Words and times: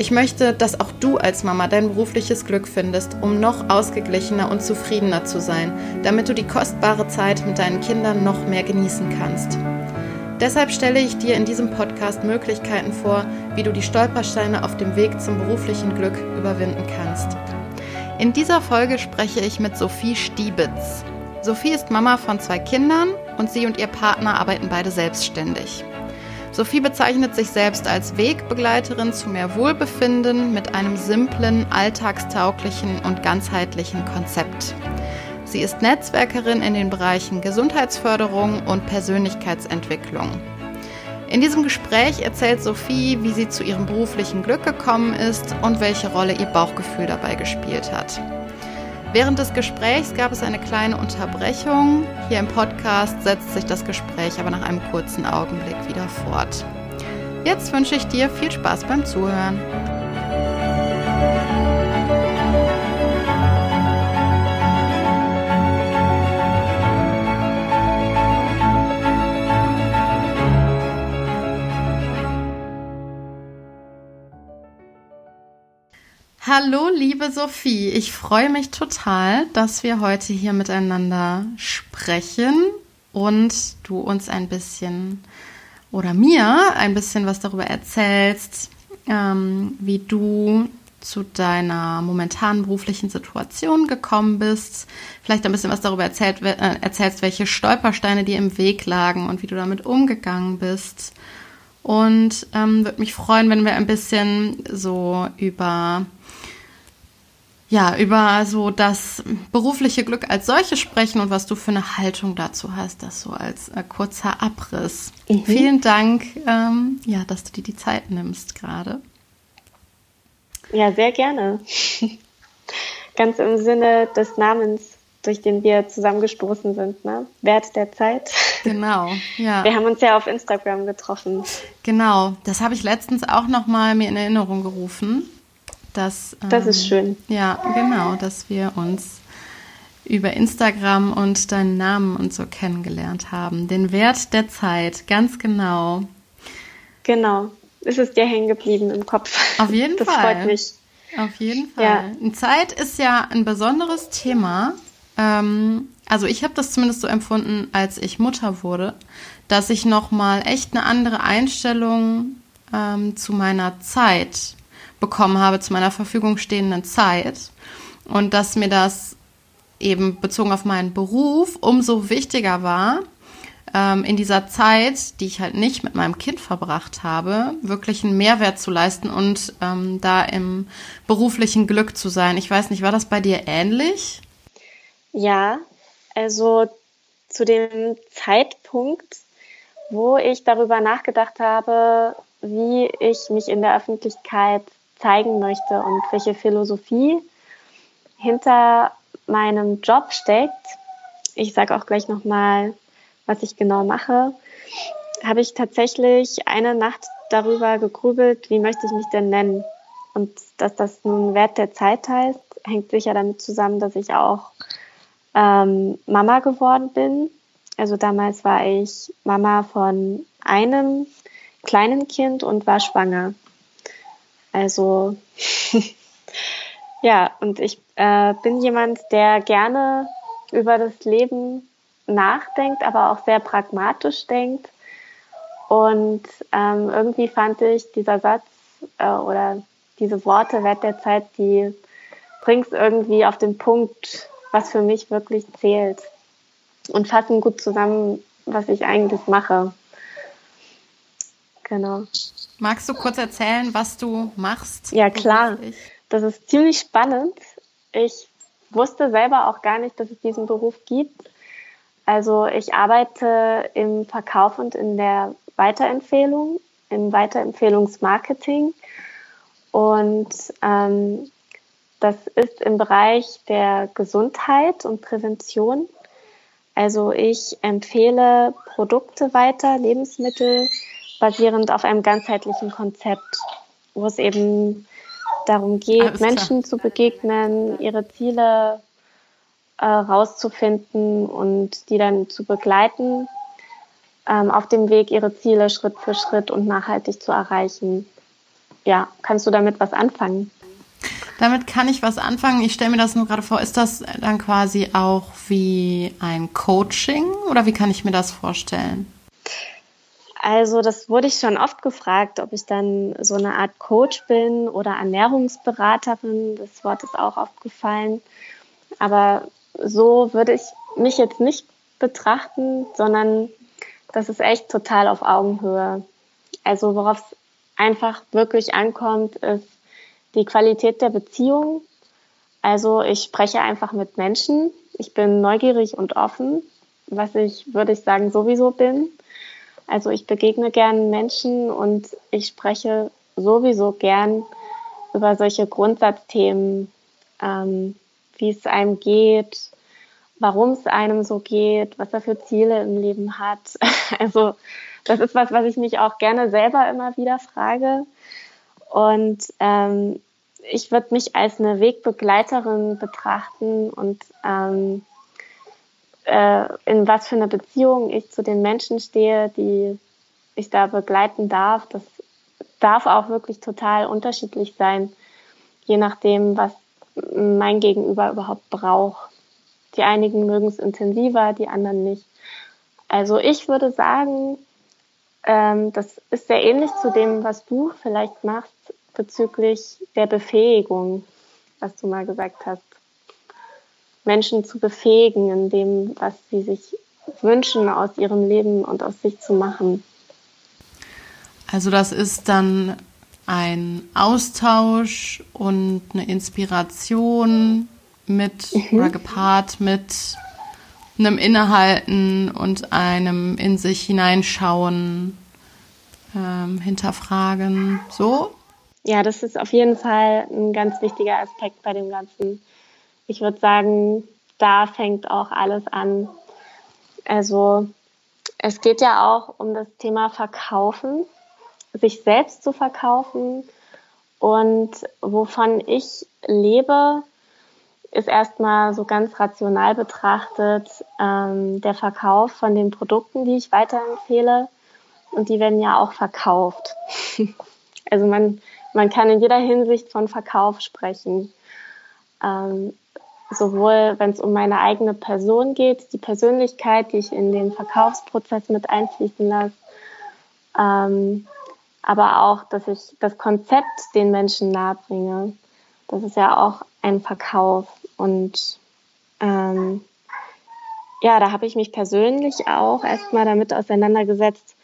Ich 0.00 0.12
möchte, 0.12 0.52
dass 0.52 0.78
auch 0.78 0.92
du 1.00 1.16
als 1.16 1.42
Mama 1.42 1.66
dein 1.66 1.88
berufliches 1.88 2.44
Glück 2.44 2.68
findest, 2.68 3.16
um 3.20 3.40
noch 3.40 3.68
ausgeglichener 3.68 4.48
und 4.48 4.62
zufriedener 4.62 5.24
zu 5.24 5.40
sein, 5.40 5.72
damit 6.04 6.28
du 6.28 6.34
die 6.34 6.46
kostbare 6.46 7.08
Zeit 7.08 7.44
mit 7.44 7.58
deinen 7.58 7.80
Kindern 7.80 8.22
noch 8.22 8.46
mehr 8.46 8.62
genießen 8.62 9.18
kannst. 9.18 9.58
Deshalb 10.40 10.70
stelle 10.70 11.00
ich 11.00 11.18
dir 11.18 11.34
in 11.34 11.44
diesem 11.44 11.72
Podcast 11.72 12.22
Möglichkeiten 12.22 12.92
vor, 12.92 13.26
wie 13.56 13.64
du 13.64 13.72
die 13.72 13.82
Stolpersteine 13.82 14.62
auf 14.62 14.76
dem 14.76 14.94
Weg 14.94 15.20
zum 15.20 15.36
beruflichen 15.36 15.92
Glück 15.96 16.16
überwinden 16.38 16.84
kannst. 16.96 17.36
In 18.20 18.32
dieser 18.32 18.60
Folge 18.60 19.00
spreche 19.00 19.40
ich 19.40 19.58
mit 19.58 19.76
Sophie 19.76 20.14
Stiebitz. 20.14 21.04
Sophie 21.42 21.72
ist 21.72 21.90
Mama 21.90 22.18
von 22.18 22.38
zwei 22.38 22.60
Kindern 22.60 23.08
und 23.36 23.50
sie 23.50 23.66
und 23.66 23.78
ihr 23.78 23.88
Partner 23.88 24.38
arbeiten 24.38 24.68
beide 24.68 24.92
selbstständig. 24.92 25.84
Sophie 26.58 26.80
bezeichnet 26.80 27.36
sich 27.36 27.50
selbst 27.50 27.86
als 27.86 28.16
Wegbegleiterin 28.16 29.12
zu 29.12 29.28
mehr 29.28 29.54
Wohlbefinden 29.54 30.52
mit 30.52 30.74
einem 30.74 30.96
simplen, 30.96 31.64
alltagstauglichen 31.70 32.98
und 33.04 33.22
ganzheitlichen 33.22 34.04
Konzept. 34.06 34.74
Sie 35.44 35.60
ist 35.60 35.82
Netzwerkerin 35.82 36.60
in 36.60 36.74
den 36.74 36.90
Bereichen 36.90 37.40
Gesundheitsförderung 37.42 38.66
und 38.66 38.84
Persönlichkeitsentwicklung. 38.86 40.30
In 41.30 41.40
diesem 41.40 41.62
Gespräch 41.62 42.22
erzählt 42.22 42.60
Sophie, 42.60 43.18
wie 43.22 43.30
sie 43.30 43.48
zu 43.48 43.62
ihrem 43.62 43.86
beruflichen 43.86 44.42
Glück 44.42 44.64
gekommen 44.64 45.14
ist 45.14 45.54
und 45.62 45.78
welche 45.78 46.08
Rolle 46.08 46.32
ihr 46.32 46.46
Bauchgefühl 46.46 47.06
dabei 47.06 47.36
gespielt 47.36 47.92
hat. 47.92 48.20
Während 49.12 49.38
des 49.38 49.54
Gesprächs 49.54 50.12
gab 50.12 50.32
es 50.32 50.42
eine 50.42 50.58
kleine 50.58 50.98
Unterbrechung. 50.98 52.06
Hier 52.28 52.40
im 52.40 52.46
Podcast 52.46 53.22
setzt 53.22 53.54
sich 53.54 53.64
das 53.64 53.84
Gespräch 53.84 54.38
aber 54.38 54.50
nach 54.50 54.62
einem 54.62 54.82
kurzen 54.90 55.24
Augenblick 55.24 55.76
wieder 55.88 56.06
fort. 56.08 56.64
Jetzt 57.44 57.72
wünsche 57.72 57.94
ich 57.94 58.06
dir 58.08 58.28
viel 58.28 58.50
Spaß 58.50 58.84
beim 58.84 59.06
Zuhören. 59.06 59.58
Hallo, 76.50 76.88
liebe 76.88 77.30
Sophie. 77.30 77.90
Ich 77.90 78.10
freue 78.10 78.48
mich 78.48 78.70
total, 78.70 79.44
dass 79.52 79.82
wir 79.82 80.00
heute 80.00 80.32
hier 80.32 80.54
miteinander 80.54 81.44
sprechen 81.58 82.54
und 83.12 83.52
du 83.82 83.98
uns 83.98 84.30
ein 84.30 84.48
bisschen 84.48 85.22
oder 85.92 86.14
mir 86.14 86.74
ein 86.74 86.94
bisschen 86.94 87.26
was 87.26 87.40
darüber 87.40 87.66
erzählst, 87.66 88.70
ähm, 89.06 89.74
wie 89.78 89.98
du 89.98 90.70
zu 91.00 91.22
deiner 91.22 92.00
momentanen 92.00 92.62
beruflichen 92.62 93.10
Situation 93.10 93.86
gekommen 93.86 94.38
bist. 94.38 94.88
Vielleicht 95.22 95.44
ein 95.44 95.52
bisschen 95.52 95.70
was 95.70 95.82
darüber 95.82 96.04
erzählt, 96.04 96.40
äh, 96.40 96.76
erzählst, 96.80 97.20
welche 97.20 97.46
Stolpersteine 97.46 98.24
dir 98.24 98.38
im 98.38 98.56
Weg 98.56 98.86
lagen 98.86 99.28
und 99.28 99.42
wie 99.42 99.48
du 99.48 99.54
damit 99.54 99.84
umgegangen 99.84 100.58
bist. 100.58 101.12
Und 101.82 102.46
ähm, 102.54 102.86
würde 102.86 103.00
mich 103.00 103.12
freuen, 103.12 103.50
wenn 103.50 103.66
wir 103.66 103.74
ein 103.74 103.86
bisschen 103.86 104.64
so 104.70 105.28
über 105.36 106.06
ja, 107.70 107.96
über 107.98 108.44
so 108.46 108.70
das 108.70 109.22
berufliche 109.52 110.02
Glück 110.04 110.30
als 110.30 110.46
solches 110.46 110.78
sprechen 110.78 111.20
und 111.20 111.30
was 111.30 111.46
du 111.46 111.54
für 111.54 111.70
eine 111.70 111.98
Haltung 111.98 112.34
dazu 112.34 112.74
hast, 112.74 113.02
das 113.02 113.20
so 113.20 113.30
als 113.30 113.68
äh, 113.68 113.82
kurzer 113.86 114.42
Abriss. 114.42 115.12
Mhm. 115.28 115.44
Vielen 115.44 115.80
Dank, 115.80 116.24
ähm, 116.46 117.00
ja, 117.04 117.24
dass 117.26 117.44
du 117.44 117.52
dir 117.52 117.62
die 117.62 117.76
Zeit 117.76 118.10
nimmst 118.10 118.54
gerade. 118.54 119.00
Ja, 120.72 120.92
sehr 120.92 121.12
gerne. 121.12 121.60
Ganz 123.16 123.38
im 123.38 123.58
Sinne 123.58 124.08
des 124.16 124.38
Namens, 124.38 124.80
durch 125.22 125.42
den 125.42 125.62
wir 125.62 125.88
zusammengestoßen 125.88 126.74
sind, 126.74 127.04
ne? 127.04 127.26
Wert 127.42 127.76
der 127.76 127.92
Zeit. 127.92 128.30
Genau, 128.64 129.08
ja. 129.36 129.62
Wir 129.62 129.72
haben 129.72 129.84
uns 129.84 130.00
ja 130.00 130.16
auf 130.16 130.26
Instagram 130.26 130.84
getroffen. 130.84 131.44
Genau, 131.84 132.34
das 132.42 132.60
habe 132.60 132.74
ich 132.74 132.82
letztens 132.82 133.22
auch 133.22 133.46
noch 133.46 133.68
mal 133.68 133.94
mir 133.94 134.08
in 134.08 134.16
Erinnerung 134.16 134.64
gerufen 134.64 135.30
dass, 135.92 136.36
das 136.48 136.66
ist 136.66 136.82
ähm, 136.82 136.88
schön. 136.88 137.16
Ja, 137.28 137.60
genau, 137.74 138.16
dass 138.16 138.48
wir 138.48 138.72
uns 138.76 139.18
über 140.04 140.32
Instagram 140.32 141.12
und 141.12 141.52
deinen 141.52 141.76
Namen 141.76 142.16
und 142.16 142.32
so 142.32 142.46
kennengelernt 142.46 143.30
haben. 143.30 143.68
Den 143.68 143.92
Wert 143.92 144.32
der 144.32 144.48
Zeit, 144.48 145.06
ganz 145.06 145.38
genau. 145.38 146.04
Genau. 147.02 147.50
Ist 147.80 147.98
es 147.98 148.12
dir 148.12 148.26
hängen 148.26 148.48
geblieben 148.48 148.90
im 148.90 149.06
Kopf? 149.06 149.36
Auf 149.58 149.72
jeden 149.72 149.96
das 149.98 150.08
Fall. 150.08 150.34
Das 150.34 150.42
freut 150.42 150.46
mich. 150.46 150.72
Auf 151.16 151.34
jeden 151.36 151.70
Fall. 151.70 152.14
Ja. 152.20 152.32
Zeit 152.32 152.72
ist 152.72 152.98
ja 152.98 153.26
ein 153.30 153.44
besonderes 153.44 154.10
Thema. 154.10 154.74
Ähm, 155.16 155.88
also 156.08 156.26
ich 156.26 156.42
habe 156.42 156.54
das 156.54 156.72
zumindest 156.72 157.02
so 157.02 157.06
empfunden, 157.06 157.68
als 157.72 157.98
ich 157.98 158.18
Mutter 158.18 158.62
wurde, 158.62 158.94
dass 159.46 159.70
ich 159.70 159.84
nochmal 159.84 160.42
echt 160.46 160.74
eine 160.74 160.84
andere 160.84 161.20
Einstellung 161.20 162.36
ähm, 162.72 163.16
zu 163.16 163.32
meiner 163.32 163.80
Zeit 163.80 164.54
bekommen 165.00 165.38
habe 165.38 165.60
zu 165.60 165.72
meiner 165.72 165.90
Verfügung 165.90 166.38
stehenden 166.38 166.84
Zeit. 166.84 167.50
Und 168.04 168.34
dass 168.34 168.56
mir 168.56 168.68
das 168.68 169.16
eben 169.80 170.20
bezogen 170.20 170.52
auf 170.52 170.64
meinen 170.64 170.94
Beruf 170.94 171.56
umso 171.60 172.10
wichtiger 172.10 172.62
war, 172.62 173.00
ähm, 173.74 174.04
in 174.04 174.16
dieser 174.16 174.48
Zeit, 174.48 175.20
die 175.20 175.26
ich 175.26 175.40
halt 175.40 175.54
nicht 175.54 175.84
mit 175.84 175.94
meinem 175.94 176.18
Kind 176.18 176.40
verbracht 176.40 177.02
habe, 177.02 177.54
wirklich 177.62 178.04
einen 178.04 178.16
Mehrwert 178.16 178.58
zu 178.58 178.70
leisten 178.70 179.10
und 179.10 179.54
ähm, 179.60 180.00
da 180.00 180.24
im 180.24 180.68
beruflichen 181.06 181.66
Glück 181.66 181.96
zu 181.96 182.08
sein. 182.08 182.36
Ich 182.36 182.50
weiß 182.50 182.70
nicht, 182.70 182.82
war 182.82 182.92
das 182.92 183.06
bei 183.06 183.20
dir 183.20 183.42
ähnlich? 183.46 184.22
Ja, 185.12 185.58
also 186.14 186.68
zu 187.28 187.44
dem 187.44 187.96
Zeitpunkt, 188.10 189.18
wo 189.90 190.16
ich 190.16 190.44
darüber 190.44 190.80
nachgedacht 190.80 191.40
habe, 191.40 192.16
wie 192.40 192.90
ich 193.00 193.30
mich 193.30 193.48
in 193.48 193.62
der 193.62 193.76
Öffentlichkeit 193.76 194.62
zeigen 194.98 195.38
möchte 195.38 195.82
und 195.82 196.02
welche 196.10 196.34
Philosophie 196.34 197.18
hinter 198.16 198.92
meinem 199.26 199.80
Job 199.80 200.12
steckt. 200.12 200.52
Ich 201.34 201.54
sage 201.54 201.74
auch 201.76 201.86
gleich 201.86 202.08
nochmal, 202.08 202.74
was 203.26 203.42
ich 203.42 203.56
genau 203.56 203.84
mache. 203.84 204.32
Habe 205.24 205.40
ich 205.40 205.54
tatsächlich 205.54 206.48
eine 206.48 206.74
Nacht 206.74 207.06
darüber 207.30 207.78
gegrübelt, 207.78 208.50
wie 208.50 208.58
möchte 208.58 208.86
ich 208.86 208.92
mich 208.92 209.06
denn 209.12 209.30
nennen? 209.30 209.64
Und 210.14 210.32
dass 210.56 210.74
das 210.74 211.04
nun 211.04 211.34
Wert 211.34 211.58
der 211.58 211.72
Zeit 211.72 212.08
heißt, 212.08 212.40
hängt 212.64 212.90
sicher 212.90 213.14
damit 213.14 213.40
zusammen, 213.40 213.78
dass 213.78 213.94
ich 213.96 214.12
auch 214.12 214.50
ähm, 215.34 215.98
Mama 216.06 216.40
geworden 216.40 216.90
bin. 216.92 217.30
Also 217.76 217.96
damals 217.96 218.44
war 218.44 218.66
ich 218.66 219.12
Mama 219.24 219.62
von 219.62 220.26
einem 220.44 221.06
kleinen 221.64 222.08
Kind 222.08 222.42
und 222.42 222.66
war 222.66 222.80
schwanger. 222.80 223.34
Also 224.58 225.16
ja, 227.02 227.30
und 227.40 227.60
ich 227.60 227.80
äh, 227.94 228.34
bin 228.42 228.60
jemand, 228.60 228.98
der 229.12 229.40
gerne 229.40 230.08
über 230.50 230.78
das 230.78 231.04
Leben 231.04 231.68
nachdenkt, 232.06 232.82
aber 232.82 233.12
auch 233.12 233.24
sehr 233.24 233.38
pragmatisch 233.38 234.26
denkt. 234.26 234.68
Und 235.68 236.24
ähm, 236.50 236.90
irgendwie 236.90 237.28
fand 237.28 237.62
ich 237.62 237.92
dieser 237.92 238.18
Satz 238.18 238.42
äh, 238.98 239.08
oder 239.08 239.62
diese 240.00 240.24
Worte 240.24 240.64
Wert 240.64 240.82
der 240.82 240.98
Zeit, 240.98 241.26
die 241.38 241.72
bringt 242.42 242.72
irgendwie 242.72 243.26
auf 243.26 243.38
den 243.38 243.58
Punkt, 243.58 244.28
was 244.50 244.70
für 244.70 244.82
mich 244.82 245.10
wirklich 245.10 245.44
zählt. 245.60 246.00
und 246.88 247.06
fassen 247.06 247.40
gut 247.40 247.60
zusammen, 247.60 248.24
was 248.46 248.68
ich 248.68 248.86
eigentlich 248.86 249.26
mache. 249.26 249.72
Genau. 251.68 252.04
Magst 252.58 252.88
du 252.88 252.94
kurz 252.94 253.18
erzählen, 253.18 253.72
was 253.74 253.96
du 253.96 254.32
machst? 254.36 254.92
Ja, 254.92 255.10
klar. 255.10 255.58
Das 256.08 256.22
ist 256.22 256.48
ziemlich 256.48 256.78
spannend. 256.78 257.34
Ich 257.92 258.28
wusste 258.70 259.10
selber 259.10 259.48
auch 259.48 259.62
gar 259.62 259.78
nicht, 259.78 259.98
dass 260.00 260.10
es 260.10 260.20
diesen 260.20 260.46
Beruf 260.46 260.74
gibt. 260.86 261.30
Also 262.06 262.46
ich 262.46 262.72
arbeite 262.72 263.70
im 263.74 264.06
Verkauf 264.06 264.58
und 264.58 264.74
in 264.74 264.96
der 264.96 265.34
Weiterempfehlung, 265.56 266.58
im 266.88 267.12
Weiterempfehlungsmarketing. 267.12 268.72
Und 269.70 270.34
ähm, 270.62 271.30
das 272.00 272.16
ist 272.34 272.62
im 272.62 272.78
Bereich 272.78 273.40
der 273.48 273.90
Gesundheit 273.92 274.84
und 274.86 275.02
Prävention. 275.02 275.88
Also 276.74 277.12
ich 277.12 277.58
empfehle 277.60 278.54
Produkte 278.74 279.34
weiter, 279.34 279.78
Lebensmittel, 279.78 280.68
basierend 281.18 281.70
auf 281.70 281.84
einem 281.84 282.02
ganzheitlichen 282.02 282.70
Konzept, 282.70 283.38
wo 283.94 284.06
es 284.06 284.18
eben 284.18 284.86
darum 285.46 285.80
geht, 285.80 286.20
Menschen 286.20 286.64
zu 286.64 286.76
begegnen, 286.76 287.78
ihre 287.80 288.06
Ziele 288.08 288.80
äh, 289.78 289.86
rauszufinden 289.86 291.26
und 291.26 291.88
die 291.90 291.98
dann 291.98 292.28
zu 292.28 292.44
begleiten 292.44 293.28
ähm, 294.26 294.50
auf 294.50 294.68
dem 294.68 294.90
Weg, 294.90 295.10
ihre 295.10 295.36
Ziele 295.36 295.70
Schritt 295.70 295.98
für 295.98 296.14
Schritt 296.14 296.50
und 296.50 296.66
nachhaltig 296.66 297.22
zu 297.22 297.32
erreichen. 297.32 298.06
Ja, 298.84 299.08
kannst 299.22 299.46
du 299.46 299.50
damit 299.50 299.80
was 299.80 299.92
anfangen? 299.92 300.50
Damit 301.38 301.66
kann 301.66 301.88
ich 301.88 302.02
was 302.02 302.18
anfangen. 302.18 302.60
Ich 302.62 302.72
stelle 302.72 302.90
mir 302.90 302.96
das 302.96 303.14
nur 303.14 303.26
gerade 303.26 303.42
vor. 303.42 303.60
Ist 303.60 303.76
das 303.76 304.02
dann 304.20 304.38
quasi 304.38 304.90
auch 304.92 305.28
wie 305.46 306.14
ein 306.18 306.52
Coaching 306.52 307.24
oder 307.48 307.64
wie 307.64 307.72
kann 307.72 307.90
ich 307.90 308.04
mir 308.04 308.10
das 308.10 308.32
vorstellen? 308.32 309.06
Also 310.40 310.82
das 310.82 311.08
wurde 311.08 311.26
ich 311.26 311.40
schon 311.40 311.58
oft 311.58 311.82
gefragt, 311.82 312.38
ob 312.38 312.52
ich 312.52 312.64
dann 312.64 313.14
so 313.20 313.34
eine 313.34 313.54
Art 313.54 313.78
Coach 313.78 314.24
bin 314.28 314.68
oder 314.68 314.92
Ernährungsberaterin. 314.92 316.56
Das 316.56 316.84
Wort 316.84 317.02
ist 317.02 317.18
auch 317.18 317.36
oft 317.36 317.60
gefallen. 317.60 318.22
Aber 319.00 319.48
so 319.74 320.32
würde 320.32 320.52
ich 320.52 320.62
mich 320.96 321.18
jetzt 321.18 321.40
nicht 321.40 321.66
betrachten, 321.98 322.86
sondern 322.94 323.48
das 324.12 324.28
ist 324.28 324.40
echt 324.40 324.68
total 324.68 325.08
auf 325.08 325.22
Augenhöhe. 325.22 326.04
Also 326.62 326.94
worauf 326.94 327.18
es 327.18 327.36
einfach 327.76 328.22
wirklich 328.30 328.74
ankommt, 328.74 329.36
ist 329.36 329.68
die 330.34 330.44
Qualität 330.44 331.02
der 331.02 331.10
Beziehung. 331.10 331.82
Also 332.62 333.02
ich 333.02 333.24
spreche 333.24 333.60
einfach 333.60 333.92
mit 333.92 334.16
Menschen. 334.16 334.70
Ich 334.92 335.14
bin 335.14 335.40
neugierig 335.40 335.98
und 335.98 336.16
offen, 336.16 336.62
was 337.06 337.34
ich, 337.34 337.72
würde 337.74 337.92
ich 337.92 338.00
sagen, 338.00 338.30
sowieso 338.30 338.70
bin. 338.70 339.08
Also 339.88 340.10
ich 340.10 340.26
begegne 340.26 340.70
gern 340.70 341.10
Menschen 341.10 341.70
und 341.70 342.16
ich 342.30 342.46
spreche 342.46 343.10
sowieso 343.36 343.92
gern 343.92 344.44
über 345.14 345.34
solche 345.34 345.66
Grundsatzthemen, 345.66 346.92
ähm, 347.42 347.96
wie 348.36 348.50
es 348.50 348.66
einem 348.66 349.00
geht, 349.00 349.70
warum 350.38 350.72
es 350.72 350.86
einem 350.86 351.24
so 351.24 351.38
geht, 351.38 351.98
was 351.98 352.12
er 352.12 352.20
für 352.20 352.38
Ziele 352.38 352.82
im 352.82 353.00
Leben 353.00 353.38
hat. 353.38 353.78
Also 354.18 354.54
das 355.04 355.20
ist 355.20 355.34
was, 355.34 355.52
was 355.52 355.64
ich 355.66 355.76
mich 355.76 355.98
auch 355.98 356.18
gerne 356.18 356.50
selber 356.50 356.88
immer 356.88 357.16
wieder 357.16 357.38
frage. 357.38 358.04
Und 358.90 359.44
ähm, 359.60 360.20
ich 360.70 360.90
würde 360.90 361.08
mich 361.10 361.36
als 361.36 361.60
eine 361.60 361.78
Wegbegleiterin 361.78 362.98
betrachten 362.98 363.90
und 363.90 364.22
ähm, 364.44 365.04
äh, 366.28 366.68
in 366.84 367.08
was 367.08 367.28
für 367.28 367.36
eine 367.36 367.48
Beziehung 367.48 368.10
ich 368.10 368.30
zu 368.30 368.42
den 368.42 368.60
Menschen 368.62 369.00
stehe, 369.00 369.48
die 369.56 369.98
ich 370.54 370.70
da 370.70 370.86
begleiten 370.86 371.48
darf. 371.48 371.86
Das 371.88 372.02
darf 372.80 373.06
auch 373.06 373.28
wirklich 373.28 373.60
total 373.60 374.06
unterschiedlich 374.06 374.74
sein, 374.76 375.12
je 375.86 375.96
nachdem, 375.96 376.56
was 376.56 376.72
mein 377.34 377.80
Gegenüber 377.80 378.30
überhaupt 378.30 378.68
braucht. 378.70 379.30
Die 379.96 380.02
einigen 380.02 380.46
mögen 380.46 380.68
es 380.68 380.78
intensiver, 380.78 381.54
die 381.54 381.66
anderen 381.66 382.04
nicht. 382.04 382.26
Also 383.08 383.38
ich 383.38 383.66
würde 383.68 383.90
sagen, 383.90 384.58
ähm, 385.44 385.92
das 385.94 386.20
ist 386.30 386.46
sehr 386.46 386.62
ähnlich 386.62 386.90
zu 387.00 387.10
dem, 387.10 387.42
was 387.42 387.64
du 387.64 387.90
vielleicht 388.02 388.44
machst 388.44 388.94
bezüglich 389.14 389.96
der 390.14 390.26
Befähigung, 390.26 391.24
was 391.80 391.96
du 391.96 392.06
mal 392.06 392.26
gesagt 392.26 392.66
hast. 392.66 392.82
Menschen 394.28 394.62
zu 394.62 394.78
befähigen 394.78 395.50
in 395.50 395.70
dem, 395.70 396.14
was 396.20 396.34
sie 396.50 396.62
sich 396.62 396.96
wünschen, 397.40 397.88
aus 397.88 398.18
ihrem 398.18 398.46
Leben 398.46 398.84
und 398.84 399.02
aus 399.02 399.14
sich 399.22 399.40
zu 399.40 399.54
machen. 399.54 400.04
Also 401.72 401.90
das 401.90 402.12
ist 402.12 402.48
dann 402.48 402.96
ein 403.46 404.06
Austausch 404.12 405.42
und 405.54 406.02
eine 406.12 406.28
Inspiration 406.28 407.88
mit 408.26 408.74
mhm. 408.74 408.98
oder 408.98 409.08
gepaart 409.08 409.80
mit 409.80 410.36
einem 411.18 411.38
Innehalten 411.38 412.50
und 412.50 412.92
einem 412.92 413.56
in 413.56 413.78
sich 413.78 414.02
hineinschauen, 414.02 415.38
ähm, 416.36 416.80
hinterfragen. 416.82 418.00
So? 418.10 418.54
Ja, 419.04 419.22
das 419.22 419.42
ist 419.42 419.58
auf 419.58 419.72
jeden 419.72 419.96
Fall 419.96 420.46
ein 420.50 420.74
ganz 420.74 421.00
wichtiger 421.00 421.38
Aspekt 421.38 421.82
bei 421.82 421.94
dem 421.94 422.10
Ganzen. 422.10 422.60
Ich 423.28 423.42
würde 423.42 423.60
sagen, 423.60 424.26
da 424.56 424.86
fängt 424.86 425.30
auch 425.30 425.52
alles 425.52 425.86
an. 425.86 426.28
Also 427.26 427.88
es 428.56 428.80
geht 428.80 429.02
ja 429.02 429.30
auch 429.30 429.54
um 429.58 429.74
das 429.74 429.86
Thema 429.98 430.30
Verkaufen, 430.30 431.26
sich 431.92 432.22
selbst 432.22 432.62
zu 432.62 432.72
verkaufen. 432.72 433.68
Und 434.38 434.90
wovon 435.20 435.82
ich 435.86 436.26
lebe, 436.46 437.22
ist 438.12 438.28
erstmal 438.28 438.94
so 438.94 439.04
ganz 439.04 439.38
rational 439.38 439.94
betrachtet 439.94 440.88
ähm, 441.20 441.82
der 441.82 441.94
Verkauf 441.94 442.52
von 442.52 442.74
den 442.74 442.90
Produkten, 442.90 443.44
die 443.44 443.58
ich 443.58 443.70
weiterempfehle. 443.70 444.68
Und 445.32 445.50
die 445.50 445.60
werden 445.60 445.80
ja 445.80 445.98
auch 445.98 446.12
verkauft. 446.12 446.94
also 448.10 448.24
man, 448.24 448.62
man 448.94 449.10
kann 449.10 449.28
in 449.28 449.42
jeder 449.42 449.58
Hinsicht 449.58 450.10
von 450.10 450.28
Verkauf 450.28 450.80
sprechen. 450.80 451.52
Ähm, 452.42 452.94
sowohl 453.50 454.14
wenn 454.18 454.30
es 454.30 454.40
um 454.40 454.52
meine 454.52 454.80
eigene 454.80 455.14
Person 455.14 455.74
geht, 455.74 456.12
die 456.12 456.18
Persönlichkeit, 456.18 457.12
die 457.12 457.18
ich 457.18 457.32
in 457.32 457.52
den 457.52 457.72
Verkaufsprozess 457.72 458.68
mit 458.68 458.90
einfließen 458.90 459.48
lasse, 459.48 459.72
ähm, 460.78 461.46
aber 462.02 462.42
auch, 462.42 462.64
dass 462.64 462.88
ich 462.88 463.16
das 463.20 463.36
Konzept 463.38 464.14
den 464.14 464.30
Menschen 464.30 464.70
nahebringe. 464.70 465.54
Das 466.08 466.22
ist 466.22 466.36
ja 466.36 466.56
auch 466.56 466.82
ein 467.02 467.20
Verkauf. 467.20 467.86
Und 468.16 468.78
ähm, 469.40 470.04
ja, 471.20 471.40
da 471.40 471.52
habe 471.52 471.66
ich 471.66 471.76
mich 471.76 471.92
persönlich 471.92 472.66
auch 472.66 473.04
erstmal 473.04 473.44
damit 473.44 473.74
auseinandergesetzt, 473.74 474.74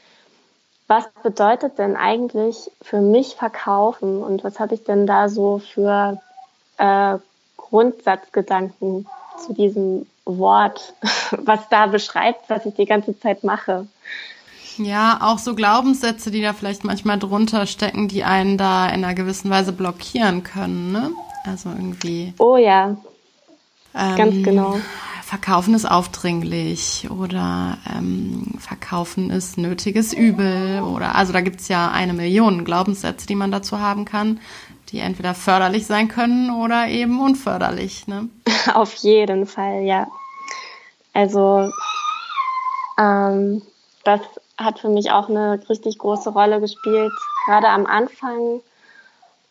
was 0.86 1.08
bedeutet 1.22 1.78
denn 1.78 1.96
eigentlich 1.96 2.70
für 2.82 3.00
mich 3.00 3.36
verkaufen 3.36 4.22
und 4.22 4.44
was 4.44 4.60
habe 4.60 4.74
ich 4.74 4.84
denn 4.84 5.06
da 5.06 5.28
so 5.28 5.58
für 5.58 6.20
äh, 6.76 7.18
Grundsatzgedanken 7.68 9.06
zu 9.44 9.52
diesem 9.54 10.06
Wort, 10.24 10.94
was 11.38 11.68
da 11.68 11.86
beschreibt, 11.86 12.48
was 12.48 12.66
ich 12.66 12.74
die 12.74 12.86
ganze 12.86 13.18
Zeit 13.18 13.44
mache. 13.44 13.86
Ja, 14.76 15.18
auch 15.22 15.38
so 15.38 15.54
Glaubenssätze, 15.54 16.30
die 16.30 16.42
da 16.42 16.52
vielleicht 16.52 16.84
manchmal 16.84 17.18
drunter 17.18 17.66
stecken, 17.66 18.08
die 18.08 18.24
einen 18.24 18.58
da 18.58 18.88
in 18.88 19.04
einer 19.04 19.14
gewissen 19.14 19.50
Weise 19.50 19.72
blockieren 19.72 20.42
können, 20.42 20.90
ne? 20.90 21.10
Also 21.44 21.68
irgendwie. 21.68 22.34
Oh 22.38 22.56
ja. 22.56 22.96
Ähm, 23.94 24.16
Ganz 24.16 24.44
genau. 24.44 24.80
Verkaufen 25.24 25.72
ist 25.72 25.90
aufdringlich 25.90 27.08
oder 27.10 27.78
ähm, 27.90 28.58
Verkaufen 28.58 29.30
ist 29.30 29.56
nötiges 29.56 30.12
Übel 30.12 30.82
oder 30.82 31.14
also 31.14 31.32
da 31.32 31.40
gibt's 31.40 31.68
ja 31.68 31.90
eine 31.90 32.12
Million 32.12 32.62
Glaubenssätze, 32.66 33.26
die 33.26 33.34
man 33.34 33.50
dazu 33.50 33.80
haben 33.80 34.04
kann, 34.04 34.38
die 34.90 34.98
entweder 34.98 35.32
förderlich 35.32 35.86
sein 35.86 36.08
können 36.08 36.50
oder 36.50 36.88
eben 36.88 37.22
unförderlich. 37.22 38.06
Ne? 38.06 38.28
Auf 38.74 38.94
jeden 38.96 39.46
Fall, 39.46 39.84
ja. 39.84 40.08
Also 41.14 41.70
ähm, 42.98 43.62
das 44.04 44.20
hat 44.58 44.78
für 44.78 44.90
mich 44.90 45.10
auch 45.10 45.30
eine 45.30 45.58
richtig 45.70 45.96
große 45.96 46.30
Rolle 46.30 46.60
gespielt, 46.60 47.14
gerade 47.46 47.68
am 47.68 47.86
Anfang. 47.86 48.60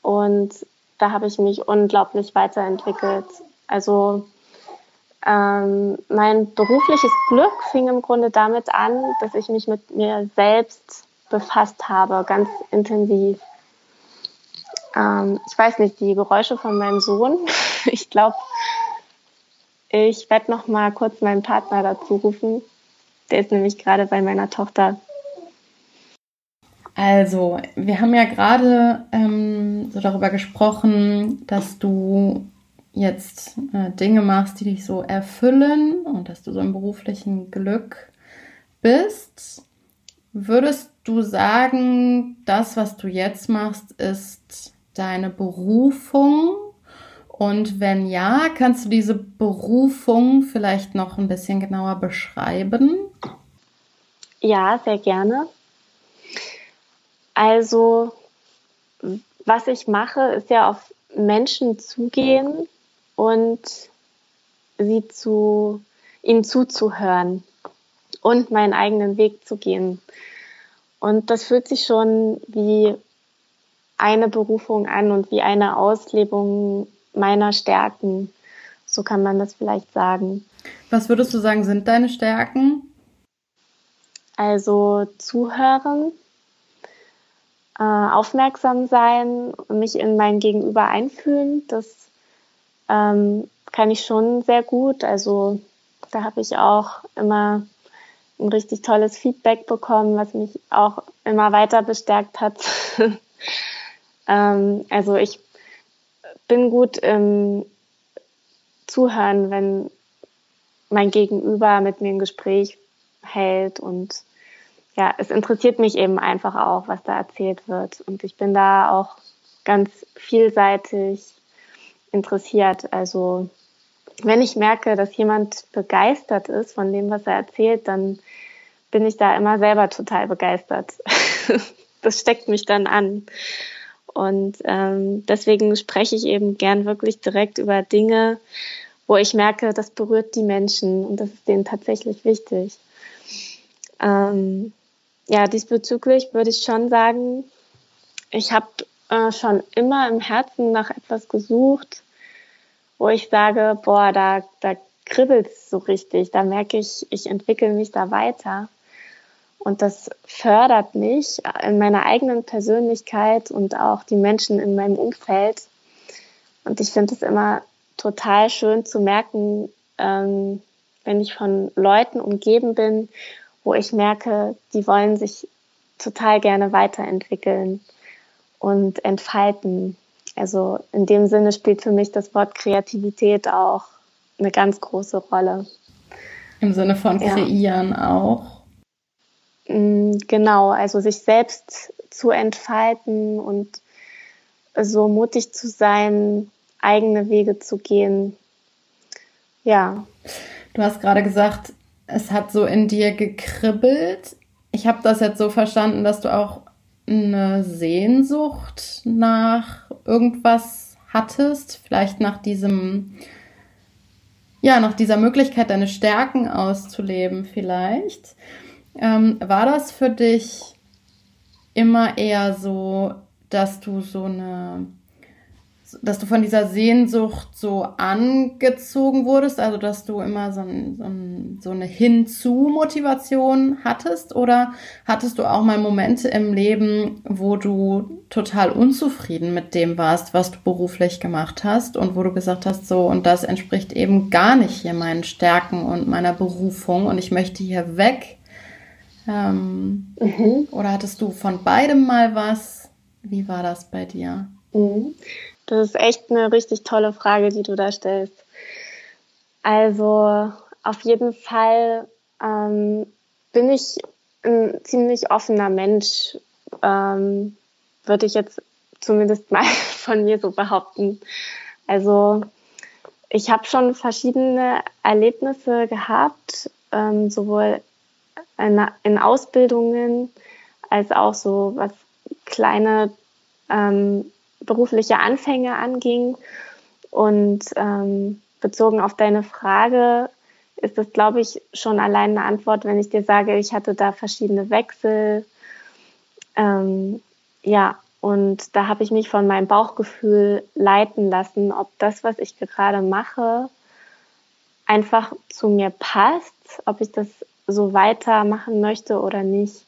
Und 0.03 0.53
da 0.99 1.09
habe 1.09 1.25
ich 1.25 1.39
mich 1.39 1.67
unglaublich 1.67 2.35
weiterentwickelt. 2.35 3.25
Also 3.67 4.27
ähm, 5.25 5.97
mein 6.09 6.53
berufliches 6.53 7.11
Glück 7.29 7.53
fing 7.71 7.87
im 7.87 8.01
Grunde 8.01 8.29
damit 8.29 8.73
an, 8.73 9.03
dass 9.21 9.33
ich 9.35 9.49
mich 9.49 9.67
mit 9.67 9.95
mir 9.95 10.29
selbst 10.35 11.05
befasst 11.29 11.87
habe, 11.87 12.25
ganz 12.27 12.49
intensiv. 12.71 13.39
Ähm, 14.95 15.39
ich 15.49 15.57
weiß 15.57 15.79
nicht, 15.79 15.99
die 15.99 16.15
Geräusche 16.15 16.57
von 16.57 16.77
meinem 16.77 16.99
Sohn, 16.99 17.37
ich 17.85 18.09
glaube, 18.09 18.35
Ich 19.95 20.27
werde 20.31 20.49
noch 20.49 20.67
mal 20.67 20.91
kurz 20.91 21.21
meinen 21.21 21.43
Partner 21.43 21.83
dazu 21.83 22.15
rufen. 22.15 22.63
Der 23.29 23.39
ist 23.39 23.51
nämlich 23.51 23.77
gerade 23.77 24.07
bei 24.07 24.23
meiner 24.23 24.49
Tochter. 24.49 24.99
Also, 26.95 27.59
wir 27.75 28.01
haben 28.01 28.13
ja 28.13 28.25
gerade 28.25 29.05
ähm, 29.11 29.91
so 29.91 29.99
darüber 29.99 30.31
gesprochen, 30.31 31.45
dass 31.45 31.77
du 31.77 32.47
jetzt 32.93 33.57
äh, 33.73 33.91
Dinge 33.91 34.21
machst, 34.21 34.59
die 34.59 34.65
dich 34.65 34.85
so 34.85 35.01
erfüllen 35.01 36.05
und 36.05 36.29
dass 36.29 36.43
du 36.43 36.51
so 36.51 36.59
im 36.59 36.73
beruflichen 36.73 37.51
Glück 37.51 38.11
bist. 38.81 39.65
Würdest 40.31 40.91
du 41.03 41.21
sagen, 41.21 42.37
das, 42.45 42.77
was 42.77 42.97
du 42.97 43.07
jetzt 43.07 43.49
machst, 43.49 43.91
ist 43.93 44.73
deine 44.93 45.29
Berufung? 45.29 46.55
Und 47.27 47.79
wenn 47.79 48.07
ja, 48.07 48.49
kannst 48.55 48.85
du 48.85 48.89
diese 48.89 49.15
Berufung 49.15 50.43
vielleicht 50.43 50.93
noch 50.95 51.17
ein 51.17 51.27
bisschen 51.27 51.59
genauer 51.59 51.95
beschreiben? 51.95 52.97
Ja, 54.39 54.79
sehr 54.83 54.99
gerne. 54.99 55.47
Also, 57.33 58.13
was 59.45 59.67
ich 59.67 59.87
mache, 59.87 60.21
ist 60.33 60.51
ja 60.51 60.69
auf 60.69 60.93
Menschen 61.15 61.79
zugehen 61.79 62.67
und 63.15 63.61
sie 64.77 65.07
zu, 65.07 65.81
ihnen 66.21 66.43
zuzuhören 66.43 67.43
und 68.21 68.51
meinen 68.51 68.73
eigenen 68.73 69.17
Weg 69.17 69.47
zu 69.47 69.57
gehen. 69.57 70.01
Und 70.99 71.29
das 71.29 71.43
fühlt 71.43 71.67
sich 71.67 71.85
schon 71.85 72.41
wie 72.47 72.95
eine 73.97 74.29
Berufung 74.29 74.87
an 74.87 75.11
und 75.11 75.31
wie 75.31 75.41
eine 75.41 75.77
Auslebung 75.77 76.87
meiner 77.13 77.53
Stärken. 77.53 78.33
So 78.85 79.03
kann 79.03 79.23
man 79.23 79.39
das 79.39 79.53
vielleicht 79.53 79.91
sagen. 79.93 80.45
Was 80.89 81.09
würdest 81.09 81.33
du 81.33 81.39
sagen, 81.39 81.63
sind 81.63 81.87
deine 81.87 82.09
Stärken? 82.09 82.83
Also 84.35 85.07
zuhören, 85.17 86.11
äh, 87.77 87.83
aufmerksam 87.83 88.87
sein, 88.87 89.53
mich 89.69 89.95
in 89.95 90.15
mein 90.15 90.39
Gegenüber 90.39 90.87
einfühlen, 90.87 91.63
das 91.67 91.87
ähm, 92.89 93.49
kann 93.71 93.91
ich 93.91 94.05
schon 94.05 94.43
sehr 94.43 94.63
gut. 94.63 95.03
Also 95.03 95.59
da 96.11 96.23
habe 96.23 96.41
ich 96.41 96.57
auch 96.57 97.03
immer 97.15 97.63
ein 98.39 98.49
richtig 98.49 98.81
tolles 98.81 99.17
Feedback 99.17 99.67
bekommen, 99.67 100.15
was 100.15 100.33
mich 100.33 100.59
auch 100.69 100.99
immer 101.23 101.51
weiter 101.51 101.81
bestärkt 101.81 102.41
hat. 102.41 102.57
ähm, 104.27 104.85
also 104.89 105.15
ich 105.15 105.39
bin 106.47 106.69
gut 106.69 106.97
im 106.97 107.65
Zuhören, 108.87 109.49
wenn 109.49 109.89
mein 110.89 111.09
Gegenüber 111.09 111.81
mit 111.81 112.01
mir 112.01 112.09
ein 112.09 112.19
Gespräch 112.19 112.77
hält 113.23 113.79
und 113.79 114.23
ja, 114.95 115.13
es 115.17 115.31
interessiert 115.31 115.79
mich 115.79 115.97
eben 115.97 116.19
einfach 116.19 116.55
auch, 116.55 116.87
was 116.87 117.01
da 117.03 117.17
erzählt 117.17 117.67
wird. 117.67 118.01
Und 118.01 118.23
ich 118.23 118.35
bin 118.35 118.53
da 118.53 118.91
auch 118.91 119.17
ganz 119.63 119.89
vielseitig 120.15 121.33
interessiert. 122.13 122.93
Also 122.93 123.49
wenn 124.21 124.41
ich 124.41 124.55
merke, 124.55 124.95
dass 124.95 125.15
jemand 125.17 125.65
begeistert 125.73 126.47
ist 126.47 126.73
von 126.73 126.93
dem, 126.93 127.09
was 127.09 127.23
er 127.27 127.33
erzählt, 127.33 127.87
dann 127.87 128.19
bin 128.91 129.05
ich 129.05 129.17
da 129.17 129.35
immer 129.35 129.57
selber 129.57 129.89
total 129.89 130.27
begeistert. 130.27 130.93
das 132.01 132.19
steckt 132.19 132.47
mich 132.47 132.65
dann 132.65 132.87
an. 132.87 133.25
Und 134.13 134.57
ähm, 134.65 135.25
deswegen 135.25 135.75
spreche 135.75 136.15
ich 136.15 136.25
eben 136.25 136.57
gern 136.57 136.85
wirklich 136.85 137.19
direkt 137.19 137.57
über 137.57 137.81
Dinge, 137.81 138.39
wo 139.07 139.17
ich 139.17 139.33
merke, 139.33 139.73
das 139.73 139.89
berührt 139.89 140.35
die 140.35 140.43
Menschen 140.43 141.03
und 141.03 141.17
das 141.17 141.29
ist 141.29 141.47
denen 141.47 141.65
tatsächlich 141.65 142.23
wichtig. 142.23 142.77
Ähm, 143.99 144.71
ja, 145.27 145.47
diesbezüglich 145.47 146.29
würde 146.33 146.51
ich 146.51 146.61
schon 146.61 146.89
sagen, 146.89 147.43
ich 148.29 148.51
habe 148.51 148.67
äh, 149.13 149.31
schon 149.31 149.61
immer 149.75 150.09
im 150.09 150.19
Herzen 150.19 150.71
nach 150.71 150.89
etwas 150.89 151.29
gesucht, 151.29 152.01
wo 152.97 153.09
ich 153.09 153.29
sage, 153.29 153.77
boah, 153.83 154.11
da, 154.11 154.43
da 154.59 154.75
kribbelt 155.05 155.47
es 155.47 155.69
so 155.69 155.77
richtig, 155.77 156.31
da 156.31 156.43
merke 156.43 156.77
ich, 156.77 157.05
ich 157.11 157.27
entwickle 157.27 157.69
mich 157.69 157.91
da 157.91 158.09
weiter. 158.09 158.69
Und 159.59 159.81
das 159.81 160.09
fördert 160.25 160.95
mich 160.95 161.41
in 161.61 161.77
meiner 161.77 162.05
eigenen 162.05 162.43
Persönlichkeit 162.43 163.51
und 163.51 163.79
auch 163.79 164.03
die 164.03 164.15
Menschen 164.15 164.59
in 164.59 164.75
meinem 164.75 164.95
Umfeld. 164.95 165.67
Und 166.63 166.81
ich 166.81 166.91
finde 166.91 167.13
es 167.13 167.21
immer 167.21 167.61
total 167.97 168.49
schön 168.49 168.83
zu 168.83 168.99
merken, 168.99 169.69
ähm, 169.99 170.61
wenn 171.03 171.21
ich 171.21 171.35
von 171.35 171.71
Leuten 171.75 172.19
umgeben 172.19 172.73
bin, 172.73 173.09
wo 173.63 173.73
ich 173.75 173.93
merke, 173.93 174.55
die 174.73 174.87
wollen 174.87 175.17
sich 175.17 175.47
total 175.99 176.39
gerne 176.41 176.71
weiterentwickeln 176.71 177.79
und 178.63 179.03
entfalten. 179.03 179.97
Also 180.37 180.79
in 180.93 181.05
dem 181.05 181.27
Sinne 181.27 181.51
spielt 181.51 181.81
für 181.81 181.91
mich 181.91 182.13
das 182.13 182.33
Wort 182.33 182.55
Kreativität 182.55 183.49
auch 183.49 183.83
eine 184.39 184.51
ganz 184.51 184.79
große 184.79 185.17
Rolle. 185.17 185.65
Im 186.61 186.73
Sinne 186.73 186.95
von 186.95 187.19
kreieren 187.19 187.89
ja. 187.89 188.15
auch. 188.15 188.61
Mm, 189.67 190.13
genau, 190.27 190.69
also 190.69 191.01
sich 191.01 191.19
selbst 191.19 191.93
zu 192.09 192.31
entfalten 192.31 193.37
und 193.37 193.67
so 194.81 195.09
mutig 195.09 195.53
zu 195.53 195.67
sein, 195.67 196.49
eigene 196.79 197.29
Wege 197.29 197.59
zu 197.59 197.77
gehen. 197.77 198.37
Ja. 199.65 200.05
Du 200.73 200.81
hast 200.81 201.01
gerade 201.01 201.21
gesagt, 201.21 201.73
es 202.07 202.31
hat 202.31 202.53
so 202.53 202.65
in 202.65 202.87
dir 202.87 203.11
gekribbelt. 203.11 204.37
Ich 204.71 204.87
habe 204.87 204.99
das 205.03 205.19
jetzt 205.19 205.37
so 205.37 205.49
verstanden, 205.49 206.05
dass 206.05 206.21
du 206.21 206.33
auch 206.33 206.61
eine 207.07 207.63
Sehnsucht 207.63 209.01
nach 209.03 209.89
irgendwas 210.05 210.97
hattest, 211.09 211.79
vielleicht 211.85 212.19
nach 212.19 212.41
diesem, 212.41 213.15
ja, 214.61 214.79
nach 214.79 214.93
dieser 214.93 215.17
Möglichkeit, 215.17 215.69
deine 215.69 215.87
Stärken 215.87 216.47
auszuleben, 216.47 217.45
vielleicht. 217.45 218.35
Ähm, 218.95 219.37
war 219.39 219.65
das 219.65 219.91
für 219.91 220.09
dich 220.09 220.75
immer 221.73 222.17
eher 222.17 222.53
so, 222.53 223.13
dass 223.49 223.79
du 223.79 224.01
so 224.01 224.25
eine, 224.25 224.87
dass 226.01 226.19
du 226.19 226.25
von 226.25 226.41
dieser 226.41 226.67
Sehnsucht 226.67 227.49
so 227.53 227.83
angezogen 227.97 229.25
wurdest, 229.25 229.59
also 229.59 229.77
dass 229.77 230.05
du 230.05 230.21
immer 230.21 230.51
so, 230.51 230.61
ein, 230.61 230.97
so, 230.97 231.03
ein, 231.03 231.59
so 231.61 231.69
eine 231.71 231.85
Hinzu-Motivation 231.85 233.77
hattest? 233.83 234.35
Oder 234.35 234.73
hattest 235.05 235.37
du 235.37 235.45
auch 235.45 235.63
mal 235.63 235.77
Momente 235.77 236.27
im 236.29 236.53
Leben, 236.53 237.21
wo 237.25 237.55
du 237.57 238.23
total 238.29 238.71
unzufrieden 238.71 239.53
mit 239.53 239.75
dem 239.75 239.97
warst, 239.97 240.33
was 240.33 240.51
du 240.51 240.57
beruflich 240.63 241.19
gemacht 241.19 241.63
hast 241.63 241.97
und 241.97 242.15
wo 242.15 242.23
du 242.23 242.33
gesagt 242.33 242.65
hast, 242.65 242.87
so, 242.87 243.07
und 243.07 243.25
das 243.25 243.43
entspricht 243.43 243.93
eben 243.93 244.29
gar 244.29 244.55
nicht 244.55 244.81
hier 244.81 244.93
meinen 244.93 245.23
Stärken 245.23 245.83
und 245.83 246.07
meiner 246.07 246.33
Berufung 246.33 247.05
und 247.07 247.17
ich 247.17 247.31
möchte 247.31 247.63
hier 247.63 247.97
weg? 247.97 248.37
Ähm, 249.27 250.13
mhm. 250.19 250.67
Oder 250.71 250.91
hattest 250.91 251.21
du 251.21 251.31
von 251.31 251.63
beidem 251.63 252.05
mal 252.05 252.35
was? 252.35 252.89
Wie 253.21 253.47
war 253.47 253.63
das 253.63 253.89
bei 253.89 254.05
dir? 254.05 254.47
Das 255.65 255.87
ist 255.87 255.95
echt 255.95 256.29
eine 256.29 256.51
richtig 256.51 256.83
tolle 256.83 257.13
Frage, 257.13 257.49
die 257.49 257.63
du 257.63 257.75
da 257.75 257.91
stellst. 257.91 258.43
Also 259.61 260.51
auf 260.83 261.01
jeden 261.01 261.33
Fall 261.33 262.07
ähm, 262.41 263.07
bin 263.53 263.69
ich 263.71 263.97
ein 264.43 264.79
ziemlich 264.83 265.31
offener 265.31 265.69
Mensch, 265.69 266.37
ähm, 266.81 267.55
würde 268.03 268.25
ich 268.25 268.33
jetzt 268.33 268.61
zumindest 268.99 269.51
mal 269.51 269.63
von 269.63 270.25
mir 270.25 270.39
so 270.39 270.51
behaupten. 270.51 271.21
Also 271.87 272.43
ich 273.29 273.49
habe 273.49 273.65
schon 273.65 273.95
verschiedene 273.95 274.83
Erlebnisse 275.01 275.87
gehabt, 275.87 276.69
ähm, 276.91 277.31
sowohl 277.31 277.81
in, 278.57 278.85
in 279.03 279.17
Ausbildungen 279.17 280.29
als 280.89 281.11
auch 281.11 281.33
so 281.33 281.73
was 281.75 281.91
kleine 282.45 283.11
ähm, 283.69 284.31
berufliche 284.65 285.19
Anfänge 285.19 285.75
anging. 285.75 286.37
Und 287.11 287.65
ähm, 287.75 288.41
bezogen 288.59 288.99
auf 288.99 289.15
deine 289.15 289.43
Frage 289.43 290.29
ist 290.77 290.97
das, 290.97 291.11
glaube 291.13 291.39
ich, 291.39 291.61
schon 291.73 291.99
allein 291.99 292.31
eine 292.31 292.45
Antwort, 292.45 292.85
wenn 292.85 292.99
ich 292.99 293.09
dir 293.09 293.23
sage, 293.23 293.57
ich 293.57 293.73
hatte 293.73 293.93
da 293.93 294.11
verschiedene 294.11 294.69
Wechsel. 294.69 295.45
Ähm, 296.55 297.21
ja, 297.61 297.97
und 298.19 298.75
da 298.75 298.87
habe 298.87 299.03
ich 299.03 299.11
mich 299.11 299.29
von 299.29 299.47
meinem 299.47 299.67
Bauchgefühl 299.67 300.63
leiten 300.75 301.29
lassen, 301.29 301.71
ob 301.71 301.89
das, 301.99 302.23
was 302.23 302.39
ich 302.39 302.57
gerade 302.57 303.01
mache, 303.01 303.69
einfach 304.85 305.33
zu 305.49 305.69
mir 305.69 305.89
passt, 305.89 306.81
ob 306.85 307.01
ich 307.01 307.11
das 307.11 307.27
so 307.67 307.93
weitermachen 307.93 308.81
möchte 308.81 309.19
oder 309.19 309.43
nicht. 309.43 309.85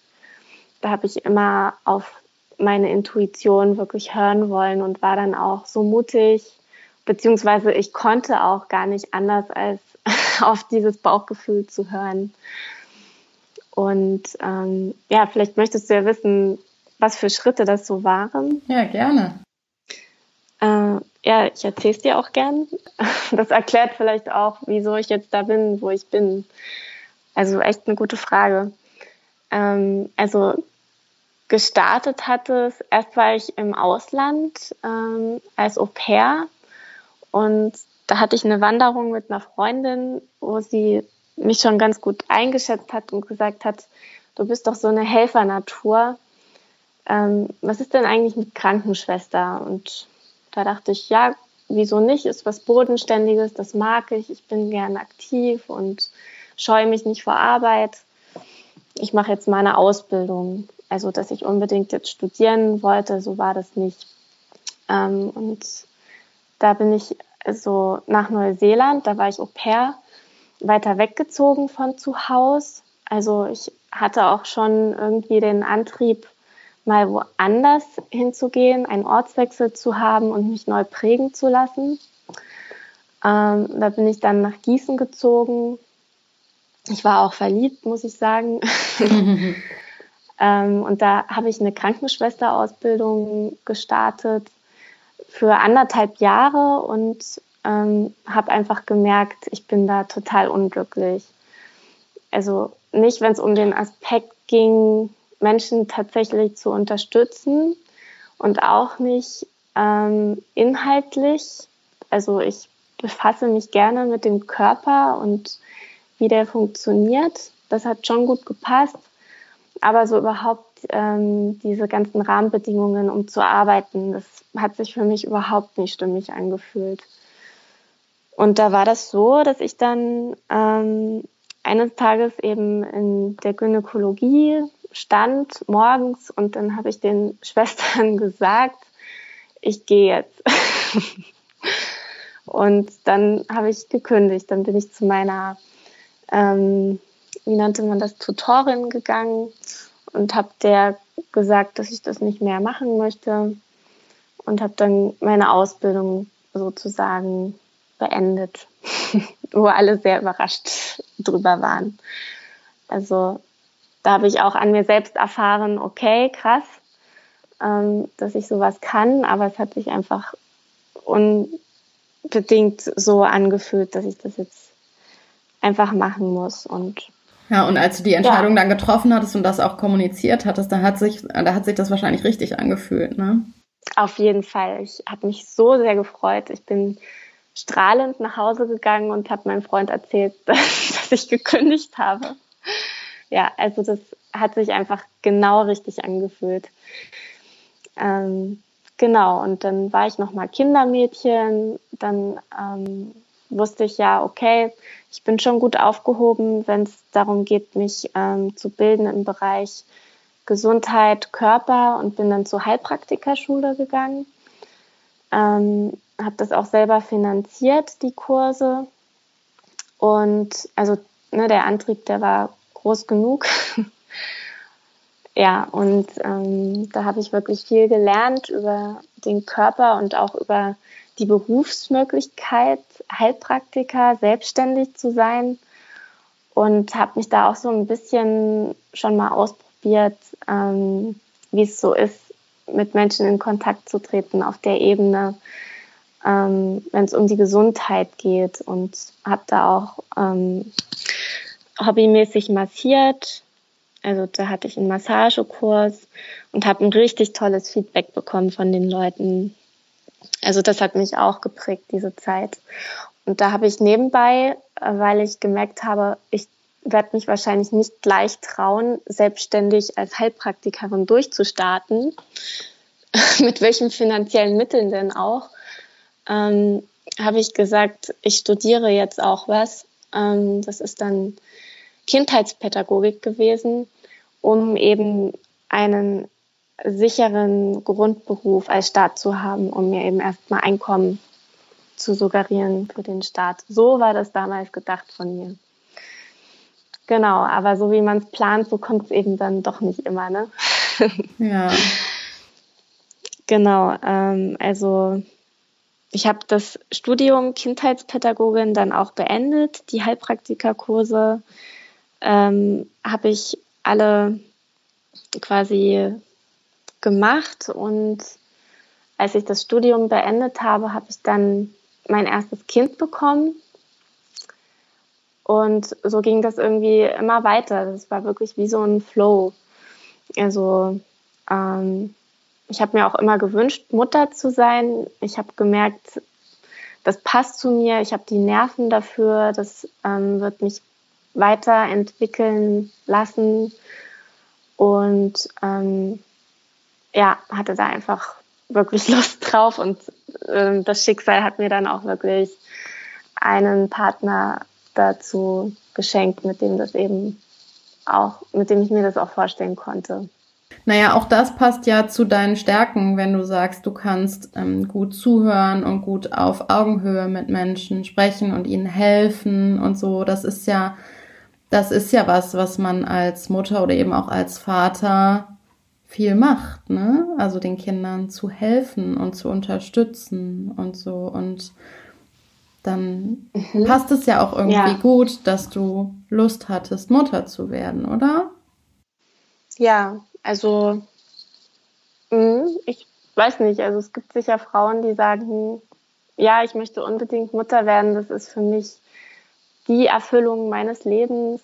Da 0.82 0.90
habe 0.90 1.06
ich 1.06 1.26
immer 1.26 1.74
auf 1.84 2.22
meine 2.58 2.92
Intuition 2.92 3.78
wirklich 3.78 4.16
hören 4.16 4.50
wollen 4.50 4.82
und 4.82 5.02
war 5.02 5.16
dann 5.16 5.36
auch 5.36 5.66
so 5.66 5.84
mutig 5.84 6.56
beziehungsweise 7.06 7.72
ich 7.72 7.94
konnte 7.94 8.44
auch 8.44 8.68
gar 8.68 8.88
nicht 8.88 9.14
anders, 9.14 9.50
als 9.52 9.80
auf 10.42 10.68
dieses 10.68 10.98
Bauchgefühl 10.98 11.68
zu 11.68 11.92
hören. 11.92 12.34
Und 13.72 14.24
ähm, 14.42 14.96
ja, 15.10 15.28
vielleicht 15.28 15.58
möchtest 15.58 15.90
du 15.90 15.96
ja 15.96 16.06
wissen, 16.06 16.58
was 16.98 17.18
für 17.18 17.30
Schritte 17.30 17.66
das 17.66 17.86
so 17.86 18.04
waren. 18.04 18.62
Ja, 18.68 18.86
gerne. 18.86 19.40
Äh, 20.62 21.00
ja, 21.24 21.48
ich 21.54 21.66
erzähle 21.66 21.94
es 21.94 22.02
dir 22.02 22.18
auch 22.18 22.32
gern. 22.32 22.68
Das 23.32 23.50
erklärt 23.50 23.94
vielleicht 23.98 24.32
auch, 24.32 24.60
wieso 24.68 24.96
ich 24.96 25.10
jetzt 25.10 25.34
da 25.34 25.42
bin, 25.42 25.82
wo 25.82 25.90
ich 25.90 26.06
bin. 26.08 26.46
Also 27.34 27.60
echt 27.60 27.88
eine 27.88 27.96
gute 27.96 28.18
Frage. 28.18 28.72
Ähm, 29.50 30.10
also 30.16 30.64
gestartet 31.48 32.28
hatte 32.28 32.68
es, 32.68 32.82
erst 32.90 33.16
war 33.16 33.36
ich 33.36 33.58
im 33.58 33.74
Ausland 33.76 34.76
ähm, 34.84 35.42
als 35.56 35.78
Au 35.78 35.86
pair 35.86 36.48
und 37.32 37.74
da 38.08 38.20
hatte 38.20 38.36
ich 38.36 38.46
eine 38.46 38.62
Wanderung 38.62 39.12
mit 39.12 39.30
einer 39.30 39.42
Freundin, 39.42 40.22
wo 40.40 40.60
sie 40.60 41.04
mich 41.36 41.60
schon 41.60 41.78
ganz 41.78 42.02
gut 42.02 42.24
eingeschätzt 42.28 42.94
hat 42.94 43.12
und 43.14 43.28
gesagt 43.28 43.66
hat, 43.66 43.88
du 44.36 44.46
bist 44.46 44.68
doch 44.68 44.76
so 44.76 44.88
eine 44.88 45.04
Helfernatur. 45.04 46.18
Ähm, 47.08 47.50
was 47.62 47.82
ist 47.82 47.94
denn 47.94 48.06
eigentlich 48.06 48.36
mit 48.36 48.56
Krankenschwester? 48.56 49.62
Und 49.66 50.08
da 50.52 50.64
dachte 50.64 50.92
ich, 50.92 51.10
ja, 51.10 51.36
wieso 51.68 52.00
nicht? 52.00 52.26
Ist 52.26 52.46
was 52.46 52.60
Bodenständiges, 52.60 53.54
das 53.54 53.74
mag 53.74 54.12
ich. 54.12 54.30
Ich 54.30 54.44
bin 54.48 54.70
gern 54.70 54.98
aktiv 54.98 55.64
und 55.68 56.10
scheue 56.58 56.88
mich 56.88 57.06
nicht 57.06 57.24
vor 57.24 57.36
Arbeit. 57.36 57.98
Ich 58.98 59.14
mache 59.14 59.32
jetzt 59.32 59.48
meine 59.48 59.78
Ausbildung. 59.78 60.70
Also, 60.90 61.12
dass 61.12 61.32
ich 61.32 61.46
unbedingt 61.46 61.92
jetzt 61.92 62.10
studieren 62.10 62.84
wollte, 62.84 63.22
so 63.22 63.38
war 63.38 63.54
das 63.54 63.76
nicht. 63.76 64.08
Ähm, 64.88 65.30
und 65.30 65.66
da 66.60 66.74
bin 66.74 66.94
ich 66.94 67.18
so 67.52 68.00
nach 68.08 68.30
Neuseeland, 68.30 69.06
da 69.08 69.18
war 69.18 69.30
ich 69.30 69.40
Au 69.40 69.48
pair, 69.52 69.96
weiter 70.60 70.98
weggezogen 70.98 71.70
von 71.70 71.98
zu 71.98 72.30
Hause. 72.30 72.82
Also 73.06 73.46
ich 73.46 73.72
hatte 73.92 74.26
auch 74.28 74.46
schon 74.46 74.94
irgendwie 74.94 75.40
den 75.40 75.64
Antrieb, 75.64 76.28
mal 76.86 77.10
woanders 77.10 77.84
hinzugehen, 78.12 78.86
einen 78.86 79.06
Ortswechsel 79.06 79.74
zu 79.74 79.98
haben 79.98 80.32
und 80.32 80.50
mich 80.52 80.68
neu 80.68 80.84
prägen 80.84 81.34
zu 81.34 81.50
lassen. 81.50 82.00
Ähm, 83.24 83.80
da 83.80 83.90
bin 83.90 84.08
ich 84.08 84.20
dann 84.20 84.42
nach 84.42 84.62
Gießen 84.62 84.98
gezogen. 84.98 85.80
Ich 86.88 87.04
war 87.04 87.26
auch 87.26 87.34
verliebt, 87.34 87.86
muss 87.86 88.04
ich 88.04 88.18
sagen. 88.18 88.62
ähm, 90.40 90.84
und 90.84 91.02
da 91.02 91.28
habe 91.28 91.50
ich 91.50 91.60
eine 91.62 91.72
Krankenschwesterausbildung 91.72 93.58
gestartet 93.66 94.48
für 95.30 95.56
anderthalb 95.56 96.18
Jahre 96.18 96.82
und 96.86 97.42
ähm, 97.64 98.14
habe 98.28 98.52
einfach 98.52 98.86
gemerkt, 98.86 99.48
ich 99.52 99.68
bin 99.68 99.88
da 99.88 100.04
total 100.04 100.50
unglücklich. 100.50 101.26
Also 102.32 102.74
nicht, 102.92 103.22
wenn 103.22 103.32
es 103.32 103.40
um 103.40 103.56
den 103.56 103.74
Aspekt 103.74 104.32
ging, 104.48 105.10
Menschen 105.40 105.88
tatsächlich 105.88 106.58
zu 106.58 106.70
unterstützen 106.70 107.76
und 108.38 108.62
auch 108.64 109.00
nicht 109.00 109.48
ähm, 109.76 110.42
inhaltlich. 110.54 111.68
Also 112.10 112.40
ich 112.40 112.70
befasse 113.02 113.48
mich 113.48 113.72
gerne 113.72 114.06
mit 114.06 114.26
dem 114.26 114.48
Körper 114.48 115.20
und 115.22 115.60
wie 116.18 116.28
der 116.28 116.46
funktioniert. 116.46 117.52
Das 117.70 117.86
hat 117.86 118.06
schon 118.08 118.26
gut 118.26 118.46
gepasst. 118.46 118.98
Aber 119.82 120.08
so 120.08 120.18
überhaupt 120.18 120.80
ähm, 120.90 121.60
diese 121.60 121.88
ganzen 121.88 122.22
Rahmenbedingungen, 122.22 123.10
um 123.10 123.28
zu 123.28 123.44
arbeiten, 123.44 124.14
das 124.14 124.24
hat 124.56 124.76
sich 124.76 124.94
für 124.94 125.04
mich 125.04 125.26
überhaupt 125.26 125.78
nicht 125.78 125.94
stimmig 125.94 126.32
angefühlt. 126.32 127.02
Und 128.36 128.60
da 128.60 128.72
war 128.72 128.86
das 128.86 129.12
so, 129.12 129.44
dass 129.44 129.60
ich 129.60 129.78
dann 129.78 130.36
ähm, 130.50 131.24
eines 131.64 131.96
Tages 131.96 132.34
eben 132.40 132.84
in 132.84 133.38
der 133.38 133.54
Gynäkologie 133.54 134.64
stand 134.92 135.68
morgens 135.68 136.32
und 136.32 136.56
dann 136.56 136.78
habe 136.78 136.90
ich 136.90 137.00
den 137.00 137.38
Schwestern 137.42 138.18
gesagt, 138.18 138.78
ich 139.62 139.86
gehe 139.86 140.16
jetzt. 140.16 140.44
und 142.46 142.92
dann 143.04 143.46
habe 143.52 143.70
ich 143.70 143.90
gekündigt. 143.90 144.52
Dann 144.52 144.64
bin 144.64 144.76
ich 144.76 144.94
zu 144.94 145.06
meiner, 145.06 145.58
ähm, 146.32 147.00
wie 147.46 147.56
nannte 147.56 147.84
man 147.84 148.00
das, 148.00 148.18
Tutorin 148.18 148.90
gegangen 148.90 149.52
und 150.14 150.36
habe 150.36 150.50
der 150.62 150.98
gesagt, 151.32 151.80
dass 151.80 151.92
ich 151.92 152.02
das 152.02 152.20
nicht 152.20 152.42
mehr 152.42 152.60
machen 152.60 152.98
möchte 152.98 153.56
und 154.46 154.62
habe 154.62 154.74
dann 154.76 155.16
meine 155.20 155.52
Ausbildung 155.52 156.30
sozusagen 156.54 157.58
beendet, 158.00 158.68
wo 159.52 159.66
alle 159.68 159.98
sehr 159.98 160.22
überrascht 160.22 161.02
drüber 161.20 161.62
waren. 161.62 161.98
Also 162.88 163.40
da 164.04 164.12
habe 164.12 164.28
ich 164.28 164.42
auch 164.42 164.56
an 164.56 164.72
mir 164.72 164.84
selbst 164.84 165.16
erfahren, 165.16 165.80
okay, 165.80 166.32
krass, 166.32 166.64
ähm, 167.62 168.10
dass 168.18 168.36
ich 168.36 168.48
sowas 168.48 168.82
kann, 168.82 169.26
aber 169.26 169.48
es 169.48 169.58
hat 169.58 169.74
sich 169.74 169.88
einfach 169.88 170.36
unbedingt 171.04 172.82
so 172.96 173.24
angefühlt, 173.24 173.96
dass 173.96 174.06
ich 174.06 174.18
das 174.18 174.38
jetzt 174.38 174.70
einfach 175.62 175.92
machen 175.92 176.34
muss 176.34 176.66
und 176.66 177.12
ja, 177.50 177.68
und 177.68 177.78
als 177.78 177.98
du 177.98 178.04
die 178.04 178.14
Entscheidung 178.14 178.56
ja. 178.56 178.64
dann 178.64 178.70
getroffen 178.70 179.14
hattest 179.14 179.36
und 179.36 179.44
das 179.44 179.60
auch 179.60 179.78
kommuniziert 179.78 180.46
hattest, 180.46 180.72
da 180.72 180.82
hat 180.82 180.98
sich, 180.98 181.22
da 181.28 181.54
hat 181.54 181.66
sich 181.66 181.76
das 181.76 181.92
wahrscheinlich 181.92 182.24
richtig 182.24 182.60
angefühlt, 182.60 183.18
ne? 183.18 183.46
Auf 183.96 184.18
jeden 184.18 184.44
Fall. 184.44 184.82
Ich 184.82 185.04
habe 185.08 185.28
mich 185.28 185.48
so 185.48 185.78
sehr 185.78 185.96
gefreut. 185.96 186.50
Ich 186.50 186.66
bin 186.66 186.98
strahlend 187.54 188.20
nach 188.20 188.36
Hause 188.36 188.68
gegangen 188.68 189.12
und 189.12 189.30
habe 189.30 189.48
meinem 189.48 189.62
Freund 189.62 189.90
erzählt, 189.90 190.34
dass 190.46 191.12
ich 191.12 191.30
gekündigt 191.30 191.98
habe. 191.98 192.36
Ja, 193.30 193.52
also 193.58 193.84
das 193.84 194.00
hat 194.34 194.56
sich 194.56 194.72
einfach 194.72 195.04
genau 195.22 195.62
richtig 195.62 196.04
angefühlt. 196.04 196.70
Ähm, 197.96 198.62
genau, 198.98 199.42
und 199.42 199.64
dann 199.64 199.94
war 199.94 200.08
ich 200.08 200.18
nochmal 200.18 200.50
Kindermädchen, 200.50 201.80
dann 201.92 202.40
ähm, 202.60 203.16
wusste 203.50 203.84
ich 203.84 203.98
ja, 203.98 204.24
okay, 204.24 204.74
ich 205.12 205.24
bin 205.24 205.40
schon 205.40 205.60
gut 205.60 205.78
aufgehoben, 205.78 206.68
wenn 206.68 206.84
es 206.84 206.94
darum 207.12 207.46
geht, 207.46 207.76
mich 207.76 208.12
ähm, 208.16 208.56
zu 208.58 208.70
bilden 208.70 209.06
im 209.08 209.24
Bereich 209.24 209.84
Gesundheit, 210.46 211.32
Körper 211.32 211.98
und 212.00 212.16
bin 212.16 212.30
dann 212.30 212.46
zur 212.46 212.66
Heilpraktikerschule 212.66 213.76
gegangen. 213.76 214.26
Ähm, 215.32 215.94
habe 216.22 216.36
das 216.38 216.52
auch 216.52 216.66
selber 216.66 217.02
finanziert, 217.02 218.02
die 218.02 218.12
Kurse. 218.12 218.88
Und 219.98 220.70
also 220.76 220.98
ne, 221.32 221.48
der 221.48 221.66
Antrieb, 221.66 222.06
der 222.06 222.22
war 222.22 222.54
groß 222.74 223.08
genug. 223.08 223.48
ja, 225.36 225.68
und 225.72 226.08
ähm, 226.24 226.90
da 226.92 227.04
habe 227.04 227.20
ich 227.20 227.34
wirklich 227.34 227.64
viel 227.64 227.88
gelernt 227.88 228.50
über 228.50 229.02
den 229.26 229.46
Körper 229.46 229.98
und 229.98 230.16
auch 230.16 230.36
über 230.36 230.76
die 231.18 231.26
Berufsmöglichkeit, 231.26 232.80
Heilpraktiker, 233.12 234.18
selbstständig 234.20 234.96
zu 234.96 235.12
sein. 235.12 235.58
Und 236.54 236.96
habe 236.96 237.14
mich 237.16 237.28
da 237.28 237.50
auch 237.50 237.56
so 237.56 237.70
ein 237.70 237.86
bisschen 237.86 238.76
schon 238.94 239.18
mal 239.18 239.30
ausprobiert, 239.30 240.18
ähm, 240.48 241.20
wie 241.52 241.64
es 241.64 241.82
so 241.82 241.94
ist, 241.94 242.20
mit 242.72 242.96
Menschen 242.96 243.28
in 243.28 243.40
Kontakt 243.40 243.90
zu 243.90 244.00
treten 244.00 244.42
auf 244.42 244.58
der 244.60 244.80
Ebene, 244.80 245.36
ähm, 246.26 246.86
wenn 246.92 247.06
es 247.06 247.14
um 247.14 247.28
die 247.28 247.36
Gesundheit 247.36 248.18
geht 248.18 248.62
und 248.62 248.98
habe 249.24 249.44
da 249.48 249.78
auch 249.78 250.00
ähm, 250.18 250.72
hobbymäßig 251.80 252.50
massiert. 252.50 253.44
Also 254.02 254.28
da 254.32 254.48
hatte 254.50 254.68
ich 254.68 254.78
einen 254.78 254.88
Massagekurs 254.88 256.08
und 256.52 256.66
habe 256.66 256.86
ein 256.86 256.94
richtig 256.94 257.34
tolles 257.34 257.70
Feedback 257.70 258.14
bekommen 258.14 258.52
von 258.52 258.72
den 258.72 258.90
Leuten. 258.90 259.56
Also 260.42 260.62
das 260.62 260.82
hat 260.82 260.96
mich 260.96 261.18
auch 261.18 261.42
geprägt, 261.42 261.86
diese 261.92 262.16
Zeit. 262.16 262.58
Und 263.26 263.42
da 263.42 263.52
habe 263.52 263.68
ich 263.68 263.80
nebenbei, 263.80 264.56
weil 264.80 265.22
ich 265.22 265.40
gemerkt 265.40 265.84
habe, 265.84 266.18
ich 266.30 266.48
werde 266.84 267.10
mich 267.14 267.28
wahrscheinlich 267.28 267.72
nicht 267.72 268.02
gleich 268.02 268.40
trauen, 268.40 269.02
selbstständig 269.06 269.98
als 269.98 270.20
Heilpraktikerin 270.20 271.08
durchzustarten, 271.08 272.16
mit 273.40 273.62
welchen 273.62 273.90
finanziellen 273.90 274.56
Mitteln 274.56 274.92
denn 274.92 275.12
auch, 275.12 275.50
ähm, 276.30 276.84
habe 277.20 277.40
ich 277.40 277.54
gesagt, 277.54 278.14
ich 278.22 278.38
studiere 278.38 278.90
jetzt 278.90 279.22
auch 279.22 279.48
was. 279.48 279.86
Ähm, 280.14 280.62
das 280.62 280.80
ist 280.82 281.02
dann 281.02 281.36
Kindheitspädagogik 282.08 283.22
gewesen, 283.22 283.88
um 284.42 284.78
eben 284.78 285.34
einen 285.70 286.30
sicheren 286.84 287.84
Grundberuf 287.84 288.70
als 288.70 288.88
Staat 288.88 289.18
zu 289.18 289.42
haben, 289.42 289.70
um 289.70 289.90
mir 289.90 290.04
eben 290.04 290.20
erstmal 290.20 290.62
Einkommen 290.62 291.20
zu 291.96 292.14
suggerieren 292.14 292.90
für 292.94 293.04
den 293.04 293.22
Staat. 293.22 293.64
So 293.70 294.00
war 294.00 294.14
das 294.14 294.32
damals 294.32 294.72
gedacht 294.72 295.12
von 295.12 295.38
mir. 295.38 295.56
Genau, 297.08 297.46
aber 297.46 297.78
so 297.78 297.92
wie 297.92 298.02
man 298.02 298.18
es 298.18 298.26
plant, 298.26 298.68
so 298.68 298.78
kommt 298.78 299.06
es 299.06 299.12
eben 299.12 299.38
dann 299.38 299.64
doch 299.64 299.82
nicht 299.82 300.00
immer, 300.00 300.30
ne? 300.30 300.50
Ja. 301.40 301.72
genau, 303.48 303.96
ähm, 304.02 304.56
also 304.60 305.22
ich 306.12 306.26
habe 306.26 306.40
das 306.48 306.80
Studium 306.92 307.54
Kindheitspädagogin 307.54 308.74
dann 308.74 308.94
auch 308.94 309.12
beendet. 309.12 309.92
Die 309.92 310.04
Heilpraktikerkurse 310.04 311.42
ähm, 312.22 312.90
habe 313.04 313.28
ich 313.28 313.58
alle 313.84 314.40
quasi 315.42 316.16
gemacht 317.02 317.70
und 317.70 318.24
als 319.18 319.36
ich 319.36 319.46
das 319.46 319.62
Studium 319.62 320.10
beendet 320.10 320.62
habe, 320.62 320.94
habe 320.94 321.06
ich 321.10 321.22
dann 321.22 321.74
mein 322.08 322.26
erstes 322.26 322.68
Kind 322.68 322.98
bekommen. 322.98 323.56
Und 325.44 325.96
so 326.04 326.22
ging 326.22 326.42
das 326.42 326.58
irgendwie 326.58 327.02
immer 327.02 327.44
weiter. 327.44 327.86
Das 327.86 328.10
war 328.10 328.24
wirklich 328.24 328.58
wie 328.58 328.68
so 328.68 328.82
ein 328.82 329.00
Flow. 329.00 329.54
Also 330.38 331.00
ähm, 331.50 332.16
ich 332.68 332.82
habe 332.82 332.98
mir 332.98 333.08
auch 333.08 333.16
immer 333.16 333.38
gewünscht, 333.38 333.86
Mutter 333.92 334.32
zu 334.32 334.50
sein. 334.50 335.08
Ich 335.22 335.38
habe 335.38 335.50
gemerkt, 335.56 336.22
das 337.04 337.22
passt 337.22 337.60
zu 337.60 337.70
mir. 337.70 338.02
Ich 338.02 338.12
habe 338.12 338.24
die 338.28 338.40
Nerven 338.40 338.90
dafür. 338.90 339.54
Das 339.54 339.88
ähm, 340.04 340.42
wird 340.42 340.62
mich 340.62 340.82
weiterentwickeln 341.36 342.92
lassen. 343.06 343.72
Und 344.78 345.48
ähm, 345.62 346.20
ja, 347.16 347.38
hatte 347.50 347.76
da 347.76 347.88
einfach 347.88 348.36
wirklich 348.70 349.08
Lust 349.10 349.52
drauf. 349.52 349.80
Und 349.80 349.98
äh, 350.48 350.82
das 350.84 351.04
Schicksal 351.04 351.44
hat 351.44 351.58
mir 351.58 351.70
dann 351.70 351.88
auch 351.88 352.04
wirklich 352.04 352.52
einen 353.36 353.90
Partner 353.90 354.62
dazu 354.94 355.76
geschenkt, 355.94 356.46
mit 356.46 356.62
dem 356.62 356.78
das 356.78 356.94
eben 356.94 357.42
auch, 358.06 358.42
mit 358.54 358.70
dem 358.70 358.82
ich 358.82 358.92
mir 358.92 359.02
das 359.02 359.18
auch 359.18 359.32
vorstellen 359.32 359.76
konnte. 359.76 360.30
Naja, 360.86 361.16
auch 361.16 361.26
das 361.26 361.56
passt 361.56 361.88
ja 361.88 362.08
zu 362.08 362.26
deinen 362.26 362.56
Stärken, 362.56 363.18
wenn 363.18 363.34
du 363.34 363.44
sagst, 363.44 363.86
du 363.86 363.92
kannst 363.92 364.52
ähm, 364.56 364.88
gut 364.88 365.16
zuhören 365.16 365.84
und 365.84 366.02
gut 366.02 366.34
auf 366.34 366.70
Augenhöhe 366.70 367.28
mit 367.28 367.50
Menschen 367.50 368.04
sprechen 368.04 368.54
und 368.54 368.68
ihnen 368.68 368.86
helfen 368.86 369.80
und 369.80 369.98
so. 369.98 370.24
Das 370.24 370.44
ist 370.44 370.68
ja, 370.68 370.96
das 371.70 371.92
ist 371.92 372.12
ja 372.12 372.28
was, 372.28 372.54
was 372.54 372.78
man 372.78 373.06
als 373.06 373.50
Mutter 373.50 373.82
oder 373.84 373.94
eben 373.94 374.14
auch 374.14 374.28
als 374.28 374.60
Vater 374.60 375.55
viel 376.08 376.36
macht, 376.36 376.90
ne? 376.90 377.28
Also 377.38 377.60
den 377.60 377.78
Kindern 377.78 378.30
zu 378.30 378.50
helfen 378.50 379.18
und 379.18 379.36
zu 379.36 379.50
unterstützen 379.50 380.72
und 380.72 380.96
so. 380.96 381.16
Und 381.16 381.74
dann 382.84 383.50
mhm. 383.54 383.86
passt 383.86 384.12
es 384.12 384.26
ja 384.26 384.46
auch 384.46 384.54
irgendwie 384.54 384.76
ja. 384.76 384.98
gut, 385.02 385.46
dass 385.48 385.70
du 385.70 386.14
Lust 386.30 386.70
hattest, 386.70 387.10
Mutter 387.10 387.46
zu 387.46 387.70
werden, 387.70 388.06
oder? 388.06 388.52
Ja, 389.78 390.22
also, 390.44 391.02
mh, 392.30 392.68
ich 392.86 393.08
weiß 393.36 393.60
nicht. 393.62 393.80
Also, 393.82 394.00
es 394.00 394.14
gibt 394.14 394.32
sicher 394.34 394.60
Frauen, 394.60 395.02
die 395.02 395.16
sagen, 395.16 395.82
ja, 396.38 396.64
ich 396.64 396.76
möchte 396.76 397.04
unbedingt 397.04 397.54
Mutter 397.54 397.86
werden. 397.86 398.14
Das 398.14 398.30
ist 398.30 398.50
für 398.50 398.62
mich 398.62 399.00
die 399.88 400.06
Erfüllung 400.08 400.70
meines 400.70 401.04
Lebens. 401.04 401.62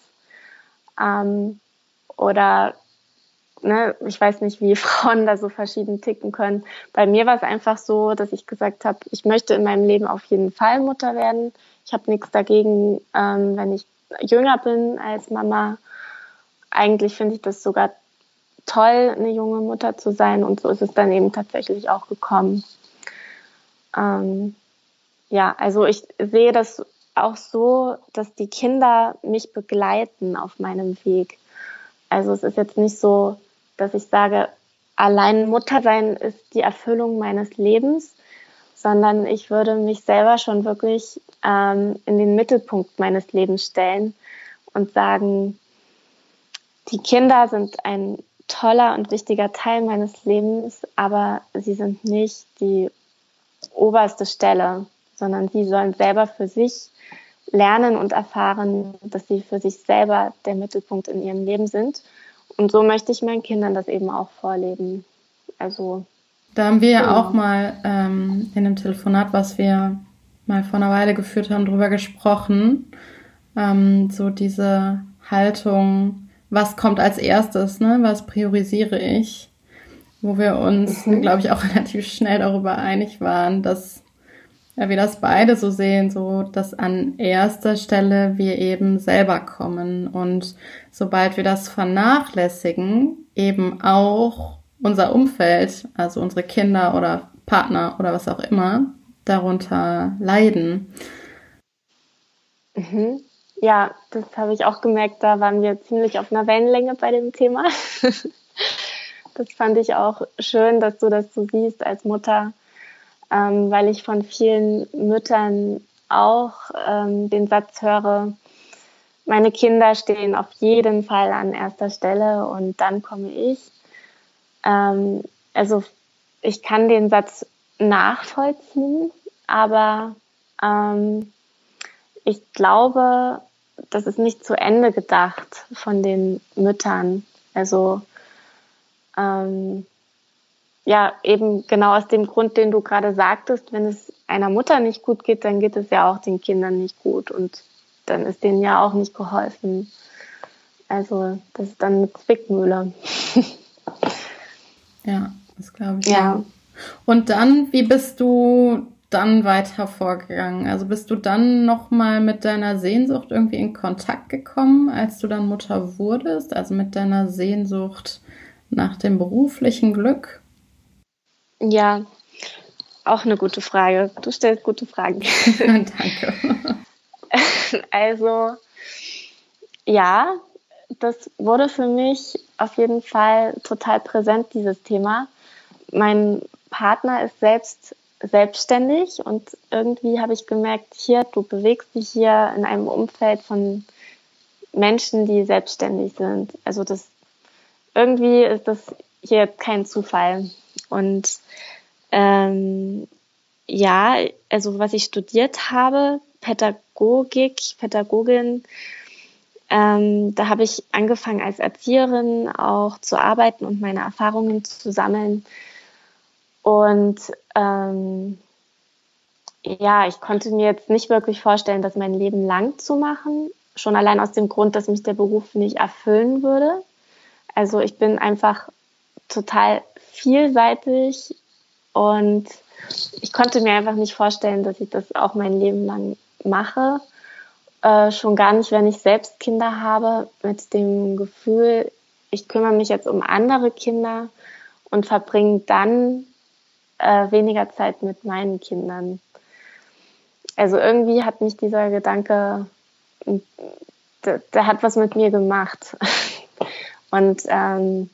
Ähm, 1.00 1.60
oder, 2.18 2.76
ne, 3.64 3.96
ich 4.06 4.20
weiß 4.20 4.42
nicht, 4.42 4.62
wie 4.62 4.76
Frauen 4.76 5.26
da 5.26 5.38
so 5.38 5.50
verschieden 5.50 6.02
ticken 6.02 6.32
können. 6.32 6.64
Bei 6.94 7.06
mir 7.06 7.26
war 7.26 7.36
es 7.36 7.44
einfach 7.44 7.78
so, 7.78 8.14
dass 8.14 8.32
ich 8.32 8.48
gesagt 8.48 8.86
habe, 8.86 9.00
ich 9.12 9.26
möchte 9.26 9.54
in 9.54 9.64
meinem 9.64 9.86
Leben 9.86 10.08
auf 10.08 10.24
jeden 10.26 10.52
Fall 10.52 10.80
Mutter 10.80 11.16
werden. 11.16 11.54
Ich 11.86 11.94
habe 11.94 12.10
nichts 12.10 12.32
dagegen, 12.32 13.02
ähm, 13.14 13.58
wenn 13.58 13.74
ich 13.74 13.86
jünger 14.22 14.58
bin 14.58 15.00
als 15.00 15.30
Mama. 15.30 15.78
Eigentlich 16.70 17.16
finde 17.16 17.36
ich 17.36 17.42
das 17.42 17.64
sogar 17.64 17.92
toll, 18.66 19.16
eine 19.18 19.30
junge 19.30 19.62
Mutter 19.62 19.98
zu 19.98 20.12
sein. 20.12 20.44
Und 20.44 20.62
so 20.62 20.70
ist 20.70 20.82
es 20.82 20.94
dann 20.94 21.12
eben 21.12 21.32
tatsächlich 21.32 21.90
auch 21.90 22.08
gekommen. 22.08 22.64
Ähm, 23.96 24.56
ja, 25.30 25.56
also 25.58 25.86
ich 25.86 26.04
sehe 26.20 26.52
das 26.52 26.86
auch 27.16 27.38
so, 27.38 27.96
dass 28.14 28.34
die 28.36 28.48
Kinder 28.48 29.16
mich 29.22 29.54
begleiten 29.54 30.36
auf 30.36 30.60
meinem 30.60 30.98
Weg. 31.04 31.38
Also 32.10 32.34
es 32.34 32.44
ist 32.44 32.58
jetzt 32.58 32.78
nicht 32.78 33.00
so, 33.00 33.40
dass 33.78 33.94
ich 33.94 34.08
sage, 34.08 34.50
allein 34.96 35.50
Mutter 35.50 35.82
sein 35.82 36.16
ist 36.16 36.54
die 36.54 36.62
Erfüllung 36.62 37.18
meines 37.18 37.58
Lebens, 37.58 38.14
sondern 38.76 39.26
ich 39.26 39.50
würde 39.50 39.76
mich 39.76 40.02
selber 40.04 40.38
schon 40.38 40.66
wirklich 40.66 41.20
ähm, 41.44 42.00
in 42.06 42.18
den 42.18 42.36
Mittelpunkt 42.36 43.00
meines 43.00 43.32
Lebens 43.32 43.66
stellen 43.66 44.16
und 44.74 44.94
sagen, 44.94 45.60
die 46.90 47.00
Kinder 47.00 47.48
sind 47.48 47.86
ein 47.86 48.18
toller 48.48 48.96
und 48.96 49.12
wichtiger 49.12 49.54
Teil 49.54 49.82
meines 49.82 50.26
Lebens, 50.26 50.82
aber 50.96 51.42
sie 51.54 51.74
sind 51.74 52.04
nicht 52.04 52.46
die 52.60 52.90
oberste 53.74 54.26
Stelle, 54.26 54.86
sondern 55.16 55.50
sie 55.50 55.66
sollen 55.66 55.94
selber 55.94 56.28
für 56.28 56.48
sich 56.48 56.90
lernen 57.52 57.98
und 57.98 58.12
erfahren, 58.12 58.96
dass 59.02 59.28
sie 59.28 59.42
für 59.42 59.60
sich 59.60 59.80
selber 59.80 60.34
der 60.46 60.56
Mittelpunkt 60.56 61.08
in 61.08 61.22
ihrem 61.22 61.46
Leben 61.46 61.68
sind. 61.68 62.02
Und 62.58 62.72
so 62.72 62.84
möchte 62.84 63.12
ich 63.12 63.22
meinen 63.22 63.44
Kindern 63.44 63.74
das 63.74 63.88
eben 63.88 64.10
auch 64.10 64.30
vorleben. 64.30 65.06
Also. 65.58 66.06
Da 66.56 66.66
haben 66.66 66.82
wir 66.82 66.90
ja 66.90 67.02
genau. 67.02 67.16
auch 67.18 67.34
mal 67.34 67.78
ähm, 67.84 68.52
in 68.56 68.66
einem 68.66 68.76
Telefonat, 68.76 69.32
was 69.32 69.58
wir 69.58 69.98
mal 70.46 70.64
vor 70.64 70.78
einer 70.78 70.90
Weile 70.90 71.14
geführt 71.14 71.50
haben, 71.50 71.66
drüber 71.66 71.90
gesprochen. 71.90 72.92
Ähm, 73.56 74.10
so 74.10 74.30
diese 74.30 75.02
Haltung, 75.30 76.30
was 76.50 76.76
kommt 76.76 77.00
als 77.00 77.18
erstes, 77.18 77.80
ne? 77.80 78.00
Was 78.02 78.26
priorisiere 78.26 79.00
ich? 79.00 79.50
Wo 80.22 80.38
wir 80.38 80.58
uns, 80.58 81.06
mhm. 81.06 81.22
glaube 81.22 81.40
ich, 81.40 81.52
auch 81.52 81.64
relativ 81.76 82.06
schnell 82.08 82.40
darüber 82.40 82.78
einig 82.78 83.22
waren, 83.22 83.64
dass 83.64 84.01
ja, 84.82 84.90
wir 84.90 84.98
das 84.98 85.22
beide 85.22 85.56
so 85.56 85.70
sehen, 85.70 86.10
so 86.10 86.42
dass 86.42 86.74
an 86.74 87.20
erster 87.20 87.78
Stelle 87.78 88.40
wir 88.40 88.58
eben 88.58 88.98
selber 88.98 89.40
kommen 89.40 90.08
und 90.08 90.56
sobald 90.90 91.38
wir 91.38 91.44
das 91.44 91.70
vernachlässigen, 91.70 93.28
eben 93.36 93.80
auch 93.84 94.58
unser 94.82 95.14
Umfeld, 95.14 95.88
also 95.94 96.20
unsere 96.20 96.42
Kinder 96.42 96.96
oder 96.96 97.30
Partner 97.46 97.98
oder 98.00 98.12
was 98.12 98.28
auch 98.28 98.40
immer, 98.40 98.88
darunter 99.24 100.14
leiden. 100.20 100.92
Mhm. 102.74 103.22
Ja, 103.62 103.92
das 104.10 104.36
habe 104.36 104.52
ich 104.52 104.66
auch 104.66 104.82
gemerkt. 104.82 105.22
Da 105.22 105.40
waren 105.40 105.62
wir 105.62 105.80
ziemlich 105.84 106.18
auf 106.18 106.32
einer 106.32 106.48
Wellenlänge 106.48 106.96
bei 106.96 107.12
dem 107.12 107.32
Thema. 107.34 107.66
das 109.36 109.54
fand 109.56 109.78
ich 109.78 109.94
auch 109.94 110.24
schön, 110.40 110.80
dass 110.80 110.98
du 110.98 111.10
das 111.10 111.32
so 111.36 111.46
siehst 111.52 111.86
als 111.86 112.04
Mutter, 112.04 112.54
ähm, 113.32 113.72
weil 113.72 113.88
ich 113.88 114.04
von 114.04 114.24
vielen 114.24 114.88
Müttern 114.94 115.82
auch 116.10 116.54
ähm, 116.88 117.30
den 117.30 117.48
Satz 117.48 117.82
höre, 117.82 118.34
meine 119.26 119.52
Kinder 119.52 119.96
stehen 119.96 120.36
auf 120.36 120.52
jeden 120.60 121.04
Fall 121.04 121.32
an 121.32 121.54
erster 121.54 121.90
Stelle 121.90 122.48
und 122.48 122.80
dann 122.82 123.02
komme 123.02 123.32
ich. 123.32 123.60
Ähm, 124.66 125.24
also 125.54 125.84
ich 126.42 126.62
kann 126.64 126.90
den 126.90 127.10
Satz 127.10 127.46
nachvollziehen, 127.80 129.12
aber 129.48 130.16
ähm, 130.62 131.32
ich 132.26 132.52
glaube, 132.54 133.42
das 133.90 134.06
ist 134.06 134.20
nicht 134.20 134.46
zu 134.46 134.58
Ende 134.58 134.92
gedacht 134.92 135.66
von 135.74 136.04
den 136.04 136.42
Müttern. 136.56 137.26
Also 137.54 138.02
ähm, 139.18 139.86
ja, 140.86 141.14
eben 141.24 141.66
genau 141.68 141.96
aus 141.96 142.08
dem 142.08 142.26
Grund, 142.26 142.58
den 142.58 142.72
du 142.72 142.82
gerade 142.82 143.14
sagtest, 143.14 143.72
wenn 143.72 143.86
es 143.86 144.12
einer 144.28 144.50
Mutter 144.50 144.80
nicht 144.80 145.04
gut 145.04 145.24
geht, 145.24 145.46
dann 145.46 145.60
geht 145.60 145.76
es 145.76 145.90
ja 145.90 146.10
auch 146.10 146.20
den 146.20 146.42
Kindern 146.42 146.80
nicht 146.80 147.02
gut 147.04 147.30
und 147.32 147.64
dann 148.06 148.26
ist 148.26 148.44
denen 148.44 148.62
ja 148.62 148.84
auch 148.84 148.94
nicht 148.94 149.14
geholfen. 149.14 149.92
Also 150.88 151.40
das 151.54 151.68
ist 151.68 151.82
dann 151.82 151.96
eine 151.96 152.14
Zwickmühle. 152.14 152.92
ja, 155.06 155.32
das 155.58 155.74
glaube 155.74 156.00
ich. 156.00 156.08
Ja. 156.08 156.36
Auch. 156.36 156.44
Und 157.06 157.30
dann, 157.30 157.72
wie 157.72 157.84
bist 157.84 158.20
du 158.20 158.88
dann 159.10 159.44
weiter 159.44 159.88
vorgegangen? 159.88 160.68
Also 160.68 160.86
bist 160.86 161.12
du 161.12 161.16
dann 161.16 161.66
nochmal 161.66 162.22
mit 162.22 162.44
deiner 162.44 162.80
Sehnsucht 162.80 163.28
irgendwie 163.30 163.58
in 163.58 163.74
Kontakt 163.74 164.30
gekommen, 164.30 164.90
als 164.90 165.20
du 165.20 165.28
dann 165.28 165.48
Mutter 165.48 166.00
wurdest? 166.00 166.56
Also 166.56 166.74
mit 166.74 166.96
deiner 166.96 167.28
Sehnsucht 167.30 168.22
nach 168.70 168.98
dem 168.98 169.18
beruflichen 169.18 169.94
Glück? 169.94 170.41
Ja, 171.62 172.06
auch 173.06 173.26
eine 173.26 173.38
gute 173.38 173.62
Frage. 173.62 174.12
Du 174.22 174.32
stellst 174.32 174.64
gute 174.64 174.86
Fragen. 174.86 175.22
Danke. 175.60 176.78
Also, 177.90 178.56
ja, 179.86 180.34
das 181.00 181.30
wurde 181.38 181.70
für 181.70 181.88
mich 181.88 182.38
auf 182.58 182.78
jeden 182.78 183.02
Fall 183.02 183.56
total 183.64 184.00
präsent, 184.00 184.48
dieses 184.54 184.82
Thema. 184.84 185.28
Mein 185.92 186.42
Partner 186.70 187.24
ist 187.24 187.40
selbst 187.40 187.96
selbstständig 188.22 189.20
und 189.26 189.58
irgendwie 189.72 190.20
habe 190.20 190.34
ich 190.34 190.46
gemerkt, 190.46 190.94
hier, 190.96 191.24
du 191.32 191.42
bewegst 191.44 191.96
dich 191.96 192.10
hier 192.10 192.54
in 192.56 192.66
einem 192.66 192.88
Umfeld 192.88 193.42
von 193.42 193.86
Menschen, 194.74 195.26
die 195.26 195.44
selbstständig 195.44 196.14
sind. 196.18 196.52
Also 196.66 196.84
das 196.84 197.08
irgendwie 197.96 198.44
ist 198.44 198.68
das 198.68 198.96
hier 199.24 199.48
kein 199.48 199.86
Zufall. 199.86 200.50
Und 200.92 201.40
ähm, 202.12 203.08
ja, 203.68 204.18
also 204.50 204.80
was 204.80 204.94
ich 204.94 205.06
studiert 205.06 205.72
habe, 205.72 206.20
Pädagogik, 206.42 207.62
Pädagogin, 207.80 208.64
ähm, 209.70 210.36
da 210.36 210.50
habe 210.50 210.64
ich 210.64 210.84
angefangen 210.92 211.42
als 211.42 211.60
Erzieherin 211.60 212.50
auch 212.50 212.98
zu 213.00 213.18
arbeiten 213.18 213.66
und 213.66 213.80
meine 213.80 214.02
Erfahrungen 214.02 214.66
zu 214.66 214.92
sammeln. 214.92 215.46
Und 216.62 217.32
ähm, 217.56 218.38
ja, 219.64 220.08
ich 220.08 220.20
konnte 220.20 220.52
mir 220.52 220.66
jetzt 220.66 220.90
nicht 220.90 221.10
wirklich 221.10 221.42
vorstellen, 221.42 221.82
das 221.82 221.96
mein 221.96 222.14
Leben 222.14 222.46
lang 222.46 222.78
zu 222.80 222.96
machen. 222.96 223.50
Schon 223.78 223.96
allein 223.96 224.20
aus 224.20 224.34
dem 224.34 224.50
Grund, 224.50 224.76
dass 224.76 224.90
mich 224.90 225.04
der 225.04 225.14
Beruf 225.14 225.56
nicht 225.56 225.78
erfüllen 225.78 226.44
würde. 226.44 226.84
Also 227.56 227.80
ich 227.80 227.98
bin 227.98 228.20
einfach 228.20 228.68
total 229.30 229.82
vielseitig 230.12 231.36
und 231.94 232.48
ich 233.22 233.32
konnte 233.34 233.62
mir 233.62 233.74
einfach 233.74 233.96
nicht 233.96 234.14
vorstellen, 234.14 234.64
dass 234.64 234.80
ich 234.80 234.90
das 234.90 235.14
auch 235.16 235.34
mein 235.34 235.60
Leben 235.60 235.86
lang 235.86 236.18
mache. 236.44 237.00
Äh, 237.82 238.12
schon 238.12 238.36
gar 238.36 238.54
nicht, 238.54 238.72
wenn 238.72 238.88
ich 238.88 238.98
selbst 238.98 239.40
Kinder 239.40 239.82
habe, 239.82 240.30
mit 240.44 240.74
dem 240.74 241.18
Gefühl, 241.18 241.92
ich 242.30 242.48
kümmere 242.48 242.74
mich 242.74 242.90
jetzt 242.90 243.08
um 243.08 243.22
andere 243.22 243.72
Kinder 243.72 244.30
und 244.90 245.06
verbringe 245.06 245.60
dann 245.60 246.26
äh, 246.98 247.32
weniger 247.32 247.70
Zeit 247.70 248.04
mit 248.04 248.24
meinen 248.24 248.60
Kindern. 248.60 249.20
Also 250.56 250.78
irgendwie 250.78 251.24
hat 251.24 251.42
mich 251.42 251.58
dieser 251.58 251.90
Gedanke, 251.90 252.68
der, 254.26 254.40
der 254.54 254.68
hat 254.68 254.84
was 254.84 254.96
mit 254.96 255.16
mir 255.16 255.32
gemacht. 255.32 255.98
Und 257.12 257.44
ähm, 257.48 258.10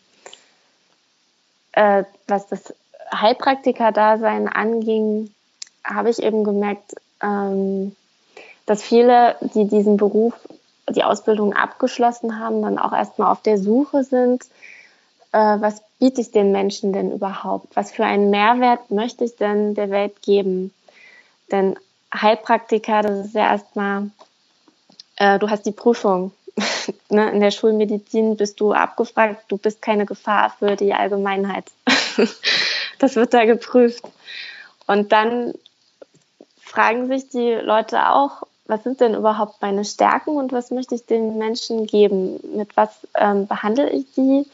äh, 1.78 2.06
was 2.28 2.48
das 2.48 2.74
Heilpraktiker-Dasein 3.14 4.48
anging, 4.48 5.32
habe 5.84 6.10
ich 6.10 6.22
eben 6.24 6.44
gemerkt, 6.44 6.96
ähm, 7.22 7.96
dass 8.66 8.82
viele, 8.82 9.36
die 9.54 9.68
diesen 9.68 9.96
Beruf, 9.98 10.34
die 10.90 11.04
Ausbildung 11.04 11.54
abgeschlossen 11.54 12.40
haben, 12.40 12.64
dann 12.64 12.80
auch 12.80 12.94
erstmal 12.94 13.32
auf 13.32 13.44
der 13.44 13.60
Suche 13.60 14.04
sind, 14.04 14.44
äh, 15.34 15.38
was 15.38 15.84
biete 16.00 16.22
ich 16.22 16.32
den 16.32 16.52
Menschen 16.52 16.94
denn 16.94 17.12
überhaupt? 17.12 17.76
Was 17.76 17.92
für 17.92 18.06
einen 18.06 18.32
Mehrwert 18.32 18.90
möchte 18.90 19.24
ich 19.24 19.36
denn 19.36 19.76
der 19.76 19.92
Welt 19.92 20.22
geben? 20.24 20.74
Denn 21.52 21.78
Heilpraktiker, 22.14 23.04
das 23.04 23.28
ist 23.28 23.36
ja 23.36 23.52
erstmal, 23.52 24.10
äh, 25.18 25.38
du 25.38 25.50
hast 25.50 25.66
die 25.68 25.72
Prüfung. 25.72 26.32
ne? 27.10 27.32
In 27.32 27.40
der 27.40 27.52
Schulmedizin 27.52 28.38
bist 28.38 28.60
du 28.60 28.74
abgefragt, 28.74 29.46
du 29.48 29.58
bist 29.58 29.82
keine 29.82 30.06
Gefahr 30.06 30.54
für 30.58 30.76
die 30.76 30.94
Allgemeinheit. 30.94 31.66
das 33.00 33.16
wird 33.16 33.34
da 33.34 33.46
geprüft. 33.46 34.04
Und 34.88 35.12
dann 35.12 35.54
fragen 36.60 37.08
sich 37.08 37.30
die 37.30 37.54
Leute 37.54 38.10
auch, 38.10 38.44
was 38.66 38.84
sind 38.84 39.00
denn 39.00 39.16
überhaupt 39.16 39.62
meine 39.62 39.86
Stärken 39.86 40.32
und 40.32 40.52
was 40.52 40.72
möchte 40.72 40.96
ich 40.96 41.06
den 41.06 41.38
Menschen 41.38 41.88
geben? 41.88 42.40
Mit 42.56 42.76
was 42.76 42.90
ähm, 43.16 43.48
behandle 43.48 43.90
ich 43.90 44.06
die? 44.16 44.46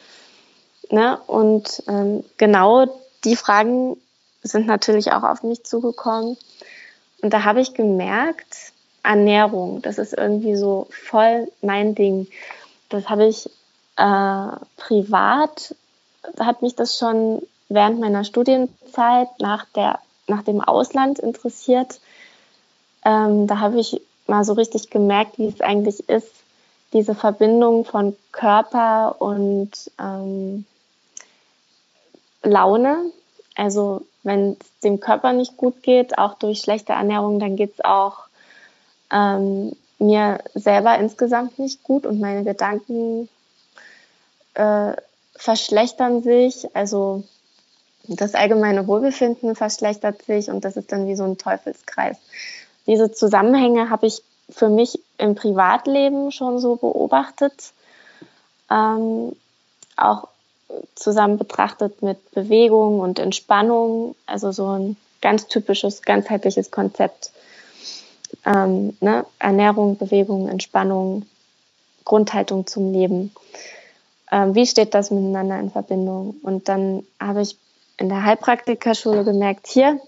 Ne? 0.90 1.20
Und 1.26 1.84
ähm, 1.88 2.24
genau 2.38 2.86
die 3.24 3.36
Fragen 3.36 3.98
sind 4.44 4.68
natürlich 4.68 5.12
auch 5.12 5.24
auf 5.24 5.42
mich 5.44 5.64
zugekommen. 5.64 6.38
Und 7.22 7.34
da 7.34 7.44
habe 7.44 7.62
ich 7.62 7.74
gemerkt, 7.74 8.73
Ernährung, 9.04 9.82
das 9.82 9.98
ist 9.98 10.14
irgendwie 10.14 10.56
so 10.56 10.88
voll 10.90 11.52
mein 11.62 11.94
Ding. 11.94 12.28
Das 12.90 13.10
habe 13.10 13.26
ich 13.26 13.50
äh, 13.98 14.48
privat, 14.78 15.76
hat 16.40 16.62
mich 16.62 16.76
das 16.76 16.98
schon 16.98 17.42
während 17.70 18.00
meiner 18.00 18.24
Studienzeit 18.24 19.28
nach, 19.40 19.66
der, 19.76 20.00
nach 20.28 20.44
dem 20.44 20.62
Ausland 20.62 21.20
interessiert. 21.20 22.00
Ähm, 23.04 23.48
da 23.48 23.60
habe 23.60 23.80
ich 23.80 24.02
mal 24.28 24.44
so 24.46 24.54
richtig 24.54 24.90
gemerkt, 24.90 25.38
wie 25.38 25.48
es 25.48 25.60
eigentlich 25.60 26.08
ist, 26.08 26.32
diese 26.94 27.16
Verbindung 27.16 27.86
von 27.86 28.16
Körper 28.32 29.16
und 29.20 29.72
ähm, 30.00 30.66
Laune. 32.44 33.12
Also 33.56 34.06
wenn 34.24 34.58
es 34.60 34.80
dem 34.84 35.00
Körper 35.00 35.34
nicht 35.34 35.58
gut 35.58 35.84
geht, 35.84 36.18
auch 36.18 36.36
durch 36.36 36.60
schlechte 36.60 36.94
Ernährung, 36.94 37.40
dann 37.40 37.56
geht 37.56 37.74
es 37.74 37.84
auch 37.84 38.23
ähm, 39.12 39.74
mir 40.00 40.40
selber 40.54 40.98
insgesamt 40.98 41.60
nicht 41.60 41.84
gut 41.84 42.06
und 42.06 42.20
meine 42.20 42.44
Gedanken 42.44 43.30
äh, 44.54 44.94
verschlechtern 45.36 46.24
sich. 46.24 46.76
Also 46.76 47.24
das 48.08 48.36
allgemeine 48.36 48.88
Wohlbefinden 48.88 49.56
verschlechtert 49.56 50.24
sich 50.24 50.50
und 50.50 50.66
das 50.66 50.78
ist 50.78 50.92
dann 50.92 51.08
wie 51.08 51.16
so 51.16 51.24
ein 51.24 51.38
Teufelskreis. 51.38 52.18
Diese 52.86 53.12
Zusammenhänge 53.12 53.90
habe 53.90 54.08
ich 54.08 54.22
für 54.50 54.70
mich 54.70 55.00
im 55.18 55.36
Privatleben 55.36 56.32
schon 56.32 56.60
so 56.60 56.76
beobachtet, 56.76 57.72
ähm, 58.70 59.36
auch 59.96 60.28
zusammen 60.96 61.38
betrachtet 61.38 62.02
mit 62.02 62.32
Bewegung 62.32 63.00
und 63.00 63.20
Entspannung, 63.20 64.16
also 64.26 64.52
so 64.52 64.68
ein 64.68 64.98
ganz 65.22 65.48
typisches, 65.48 66.02
ganzheitliches 66.02 66.72
Konzept. 66.72 67.32
Ähm, 68.46 68.96
ne? 69.00 69.26
Ernährung, 69.40 69.98
Bewegung, 69.98 70.50
Entspannung, 70.50 71.26
Grundhaltung 72.06 72.68
zum 72.68 72.92
Leben. 72.92 73.34
Ähm, 74.32 74.56
wie 74.56 74.66
steht 74.66 74.94
das 74.94 75.12
miteinander 75.12 75.60
in 75.60 75.72
Verbindung? 75.72 76.36
Und 76.44 76.68
dann 76.68 77.04
habe 77.20 77.42
ich 77.42 77.58
in 77.98 78.10
der 78.10 78.24
Heilpraktikerschule 78.24 79.24
gemerkt, 79.24 79.68
hier, 79.68 80.00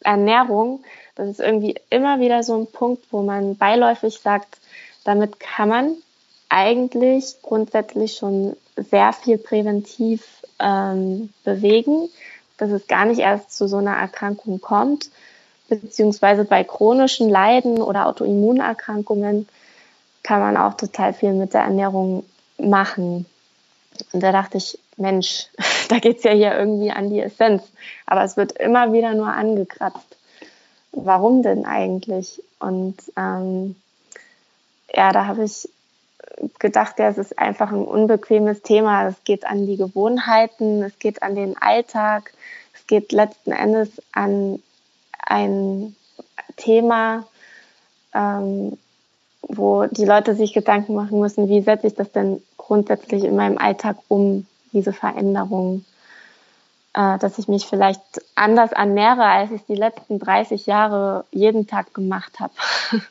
Ernährung, 0.00 0.84
das 1.14 1.28
ist 1.28 1.40
irgendwie 1.40 1.74
immer 1.90 2.20
wieder 2.20 2.42
so 2.42 2.56
ein 2.56 2.66
Punkt, 2.66 3.06
wo 3.10 3.22
man 3.22 3.56
beiläufig 3.56 4.20
sagt, 4.20 4.58
damit 5.04 5.40
kann 5.40 5.68
man 5.68 5.96
eigentlich 6.48 7.36
grundsätzlich 7.42 8.16
schon 8.16 8.56
sehr 8.76 9.12
viel 9.12 9.38
präventiv 9.38 10.42
ähm, 10.60 11.30
bewegen, 11.44 12.08
dass 12.58 12.70
es 12.70 12.86
gar 12.86 13.06
nicht 13.06 13.20
erst 13.20 13.56
zu 13.56 13.66
so 13.66 13.78
einer 13.78 13.96
Erkrankung 13.96 14.60
kommt, 14.60 15.10
beziehungsweise 15.68 16.44
bei 16.44 16.64
chronischen 16.64 17.28
Leiden 17.28 17.82
oder 17.82 18.06
Autoimmunerkrankungen 18.06 19.48
kann 20.22 20.40
man 20.40 20.56
auch 20.56 20.74
total 20.74 21.12
viel 21.12 21.32
mit 21.32 21.54
der 21.54 21.62
Ernährung 21.62 22.24
machen. 22.58 23.26
Und 24.12 24.22
da 24.22 24.32
dachte 24.32 24.58
ich, 24.58 24.78
Mensch, 24.96 25.46
da 25.88 25.98
geht's 25.98 26.24
ja 26.24 26.32
hier 26.32 26.56
irgendwie 26.56 26.90
an 26.90 27.10
die 27.10 27.20
Essenz. 27.20 27.62
Aber 28.06 28.24
es 28.24 28.36
wird 28.36 28.52
immer 28.52 28.92
wieder 28.92 29.14
nur 29.14 29.28
angekratzt. 29.28 30.16
Warum 30.92 31.42
denn 31.42 31.64
eigentlich? 31.64 32.42
Und 32.58 32.96
ähm, 33.16 33.76
ja, 34.92 35.12
da 35.12 35.26
habe 35.26 35.44
ich 35.44 35.68
gedacht, 36.58 36.98
ja, 36.98 37.08
es 37.08 37.18
ist 37.18 37.38
einfach 37.38 37.70
ein 37.70 37.84
unbequemes 37.84 38.62
Thema. 38.62 39.08
Es 39.08 39.22
geht 39.24 39.46
an 39.46 39.66
die 39.66 39.76
Gewohnheiten, 39.76 40.82
es 40.82 40.98
geht 40.98 41.22
an 41.22 41.34
den 41.34 41.56
Alltag, 41.60 42.32
es 42.74 42.86
geht 42.86 43.12
letzten 43.12 43.52
Endes 43.52 43.90
an 44.12 44.62
ein 45.24 45.94
Thema, 46.56 47.26
ähm, 48.14 48.78
wo 49.42 49.86
die 49.86 50.04
Leute 50.04 50.34
sich 50.34 50.52
Gedanken 50.52 50.94
machen 50.94 51.20
müssen, 51.20 51.48
wie 51.48 51.60
setze 51.60 51.86
ich 51.86 51.94
das 51.94 52.10
denn 52.12 52.42
grundsätzlich 52.56 53.24
in 53.24 53.36
meinem 53.36 53.58
Alltag 53.58 53.96
um, 54.08 54.46
diese 54.72 54.92
Veränderung, 54.92 55.84
äh, 56.94 57.18
dass 57.18 57.38
ich 57.38 57.48
mich 57.48 57.66
vielleicht 57.66 58.02
anders 58.34 58.72
ernähre, 58.72 59.24
als 59.24 59.50
ich 59.50 59.60
es 59.60 59.66
die 59.66 59.76
letzten 59.76 60.18
30 60.18 60.66
Jahre 60.66 61.24
jeden 61.30 61.66
Tag 61.66 61.94
gemacht 61.94 62.40
habe. 62.40 62.52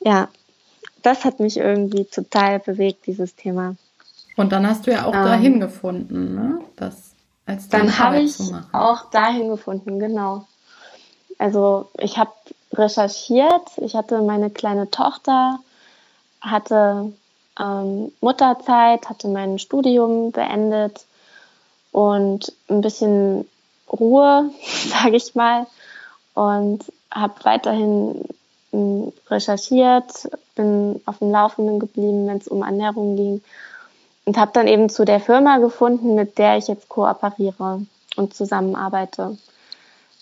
ja, 0.00 0.28
das 1.02 1.24
hat 1.24 1.40
mich 1.40 1.56
irgendwie 1.56 2.04
total 2.04 2.58
bewegt, 2.58 3.06
dieses 3.06 3.34
Thema. 3.34 3.76
Und 4.36 4.52
dann 4.52 4.66
hast 4.66 4.86
du 4.86 4.90
ja 4.90 5.04
auch 5.04 5.14
ähm, 5.14 5.24
dahin 5.24 5.60
gefunden, 5.60 6.34
ne? 6.34 6.60
Das 6.76 7.10
als 7.46 7.68
dann 7.68 7.98
habe 7.98 8.20
ich 8.20 8.38
auch 8.72 9.10
dahin 9.10 9.48
gefunden, 9.48 9.98
genau. 9.98 10.46
Also 11.40 11.88
ich 11.98 12.18
habe 12.18 12.32
recherchiert, 12.74 13.62
ich 13.78 13.94
hatte 13.94 14.20
meine 14.20 14.50
kleine 14.50 14.90
Tochter, 14.90 15.58
hatte 16.42 17.14
ähm, 17.58 18.12
Mutterzeit, 18.20 19.08
hatte 19.08 19.26
mein 19.28 19.58
Studium 19.58 20.32
beendet 20.32 21.06
und 21.92 22.52
ein 22.68 22.82
bisschen 22.82 23.48
Ruhe, 23.90 24.50
sage 24.86 25.16
ich 25.16 25.34
mal, 25.34 25.66
und 26.34 26.84
habe 27.10 27.34
weiterhin 27.44 28.22
recherchiert, 29.30 30.30
bin 30.56 31.00
auf 31.06 31.20
dem 31.20 31.30
Laufenden 31.30 31.80
geblieben, 31.80 32.26
wenn 32.26 32.36
es 32.36 32.48
um 32.48 32.62
Ernährung 32.62 33.16
ging 33.16 33.42
und 34.26 34.36
habe 34.36 34.52
dann 34.52 34.68
eben 34.68 34.90
zu 34.90 35.06
der 35.06 35.20
Firma 35.20 35.56
gefunden, 35.56 36.16
mit 36.16 36.36
der 36.36 36.58
ich 36.58 36.68
jetzt 36.68 36.90
kooperiere 36.90 37.80
und 38.16 38.34
zusammenarbeite, 38.34 39.38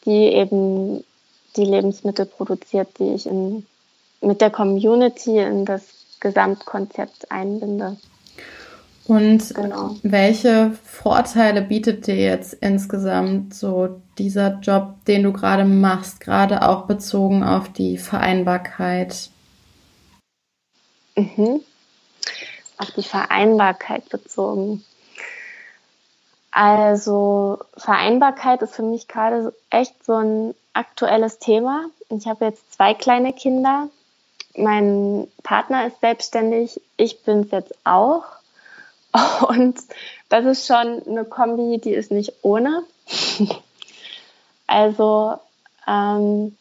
die 0.05 0.29
eben 0.33 1.03
die 1.59 1.65
Lebensmittel 1.65 2.25
produziert, 2.25 2.99
die 2.99 3.15
ich 3.15 3.27
in, 3.27 3.67
mit 4.21 4.41
der 4.41 4.51
Community 4.51 5.39
in 5.39 5.65
das 5.65 5.83
Gesamtkonzept 6.21 7.31
einbinde. 7.31 7.97
Und 9.07 9.55
genau. 9.55 9.97
welche 10.03 10.73
Vorteile 10.85 11.63
bietet 11.63 12.07
dir 12.07 12.17
jetzt 12.17 12.53
insgesamt 12.53 13.55
so 13.55 14.03
dieser 14.19 14.59
Job, 14.61 14.97
den 15.07 15.23
du 15.23 15.33
gerade 15.33 15.65
machst, 15.65 16.21
gerade 16.21 16.69
auch 16.69 16.85
bezogen 16.85 17.43
auf 17.43 17.73
die 17.73 17.97
Vereinbarkeit? 17.97 19.31
Mhm. 21.17 21.61
Auf 22.77 22.91
die 22.91 23.03
Vereinbarkeit 23.03 24.09
bezogen. 24.11 24.85
Also 26.51 27.59
Vereinbarkeit 27.77 28.63
ist 28.63 28.75
für 28.75 28.83
mich 28.83 29.07
gerade 29.09 29.55
echt 29.71 30.05
so 30.05 30.15
ein 30.15 30.55
aktuelles 30.73 31.39
Thema. 31.39 31.85
Ich 32.09 32.27
habe 32.27 32.47
jetzt 32.47 32.73
zwei 32.73 32.95
kleine 32.95 33.33
Kinder. 33.33 33.89
Mein 34.57 35.29
Partner 35.43 35.87
ist 35.87 36.01
selbstständig, 36.01 36.81
ich 36.97 37.23
bin 37.23 37.41
es 37.41 37.51
jetzt 37.51 37.75
auch. 37.85 38.25
Und 39.49 39.79
das 40.29 40.45
ist 40.45 40.67
schon 40.67 41.03
eine 41.07 41.25
Kombi, 41.25 41.79
die 41.79 41.93
ist 41.93 42.11
nicht 42.11 42.33
ohne. 42.43 42.83
also 44.67 45.39
ähm, 45.87 46.57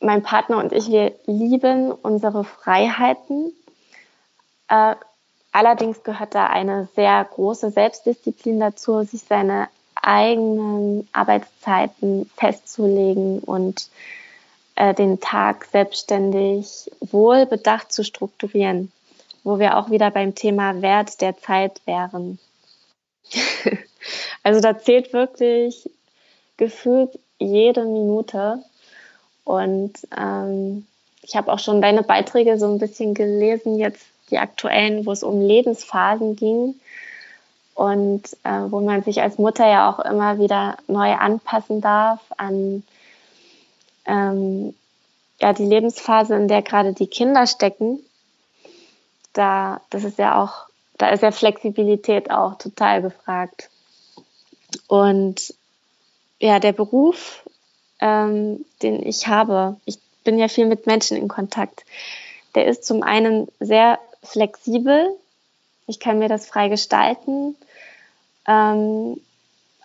mein 0.00 0.22
Partner 0.22 0.58
und 0.58 0.72
ich, 0.72 0.88
wir 0.88 1.14
lieben 1.26 1.92
unsere 1.92 2.44
Freiheiten. 2.44 3.52
Äh, 4.68 4.96
allerdings 5.52 6.02
gehört 6.02 6.34
da 6.34 6.46
eine 6.46 6.88
sehr 6.96 7.24
große 7.24 7.70
Selbstdisziplin 7.70 8.60
dazu, 8.60 9.02
sich 9.04 9.22
seine 9.22 9.68
eigenen 9.94 11.08
Arbeitszeiten 11.12 12.28
festzulegen 12.36 13.38
und 13.38 13.88
äh, 14.74 14.94
den 14.94 15.20
Tag 15.20 15.66
selbstständig 15.66 16.90
wohlbedacht 17.00 17.92
zu 17.92 18.02
strukturieren 18.02 18.90
wo 19.44 19.58
wir 19.58 19.76
auch 19.76 19.90
wieder 19.90 20.10
beim 20.10 20.34
Thema 20.34 20.82
Wert 20.82 21.20
der 21.20 21.36
Zeit 21.36 21.80
wären. 21.84 22.38
also 24.42 24.60
da 24.60 24.78
zählt 24.78 25.12
wirklich 25.12 25.90
gefühlt 26.56 27.18
jede 27.38 27.84
Minute. 27.84 28.62
Und 29.44 29.94
ähm, 30.16 30.86
ich 31.22 31.36
habe 31.36 31.52
auch 31.52 31.58
schon 31.58 31.82
deine 31.82 32.02
Beiträge 32.02 32.58
so 32.58 32.66
ein 32.66 32.78
bisschen 32.78 33.14
gelesen, 33.14 33.78
jetzt 33.78 34.06
die 34.32 34.38
aktuellen, 34.38 35.06
wo 35.06 35.12
es 35.12 35.22
um 35.22 35.40
Lebensphasen 35.40 36.34
ging 36.34 36.74
und 37.74 38.24
äh, 38.42 38.70
wo 38.70 38.80
man 38.80 39.02
sich 39.02 39.22
als 39.22 39.38
Mutter 39.38 39.68
ja 39.68 39.90
auch 39.90 40.00
immer 40.00 40.38
wieder 40.38 40.76
neu 40.88 41.12
anpassen 41.12 41.80
darf 41.80 42.20
an 42.36 42.82
ähm, 44.06 44.74
ja, 45.40 45.52
die 45.52 45.64
Lebensphase, 45.64 46.34
in 46.34 46.48
der 46.48 46.62
gerade 46.62 46.92
die 46.92 47.06
Kinder 47.06 47.46
stecken 47.46 48.00
da, 49.32 49.80
das 49.90 50.04
ist 50.04 50.18
ja 50.18 50.42
auch, 50.42 50.66
da 50.98 51.08
ist 51.08 51.22
ja 51.22 51.30
Flexibilität 51.30 52.30
auch 52.30 52.56
total 52.58 53.02
gefragt. 53.02 53.70
Und 54.88 55.54
ja, 56.38 56.58
der 56.58 56.72
Beruf, 56.72 57.48
ähm, 58.00 58.64
den 58.82 59.04
ich 59.06 59.26
habe, 59.28 59.76
ich 59.84 59.98
bin 60.24 60.38
ja 60.38 60.48
viel 60.48 60.66
mit 60.66 60.86
Menschen 60.86 61.16
in 61.16 61.28
Kontakt, 61.28 61.84
der 62.54 62.66
ist 62.66 62.84
zum 62.84 63.02
einen 63.02 63.48
sehr 63.60 63.98
flexibel. 64.22 65.16
Ich 65.86 66.00
kann 66.00 66.18
mir 66.18 66.28
das 66.28 66.46
frei 66.46 66.68
gestalten. 66.68 67.56
Ähm, 68.46 69.20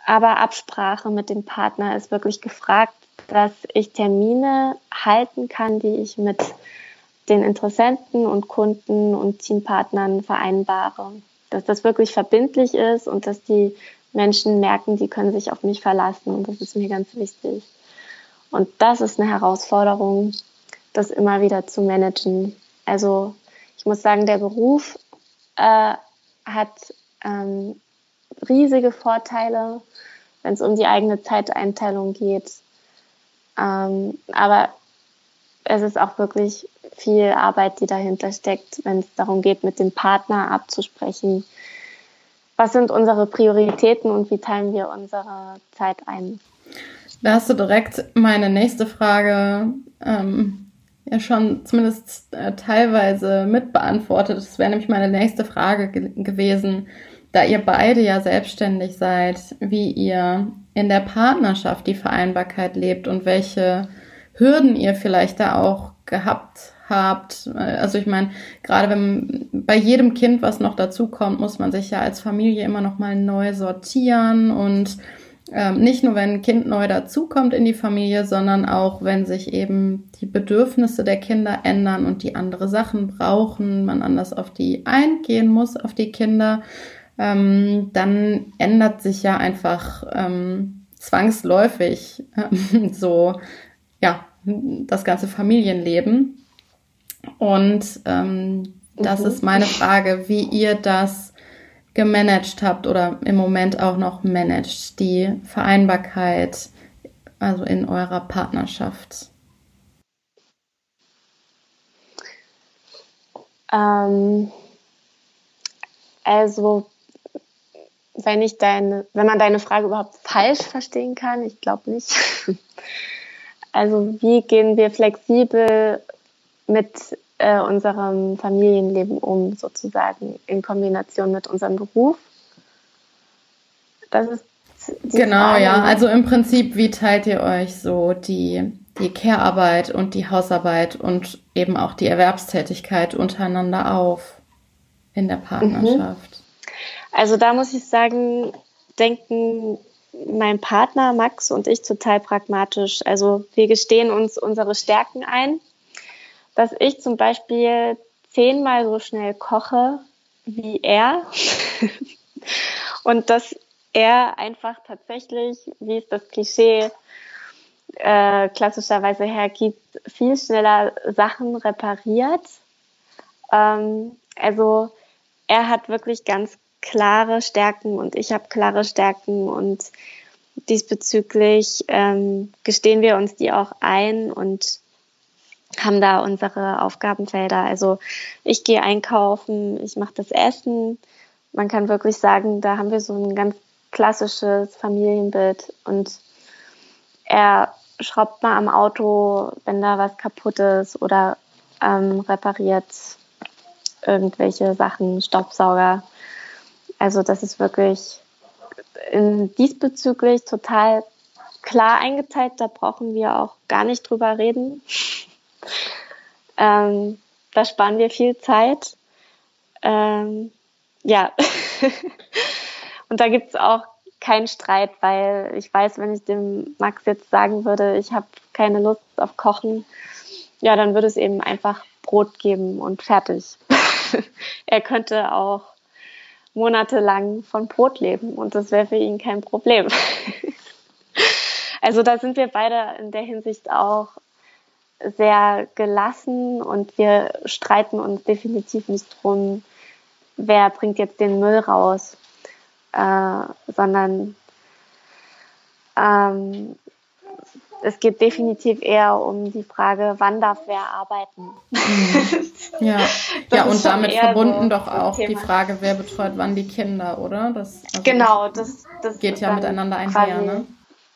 aber 0.05 0.37
Absprache 0.37 1.09
mit 1.09 1.29
dem 1.29 1.43
Partner 1.43 1.95
ist 1.95 2.11
wirklich 2.11 2.41
gefragt, 2.41 2.93
dass 3.27 3.51
ich 3.73 3.91
Termine 3.91 4.77
halten 4.91 5.49
kann, 5.49 5.79
die 5.79 5.97
ich 5.97 6.17
mit 6.17 6.39
den 7.29 7.43
Interessenten 7.43 8.25
und 8.25 8.47
Kunden 8.47 9.13
und 9.13 9.39
Teampartnern 9.39 10.23
vereinbare. 10.23 11.11
Dass 11.49 11.65
das 11.65 11.83
wirklich 11.83 12.13
verbindlich 12.13 12.73
ist 12.73 13.07
und 13.07 13.27
dass 13.27 13.43
die 13.43 13.75
Menschen 14.13 14.59
merken, 14.59 14.97
die 14.97 15.09
können 15.09 15.33
sich 15.33 15.51
auf 15.51 15.63
mich 15.63 15.81
verlassen 15.81 16.33
und 16.33 16.47
das 16.47 16.61
ist 16.61 16.75
mir 16.75 16.87
ganz 16.87 17.13
wichtig. 17.15 17.63
Und 18.49 18.69
das 18.77 19.01
ist 19.01 19.19
eine 19.19 19.29
Herausforderung, 19.29 20.31
das 20.93 21.11
immer 21.11 21.41
wieder 21.41 21.67
zu 21.67 21.81
managen. 21.81 22.55
Also 22.85 23.35
muss 23.87 24.01
sagen, 24.01 24.25
der 24.25 24.37
Beruf 24.37 24.97
äh, 25.55 25.93
hat 26.45 26.93
ähm, 27.23 27.81
riesige 28.47 28.91
Vorteile, 28.91 29.81
wenn 30.43 30.53
es 30.53 30.61
um 30.61 30.75
die 30.75 30.85
eigene 30.85 31.23
Zeiteinteilung 31.23 32.13
geht. 32.13 32.51
Ähm, 33.57 34.19
aber 34.31 34.69
es 35.63 35.81
ist 35.81 35.99
auch 35.99 36.17
wirklich 36.17 36.69
viel 36.95 37.31
Arbeit, 37.31 37.79
die 37.79 37.85
dahinter 37.85 38.31
steckt, 38.31 38.81
wenn 38.83 38.99
es 38.99 39.15
darum 39.15 39.41
geht, 39.41 39.63
mit 39.63 39.79
dem 39.79 39.91
Partner 39.91 40.51
abzusprechen, 40.51 41.43
was 42.55 42.73
sind 42.73 42.89
unsere 42.89 43.27
Prioritäten 43.27 44.09
und 44.09 44.31
wie 44.31 44.39
teilen 44.39 44.73
wir 44.73 44.89
unsere 44.89 45.59
Zeit 45.71 45.97
ein. 46.07 46.39
Da 47.21 47.33
hast 47.33 47.49
du 47.49 47.53
direkt 47.53 48.03
meine 48.15 48.49
nächste 48.49 48.87
Frage 48.87 49.73
ähm, 50.01 50.66
ja 51.09 51.19
schon 51.19 51.65
zumindest 51.65 52.33
äh, 52.33 52.53
teilweise 52.53 53.45
mitbeantwortet. 53.45 54.37
Das 54.37 54.59
wäre 54.59 54.69
nämlich 54.69 54.89
meine 54.89 55.09
nächste 55.09 55.45
Frage 55.45 55.89
ge 55.89 56.11
gewesen, 56.15 56.87
da 57.31 57.43
ihr 57.43 57.59
beide 57.59 58.01
ja 58.01 58.21
selbstständig 58.21 58.97
seid, 58.97 59.55
wie 59.59 59.91
ihr 59.91 60.47
in 60.73 60.89
der 60.89 61.01
Partnerschaft 61.01 61.87
die 61.87 61.95
Vereinbarkeit 61.95 62.75
lebt 62.75 63.07
und 63.07 63.25
welche 63.25 63.87
Hürden 64.33 64.75
ihr 64.75 64.95
vielleicht 64.95 65.39
da 65.39 65.55
auch 65.55 65.93
gehabt 66.05 66.73
habt. 66.89 67.49
Also 67.53 67.97
ich 67.97 68.07
meine, 68.07 68.31
gerade 68.63 68.89
wenn 68.89 69.49
bei 69.51 69.75
jedem 69.75 70.13
Kind, 70.13 70.41
was 70.41 70.59
noch 70.59 70.75
dazukommt, 70.75 71.39
muss 71.39 71.59
man 71.59 71.71
sich 71.71 71.91
ja 71.91 71.99
als 71.99 72.21
Familie 72.21 72.63
immer 72.63 72.81
noch 72.81 72.97
mal 72.97 73.15
neu 73.15 73.53
sortieren 73.53 74.51
und 74.51 74.97
ähm, 75.51 75.79
nicht 75.79 76.03
nur 76.03 76.15
wenn 76.15 76.31
ein 76.31 76.41
Kind 76.41 76.67
neu 76.67 76.87
dazukommt 76.87 77.53
in 77.53 77.65
die 77.65 77.73
Familie, 77.73 78.25
sondern 78.25 78.65
auch 78.65 79.01
wenn 79.01 79.25
sich 79.25 79.53
eben 79.53 80.09
die 80.19 80.25
Bedürfnisse 80.25 81.03
der 81.03 81.17
Kinder 81.17 81.59
ändern 81.63 82.05
und 82.05 82.23
die 82.23 82.35
andere 82.35 82.67
Sachen 82.67 83.07
brauchen, 83.07 83.85
man 83.85 84.01
anders 84.01 84.33
auf 84.33 84.51
die 84.51 84.85
eingehen 84.85 85.47
muss, 85.47 85.77
auf 85.77 85.93
die 85.93 86.11
Kinder, 86.11 86.63
ähm, 87.17 87.91
dann 87.93 88.53
ändert 88.57 89.01
sich 89.01 89.23
ja 89.23 89.37
einfach 89.37 90.03
ähm, 90.11 90.85
zwangsläufig 90.95 92.23
so 92.91 93.39
ja 94.01 94.25
das 94.43 95.03
ganze 95.03 95.27
Familienleben. 95.27 96.45
Und 97.37 97.99
ähm, 98.05 98.73
das 98.95 99.21
mhm. 99.21 99.27
ist 99.27 99.43
meine 99.43 99.65
Frage, 99.65 100.25
wie 100.27 100.43
ihr 100.43 100.75
das 100.75 101.33
gemanagt 101.97 102.61
habt 102.61 102.85
oder 102.85 103.19
im 103.25 103.35
Moment 103.35 103.81
auch 103.81 103.97
noch 103.97 104.23
managt, 104.23 104.99
die 104.99 105.41
Vereinbarkeit, 105.43 106.69
also 107.39 107.63
in 107.63 107.89
eurer 107.89 108.21
Partnerschaft. 108.21 109.31
Ähm, 113.73 114.51
also, 116.23 116.85
wenn 118.13 118.43
ich 118.43 118.59
deine, 118.59 119.07
wenn 119.13 119.25
man 119.25 119.39
deine 119.39 119.57
Frage 119.57 119.87
überhaupt 119.87 120.17
falsch 120.21 120.61
verstehen 120.61 121.15
kann, 121.15 121.43
ich 121.43 121.59
glaube 121.59 121.89
nicht. 121.89 122.15
Also 123.73 124.15
wie 124.21 124.41
gehen 124.41 124.75
wir 124.75 124.89
flexibel 124.89 126.01
mit 126.65 126.95
äh, 127.37 127.59
unserem 127.59 128.37
Familienleben 128.37 129.17
um, 129.17 129.55
sozusagen 129.55 130.39
in 130.47 130.61
Kombination 130.61 131.31
mit 131.31 131.47
unserem 131.47 131.75
Beruf? 131.75 132.17
Das 134.09 134.27
ist 134.27 134.45
genau, 135.03 135.35
Frage. 135.35 135.63
ja. 135.63 135.83
Also 135.83 136.07
im 136.07 136.25
Prinzip, 136.25 136.75
wie 136.75 136.91
teilt 136.91 137.27
ihr 137.27 137.41
euch 137.41 137.75
so 137.75 138.13
die, 138.13 138.71
die 138.99 139.13
Care-Arbeit 139.13 139.89
und 139.89 140.13
die 140.13 140.29
Hausarbeit 140.29 140.95
und 140.95 141.39
eben 141.55 141.77
auch 141.77 141.93
die 141.93 142.07
Erwerbstätigkeit 142.07 143.15
untereinander 143.15 143.93
auf 143.95 144.41
in 145.13 145.27
der 145.27 145.37
Partnerschaft? 145.37 146.41
Mhm. 146.41 146.71
Also 147.11 147.37
da 147.37 147.53
muss 147.53 147.73
ich 147.73 147.85
sagen, 147.85 148.53
denken 148.99 149.79
mein 150.25 150.59
Partner 150.59 151.13
Max 151.13 151.51
und 151.51 151.67
ich 151.67 151.81
total 151.81 152.19
pragmatisch. 152.19 153.01
Also 153.05 153.45
wir 153.55 153.67
gestehen 153.67 154.11
uns 154.11 154.37
unsere 154.37 154.75
Stärken 154.75 155.23
ein, 155.23 155.59
dass 156.57 156.73
ich 156.79 156.99
zum 157.01 157.17
Beispiel 157.17 157.97
zehnmal 158.31 158.83
so 158.85 158.97
schnell 158.97 159.35
koche 159.35 159.99
wie 160.45 160.79
er 160.81 161.21
und 163.03 163.29
dass 163.29 163.55
er 163.93 164.39
einfach 164.39 164.77
tatsächlich, 164.87 165.59
wie 165.79 165.97
es 165.97 166.07
das 166.09 166.27
Klischee 166.29 166.89
äh, 167.97 168.49
klassischerweise 168.49 169.25
hergibt, 169.25 170.01
viel 170.07 170.35
schneller 170.35 170.93
Sachen 171.05 171.55
repariert. 171.57 172.45
Ähm, 173.51 174.17
also 174.35 174.89
er 175.45 175.69
hat 175.69 175.89
wirklich 175.89 176.25
ganz 176.25 176.57
klare 176.81 177.43
Stärken 177.43 177.99
und 177.99 178.15
ich 178.15 178.31
habe 178.31 178.47
klare 178.49 178.83
Stärken 178.83 179.47
und 179.47 179.91
diesbezüglich 180.69 181.85
ähm, 181.87 182.51
gestehen 182.63 183.01
wir 183.01 183.15
uns 183.15 183.35
die 183.35 183.51
auch 183.51 183.73
ein 183.79 184.31
und 184.31 184.79
haben 185.83 186.01
da 186.01 186.19
unsere 186.19 186.81
Aufgabenfelder. 186.81 187.63
Also 187.63 187.99
ich 188.43 188.63
gehe 188.63 188.81
einkaufen, 188.81 189.83
ich 189.83 189.95
mache 189.95 190.13
das 190.15 190.31
Essen 190.31 190.97
man 191.57 191.67
kann 191.67 191.89
wirklich 191.89 192.17
sagen, 192.17 192.61
da 192.61 192.77
haben 192.77 192.91
wir 192.91 193.01
so 193.01 193.13
ein 193.13 193.35
ganz 193.35 193.55
klassisches 193.91 194.75
Familienbild 194.75 195.73
und 195.85 196.19
er 197.23 197.73
schraubt 197.99 198.43
mal 198.43 198.55
am 198.55 198.69
Auto, 198.69 199.51
wenn 199.65 199.81
da 199.81 199.97
was 199.97 200.15
kaputt 200.17 200.59
ist 200.59 201.01
oder 201.01 201.37
ähm, 201.81 202.19
repariert 202.21 202.85
irgendwelche 204.05 204.75
Sachen, 204.75 205.21
Staubsauger. 205.21 206.03
Also 206.99 207.23
das 207.23 207.41
ist 207.41 207.59
wirklich 207.59 208.19
in, 209.11 209.53
diesbezüglich 209.55 210.45
total 210.45 211.03
klar 211.63 211.99
eingeteilt. 211.99 212.53
Da 212.57 212.67
brauchen 212.67 213.15
wir 213.15 213.35
auch 213.35 213.55
gar 213.67 213.83
nicht 213.83 214.03
drüber 214.03 214.37
reden. 214.37 214.81
Ähm, 216.57 217.19
da 217.53 217.65
sparen 217.65 217.97
wir 217.97 218.09
viel 218.09 218.37
Zeit. 218.37 218.97
Ähm, 219.81 220.51
ja. 221.03 221.31
Und 223.09 223.19
da 223.19 223.29
gibt 223.29 223.49
es 223.49 223.55
auch 223.55 223.83
keinen 224.19 224.47
Streit, 224.47 224.91
weil 224.99 225.53
ich 225.55 225.73
weiß, 225.73 225.97
wenn 225.97 226.13
ich 226.13 226.25
dem 226.25 226.75
Max 226.79 227.05
jetzt 227.05 227.29
sagen 227.29 227.65
würde, 227.65 227.97
ich 227.97 228.11
habe 228.11 228.27
keine 228.53 228.79
Lust 228.79 229.01
auf 229.15 229.37
Kochen, 229.37 229.85
ja, 230.59 230.75
dann 230.75 230.93
würde 230.93 231.07
es 231.07 231.17
eben 231.17 231.39
einfach 231.41 231.85
Brot 232.01 232.39
geben 232.39 232.79
und 232.79 233.03
fertig. 233.03 233.57
er 234.65 234.81
könnte 234.81 235.31
auch 235.31 235.61
monatelang 236.53 237.43
von 237.43 237.67
Brot 237.67 237.99
leben 237.99 238.33
und 238.33 238.55
das 238.55 238.71
wäre 238.71 238.87
für 238.87 238.95
ihn 238.95 239.19
kein 239.19 239.41
Problem. 239.41 239.87
also 241.81 242.01
da 242.01 242.17
sind 242.17 242.35
wir 242.35 242.47
beide 242.47 242.99
in 242.99 243.11
der 243.11 243.21
Hinsicht 243.21 243.69
auch 243.69 244.09
sehr 244.99 245.67
gelassen 245.75 246.61
und 246.61 246.97
wir 246.97 247.33
streiten 247.45 247.99
uns 247.99 248.23
definitiv 248.23 248.87
nicht 248.87 249.05
drum, 249.21 249.63
wer 250.37 250.69
bringt 250.69 250.97
jetzt 250.99 251.19
den 251.19 251.39
Müll 251.39 251.59
raus, 251.59 252.17
äh, 252.93 253.41
sondern 253.75 254.35
ähm, 255.95 256.75
es 257.83 257.99
geht 257.99 258.19
definitiv 258.21 258.81
eher 258.81 259.15
um 259.15 259.51
die 259.51 259.63
Frage, 259.63 260.15
wann 260.17 260.41
darf 260.41 260.59
wer 260.65 260.81
arbeiten. 260.93 261.49
Mhm. 261.71 262.51
Ja, 262.79 262.99
ja 263.51 263.63
und 263.63 263.83
damit 263.85 264.13
verbunden 264.13 264.63
so 264.63 264.69
doch 264.69 264.87
auch 264.87 265.17
die 265.17 265.35
Frage, 265.35 265.77
wer 265.79 265.95
betreut 265.95 266.33
wann 266.35 266.53
die 266.53 266.67
Kinder, 266.67 267.17
oder? 267.17 267.51
Das, 267.51 267.81
also 267.85 268.03
genau, 268.03 268.49
das, 268.49 268.83
das 269.01 269.17
geht 269.19 269.39
ja 269.39 269.53
miteinander 269.53 269.97
einher. 269.97 270.41
Ne? 270.41 270.65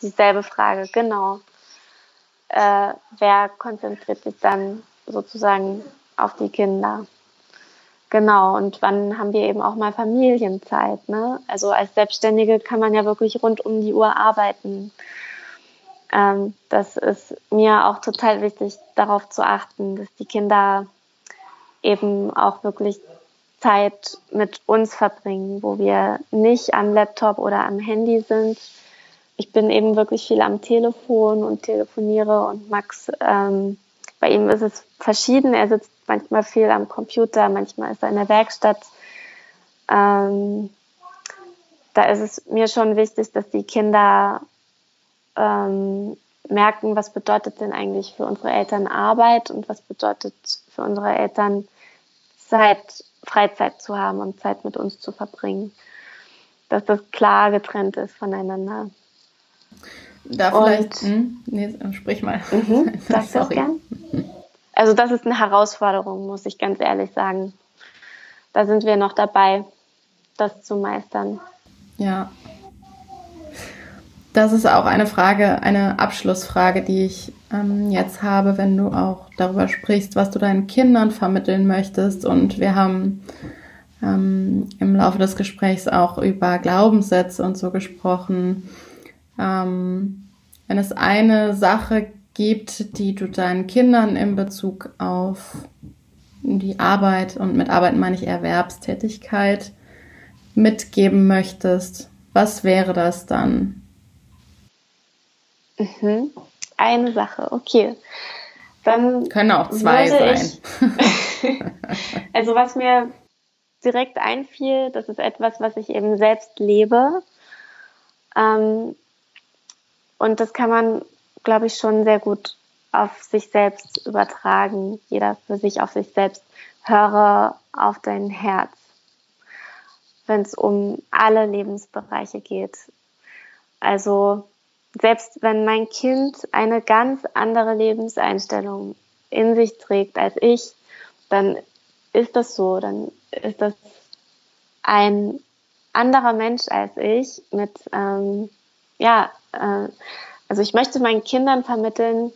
Dieselbe 0.02 0.42
Frage, 0.42 0.90
genau. 0.92 1.40
Äh, 2.52 2.94
wer 3.18 3.50
konzentriert 3.58 4.24
sich 4.24 4.36
dann 4.42 4.84
sozusagen 5.08 5.84
auf 6.18 6.36
die 6.36 6.50
Kinder? 6.50 7.06
Genau, 8.10 8.58
und 8.58 8.82
wann 8.82 9.18
haben 9.18 9.32
wir 9.32 9.44
eben 9.44 9.62
auch 9.62 9.76
mal 9.76 9.94
Familienzeit? 9.94 11.08
Ne? 11.08 11.40
Also 11.48 11.72
als 11.72 11.96
Selbstständige 11.96 12.60
kann 12.60 12.82
man 12.82 12.94
ja 12.94 13.06
wirklich 13.06 13.42
rund 13.42 13.66
um 13.66 13.80
die 13.80 13.94
Uhr 13.94 14.18
arbeiten. 14.18 14.92
Ähm, 16.12 16.54
das 16.68 16.98
ist 16.98 17.38
mir 17.52 17.86
auch 17.86 18.00
total 18.02 18.42
wichtig, 18.42 18.78
darauf 18.96 19.30
zu 19.30 19.46
achten, 19.46 19.96
dass 19.96 20.14
die 20.20 20.26
Kinder 20.26 20.88
eben 21.82 22.36
auch 22.36 22.66
wirklich 22.66 23.00
Zeit 23.62 24.18
mit 24.30 24.60
uns 24.66 24.94
verbringen, 24.94 25.64
wo 25.64 25.78
wir 25.78 26.20
nicht 26.32 26.74
am 26.74 26.94
Laptop 26.94 27.38
oder 27.38 27.66
am 27.66 27.80
Handy 27.80 28.20
sind. 28.20 28.58
Ich 29.42 29.52
bin 29.52 29.72
eben 29.72 29.96
wirklich 29.96 30.28
viel 30.28 30.40
am 30.40 30.62
Telefon 30.62 31.44
und 31.44 31.64
telefoniere 31.64 32.46
und 32.46 32.70
Max, 32.70 33.12
ähm, 33.22 33.80
bei 34.20 34.30
ihm 34.30 34.48
ist 34.50 34.62
es 34.62 34.84
verschieden. 35.00 35.56
Er 35.56 35.68
sitzt 35.68 35.90
manchmal 36.06 36.44
viel 36.44 36.70
am 36.70 36.88
Computer, 36.88 37.50
manchmal 37.50 37.92
ist 37.92 38.04
er 38.04 38.10
in 38.10 38.18
der 38.18 38.30
Werkstatt. 38.30 38.78
Ähm, 39.90 40.70
da 41.96 42.04
ist 42.04 42.20
es 42.20 42.46
mir 42.52 42.68
schon 42.68 42.96
wichtig, 42.96 43.32
dass 43.32 43.50
die 43.50 43.64
Kinder 43.64 44.42
ähm, 45.36 46.18
merken, 46.48 46.96
was 46.96 47.12
bedeutet 47.12 47.62
denn 47.62 47.74
eigentlich 47.74 48.14
für 48.16 48.28
unsere 48.28 48.52
Eltern 48.52 48.86
Arbeit 48.86 49.50
und 49.50 49.68
was 49.68 49.82
bedeutet 49.82 50.36
für 50.70 50.84
unsere 50.84 51.16
Eltern 51.16 51.68
Zeit, 52.38 53.04
Freizeit 53.24 53.82
zu 53.82 53.98
haben 53.98 54.20
und 54.20 54.40
Zeit 54.40 54.66
mit 54.66 54.78
uns 54.78 55.00
zu 55.00 55.12
verbringen. 55.12 55.72
Dass 56.70 56.86
das 56.86 57.00
klar 57.10 57.50
getrennt 57.50 57.98
ist 57.98 58.16
voneinander. 58.16 58.92
Da 60.26 60.52
vielleicht, 60.52 61.02
hm, 61.02 61.38
nee, 61.48 61.76
sprich 61.92 62.22
mal. 62.22 62.42
Mhm, 62.52 62.94
das 63.10 63.50
gern? 63.50 63.82
Also 64.74 64.94
das 64.94 65.12
ist 65.12 65.26
eine 65.26 65.38
Herausforderung, 65.38 66.28
muss 66.28 66.46
ich 66.46 66.58
ganz 66.58 66.80
ehrlich 66.80 67.12
sagen. 67.12 67.54
Da 68.54 68.66
sind 68.66 68.86
wir 68.86 68.98
noch 68.98 69.14
dabei, 69.14 69.66
das 70.38 70.64
zu 70.64 70.76
meistern. 70.76 71.40
Ja, 71.98 72.30
das 74.34 74.54
ist 74.54 74.66
auch 74.66 74.86
eine 74.86 75.08
Frage, 75.08 75.62
eine 75.62 76.00
Abschlussfrage, 76.00 76.84
die 76.84 77.06
ich 77.06 77.34
ähm, 77.52 77.92
jetzt 77.92 78.24
habe, 78.24 78.58
wenn 78.58 78.78
du 78.78 78.88
auch 78.88 79.26
darüber 79.38 79.68
sprichst, 79.68 80.16
was 80.16 80.32
du 80.32 80.40
deinen 80.40 80.68
Kindern 80.68 81.12
vermitteln 81.12 81.68
möchtest. 81.68 82.26
Und 82.26 82.58
wir 82.58 82.76
haben 82.76 83.24
ähm, 84.02 84.70
im 84.80 84.96
Laufe 84.96 85.18
des 85.18 85.36
Gesprächs 85.36 85.90
auch 85.90 86.18
über 86.18 86.60
Glaubenssätze 86.60 87.44
und 87.44 87.58
so 87.58 87.72
gesprochen. 87.72 88.70
Ähm, 89.42 90.30
wenn 90.68 90.78
es 90.78 90.92
eine 90.92 91.56
Sache 91.56 92.14
gibt, 92.34 92.98
die 92.98 93.16
du 93.16 93.28
deinen 93.28 93.68
Kindern 93.68 94.16
in 94.16 94.36
Bezug 94.36 94.94
auf 95.00 95.56
die 96.44 96.80
Arbeit 96.80 97.38
und 97.38 97.56
mit 97.56 97.70
Arbeit 97.70 97.96
meine 97.96 98.16
ich 98.16 98.26
Erwerbstätigkeit 98.26 99.72
mitgeben 100.56 101.28
möchtest, 101.28 102.10
was 102.34 102.64
wäre 102.64 102.94
das 102.94 103.26
dann? 103.26 103.82
Mhm. 105.78 106.32
Eine 106.78 107.12
Sache, 107.12 107.52
okay. 107.52 107.96
Dann 108.84 109.30
können 109.30 109.52
auch 109.52 109.70
zwei 109.70 110.08
sein. 110.08 110.36
Ich, 110.36 110.62
also 112.34 112.56
was 112.56 112.76
mir 112.76 113.12
direkt 113.84 114.18
einfiel, 114.18 114.90
das 114.92 115.10
ist 115.10 115.20
etwas, 115.20 115.60
was 115.60 115.78
ich 115.78 115.90
eben 115.90 116.18
selbst 116.18 116.60
lebe. 116.60 117.22
Ähm, 118.36 118.96
und 120.22 120.40
das 120.40 120.54
kann 120.54 120.70
man, 120.70 121.02
glaube 121.42 121.66
ich, 121.66 121.78
schon 121.78 122.04
sehr 122.04 122.20
gut 122.20 122.56
auf 122.92 123.24
sich 123.24 123.50
selbst 123.50 124.06
übertragen. 124.06 125.02
Jeder 125.10 125.36
für 125.48 125.58
sich 125.58 125.82
auf 125.82 125.94
sich 125.94 126.14
selbst. 126.14 126.44
Höre 126.84 127.60
auf 127.74 127.98
dein 128.04 128.30
Herz, 128.30 128.70
wenn 130.28 130.42
es 130.42 130.54
um 130.54 131.02
alle 131.10 131.48
Lebensbereiche 131.48 132.40
geht. 132.40 132.78
Also 133.80 134.48
selbst 135.02 135.42
wenn 135.42 135.66
mein 135.66 135.90
Kind 135.90 136.38
eine 136.52 136.84
ganz 136.84 137.24
andere 137.34 137.74
Lebenseinstellung 137.74 138.94
in 139.32 139.56
sich 139.56 139.80
trägt 139.80 140.20
als 140.20 140.36
ich, 140.40 140.76
dann 141.30 141.58
ist 142.14 142.36
das 142.36 142.56
so, 142.56 142.80
dann 142.80 143.12
ist 143.32 143.60
das 143.60 143.74
ein 144.84 145.40
anderer 145.94 146.34
Mensch 146.34 146.68
als 146.68 146.96
ich 146.98 147.42
mit, 147.52 147.72
ähm, 147.92 148.52
ja, 149.02 149.32
äh, 149.52 149.90
also 150.48 150.62
ich 150.62 150.74
möchte 150.74 151.00
meinen 151.00 151.24
Kindern 151.24 151.64
vermitteln, 151.64 152.32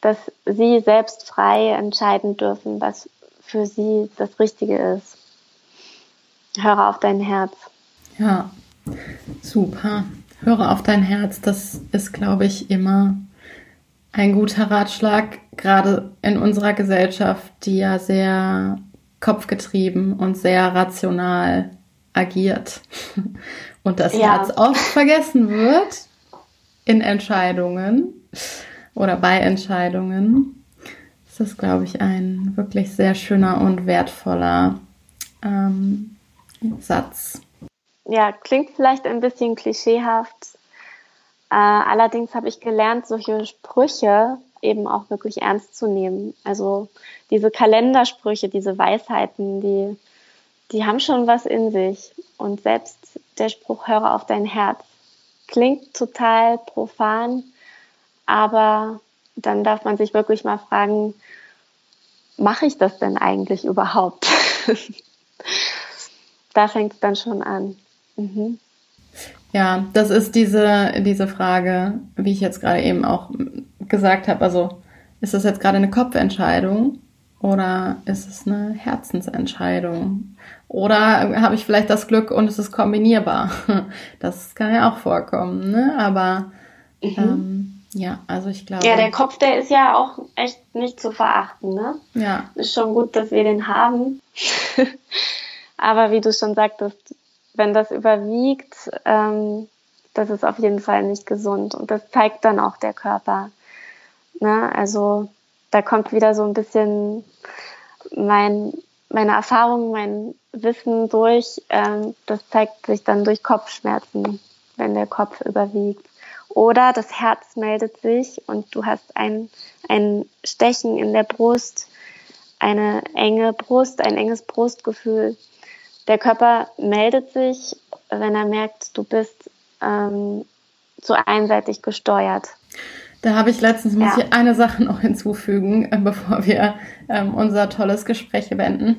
dass 0.00 0.18
sie 0.44 0.80
selbst 0.80 1.26
frei 1.26 1.70
entscheiden 1.70 2.36
dürfen, 2.36 2.80
was 2.80 3.08
für 3.40 3.66
sie 3.66 4.10
das 4.16 4.38
Richtige 4.38 4.76
ist. 4.76 5.16
Höre 6.58 6.88
auf 6.88 7.00
dein 7.00 7.20
Herz. 7.20 7.52
Ja, 8.18 8.50
super. 9.42 10.04
Höre 10.40 10.70
auf 10.70 10.82
dein 10.82 11.02
Herz, 11.02 11.40
das 11.40 11.80
ist, 11.92 12.12
glaube 12.12 12.44
ich, 12.44 12.70
immer 12.70 13.16
ein 14.12 14.34
guter 14.34 14.70
Ratschlag, 14.70 15.38
gerade 15.56 16.12
in 16.22 16.38
unserer 16.38 16.74
Gesellschaft, 16.74 17.50
die 17.62 17.78
ja 17.78 17.98
sehr 17.98 18.78
kopfgetrieben 19.20 20.12
und 20.12 20.36
sehr 20.36 20.74
rational 20.74 21.70
agiert 22.14 22.80
und 23.82 24.00
das 24.00 24.14
ja. 24.14 24.38
Herz 24.38 24.56
oft 24.56 24.80
vergessen 24.80 25.50
wird 25.50 26.06
in 26.86 27.00
Entscheidungen 27.00 28.28
oder 28.94 29.16
bei 29.16 29.38
Entscheidungen. 29.38 30.64
Das 31.26 31.48
ist, 31.48 31.58
glaube 31.58 31.84
ich, 31.84 32.00
ein 32.00 32.52
wirklich 32.56 32.94
sehr 32.94 33.14
schöner 33.14 33.60
und 33.60 33.86
wertvoller 33.86 34.78
ähm, 35.42 36.16
Satz 36.80 37.40
ja, 38.06 38.32
klingt 38.32 38.70
vielleicht 38.70 39.06
ein 39.06 39.20
bisschen 39.20 39.54
klischeehaft. 39.54 40.58
Äh, 41.50 41.54
allerdings 41.54 42.34
habe 42.34 42.48
ich 42.48 42.60
gelernt, 42.60 43.06
solche 43.06 43.46
Sprüche 43.46 44.38
eben 44.60 44.86
auch 44.86 45.10
wirklich 45.10 45.42
ernst 45.42 45.76
zu 45.76 45.86
nehmen. 45.86 46.34
Also 46.44 46.88
diese 47.30 47.50
Kalendersprüche, 47.50 48.48
diese 48.48 48.76
Weisheiten, 48.78 49.60
die, 49.60 49.96
die 50.72 50.84
haben 50.84 51.00
schon 51.00 51.26
was 51.26 51.46
in 51.46 51.70
sich. 51.70 52.12
Und 52.36 52.62
selbst 52.62 52.98
der 53.38 53.48
Spruch, 53.48 53.86
höre 53.88 54.14
auf 54.14 54.26
dein 54.26 54.44
Herz, 54.44 54.80
klingt 55.46 55.94
total 55.94 56.58
profan, 56.58 57.44
aber 58.26 59.00
dann 59.36 59.64
darf 59.64 59.84
man 59.84 59.96
sich 59.96 60.14
wirklich 60.14 60.44
mal 60.44 60.58
fragen, 60.58 61.14
mache 62.36 62.66
ich 62.66 62.78
das 62.78 62.98
denn 62.98 63.16
eigentlich 63.16 63.64
überhaupt? 63.64 64.26
da 66.54 66.68
fängt 66.68 66.94
es 66.94 67.00
dann 67.00 67.16
schon 67.16 67.42
an. 67.42 67.76
Mhm. 68.16 68.58
Ja, 69.52 69.86
das 69.92 70.10
ist 70.10 70.34
diese, 70.34 70.92
diese 71.02 71.28
Frage, 71.28 72.00
wie 72.16 72.32
ich 72.32 72.40
jetzt 72.40 72.60
gerade 72.60 72.82
eben 72.82 73.04
auch 73.04 73.30
gesagt 73.88 74.26
habe. 74.26 74.44
Also, 74.44 74.82
ist 75.20 75.34
das 75.34 75.44
jetzt 75.44 75.60
gerade 75.60 75.76
eine 75.76 75.90
Kopfentscheidung 75.90 76.98
oder 77.44 77.98
ist 78.06 78.26
es 78.26 78.46
eine 78.46 78.70
Herzensentscheidung? 78.72 80.34
Oder 80.66 81.42
habe 81.42 81.54
ich 81.54 81.66
vielleicht 81.66 81.90
das 81.90 82.06
Glück 82.06 82.30
und 82.30 82.48
es 82.48 82.58
ist 82.58 82.72
kombinierbar? 82.72 83.50
Das 84.18 84.54
kann 84.54 84.74
ja 84.74 84.90
auch 84.90 84.96
vorkommen, 84.96 85.70
ne? 85.70 85.94
Aber 85.98 86.46
mhm. 87.02 87.14
ähm, 87.18 87.82
ja, 87.92 88.20
also 88.28 88.48
ich 88.48 88.64
glaube. 88.64 88.86
Ja, 88.86 88.96
der 88.96 89.10
Kopf, 89.10 89.36
der 89.36 89.58
ist 89.58 89.70
ja 89.70 89.94
auch 89.94 90.20
echt 90.36 90.74
nicht 90.74 90.98
zu 90.98 91.12
verachten, 91.12 91.74
ne? 91.74 91.96
Ja. 92.14 92.48
Ist 92.54 92.72
schon 92.72 92.94
gut, 92.94 93.14
dass 93.14 93.30
wir 93.30 93.44
den 93.44 93.68
haben. 93.68 94.22
Aber 95.76 96.12
wie 96.12 96.22
du 96.22 96.32
schon 96.32 96.54
sagtest, 96.54 97.14
wenn 97.52 97.74
das 97.74 97.90
überwiegt, 97.90 98.90
ähm, 99.04 99.68
das 100.14 100.30
ist 100.30 100.46
auf 100.46 100.58
jeden 100.58 100.80
Fall 100.80 101.02
nicht 101.02 101.26
gesund. 101.26 101.74
Und 101.74 101.90
das 101.90 102.10
zeigt 102.10 102.42
dann 102.46 102.58
auch 102.58 102.78
der 102.78 102.94
Körper. 102.94 103.50
Ne? 104.40 104.74
Also 104.74 105.28
da 105.74 105.82
kommt 105.82 106.12
wieder 106.12 106.36
so 106.36 106.44
ein 106.44 106.54
bisschen 106.54 107.24
mein, 108.14 108.72
meine 109.08 109.32
Erfahrung, 109.32 109.90
mein 109.90 110.36
Wissen 110.52 111.08
durch. 111.08 111.60
Ähm, 111.68 112.14
das 112.26 112.48
zeigt 112.48 112.86
sich 112.86 113.02
dann 113.02 113.24
durch 113.24 113.42
Kopfschmerzen, 113.42 114.38
wenn 114.76 114.94
der 114.94 115.08
Kopf 115.08 115.40
überwiegt. 115.40 116.06
Oder 116.48 116.92
das 116.92 117.20
Herz 117.20 117.56
meldet 117.56 118.00
sich 118.02 118.40
und 118.46 118.72
du 118.72 118.84
hast 118.84 119.16
ein, 119.16 119.50
ein 119.88 120.26
Stechen 120.44 120.96
in 120.96 121.12
der 121.12 121.24
Brust, 121.24 121.88
eine 122.60 123.02
enge 123.16 123.52
Brust, 123.52 124.00
ein 124.00 124.16
enges 124.16 124.42
Brustgefühl. 124.42 125.36
Der 126.06 126.18
Körper 126.18 126.68
meldet 126.78 127.32
sich, 127.32 127.76
wenn 128.10 128.36
er 128.36 128.44
merkt, 128.44 128.96
du 128.96 129.02
bist 129.02 129.50
ähm, 129.82 130.44
zu 131.02 131.14
einseitig 131.26 131.82
gesteuert. 131.82 132.46
Da 133.24 133.34
habe 133.34 133.48
ich 133.48 133.62
letztens, 133.62 133.94
muss 133.94 134.18
ja. 134.18 134.24
ich 134.24 134.32
eine 134.34 134.54
Sache 134.54 134.84
noch 134.84 135.00
hinzufügen, 135.00 135.90
äh, 135.90 135.96
bevor 135.96 136.44
wir 136.44 136.74
ähm, 137.08 137.32
unser 137.32 137.70
tolles 137.70 138.04
Gespräch 138.04 138.50
beenden. 138.50 138.98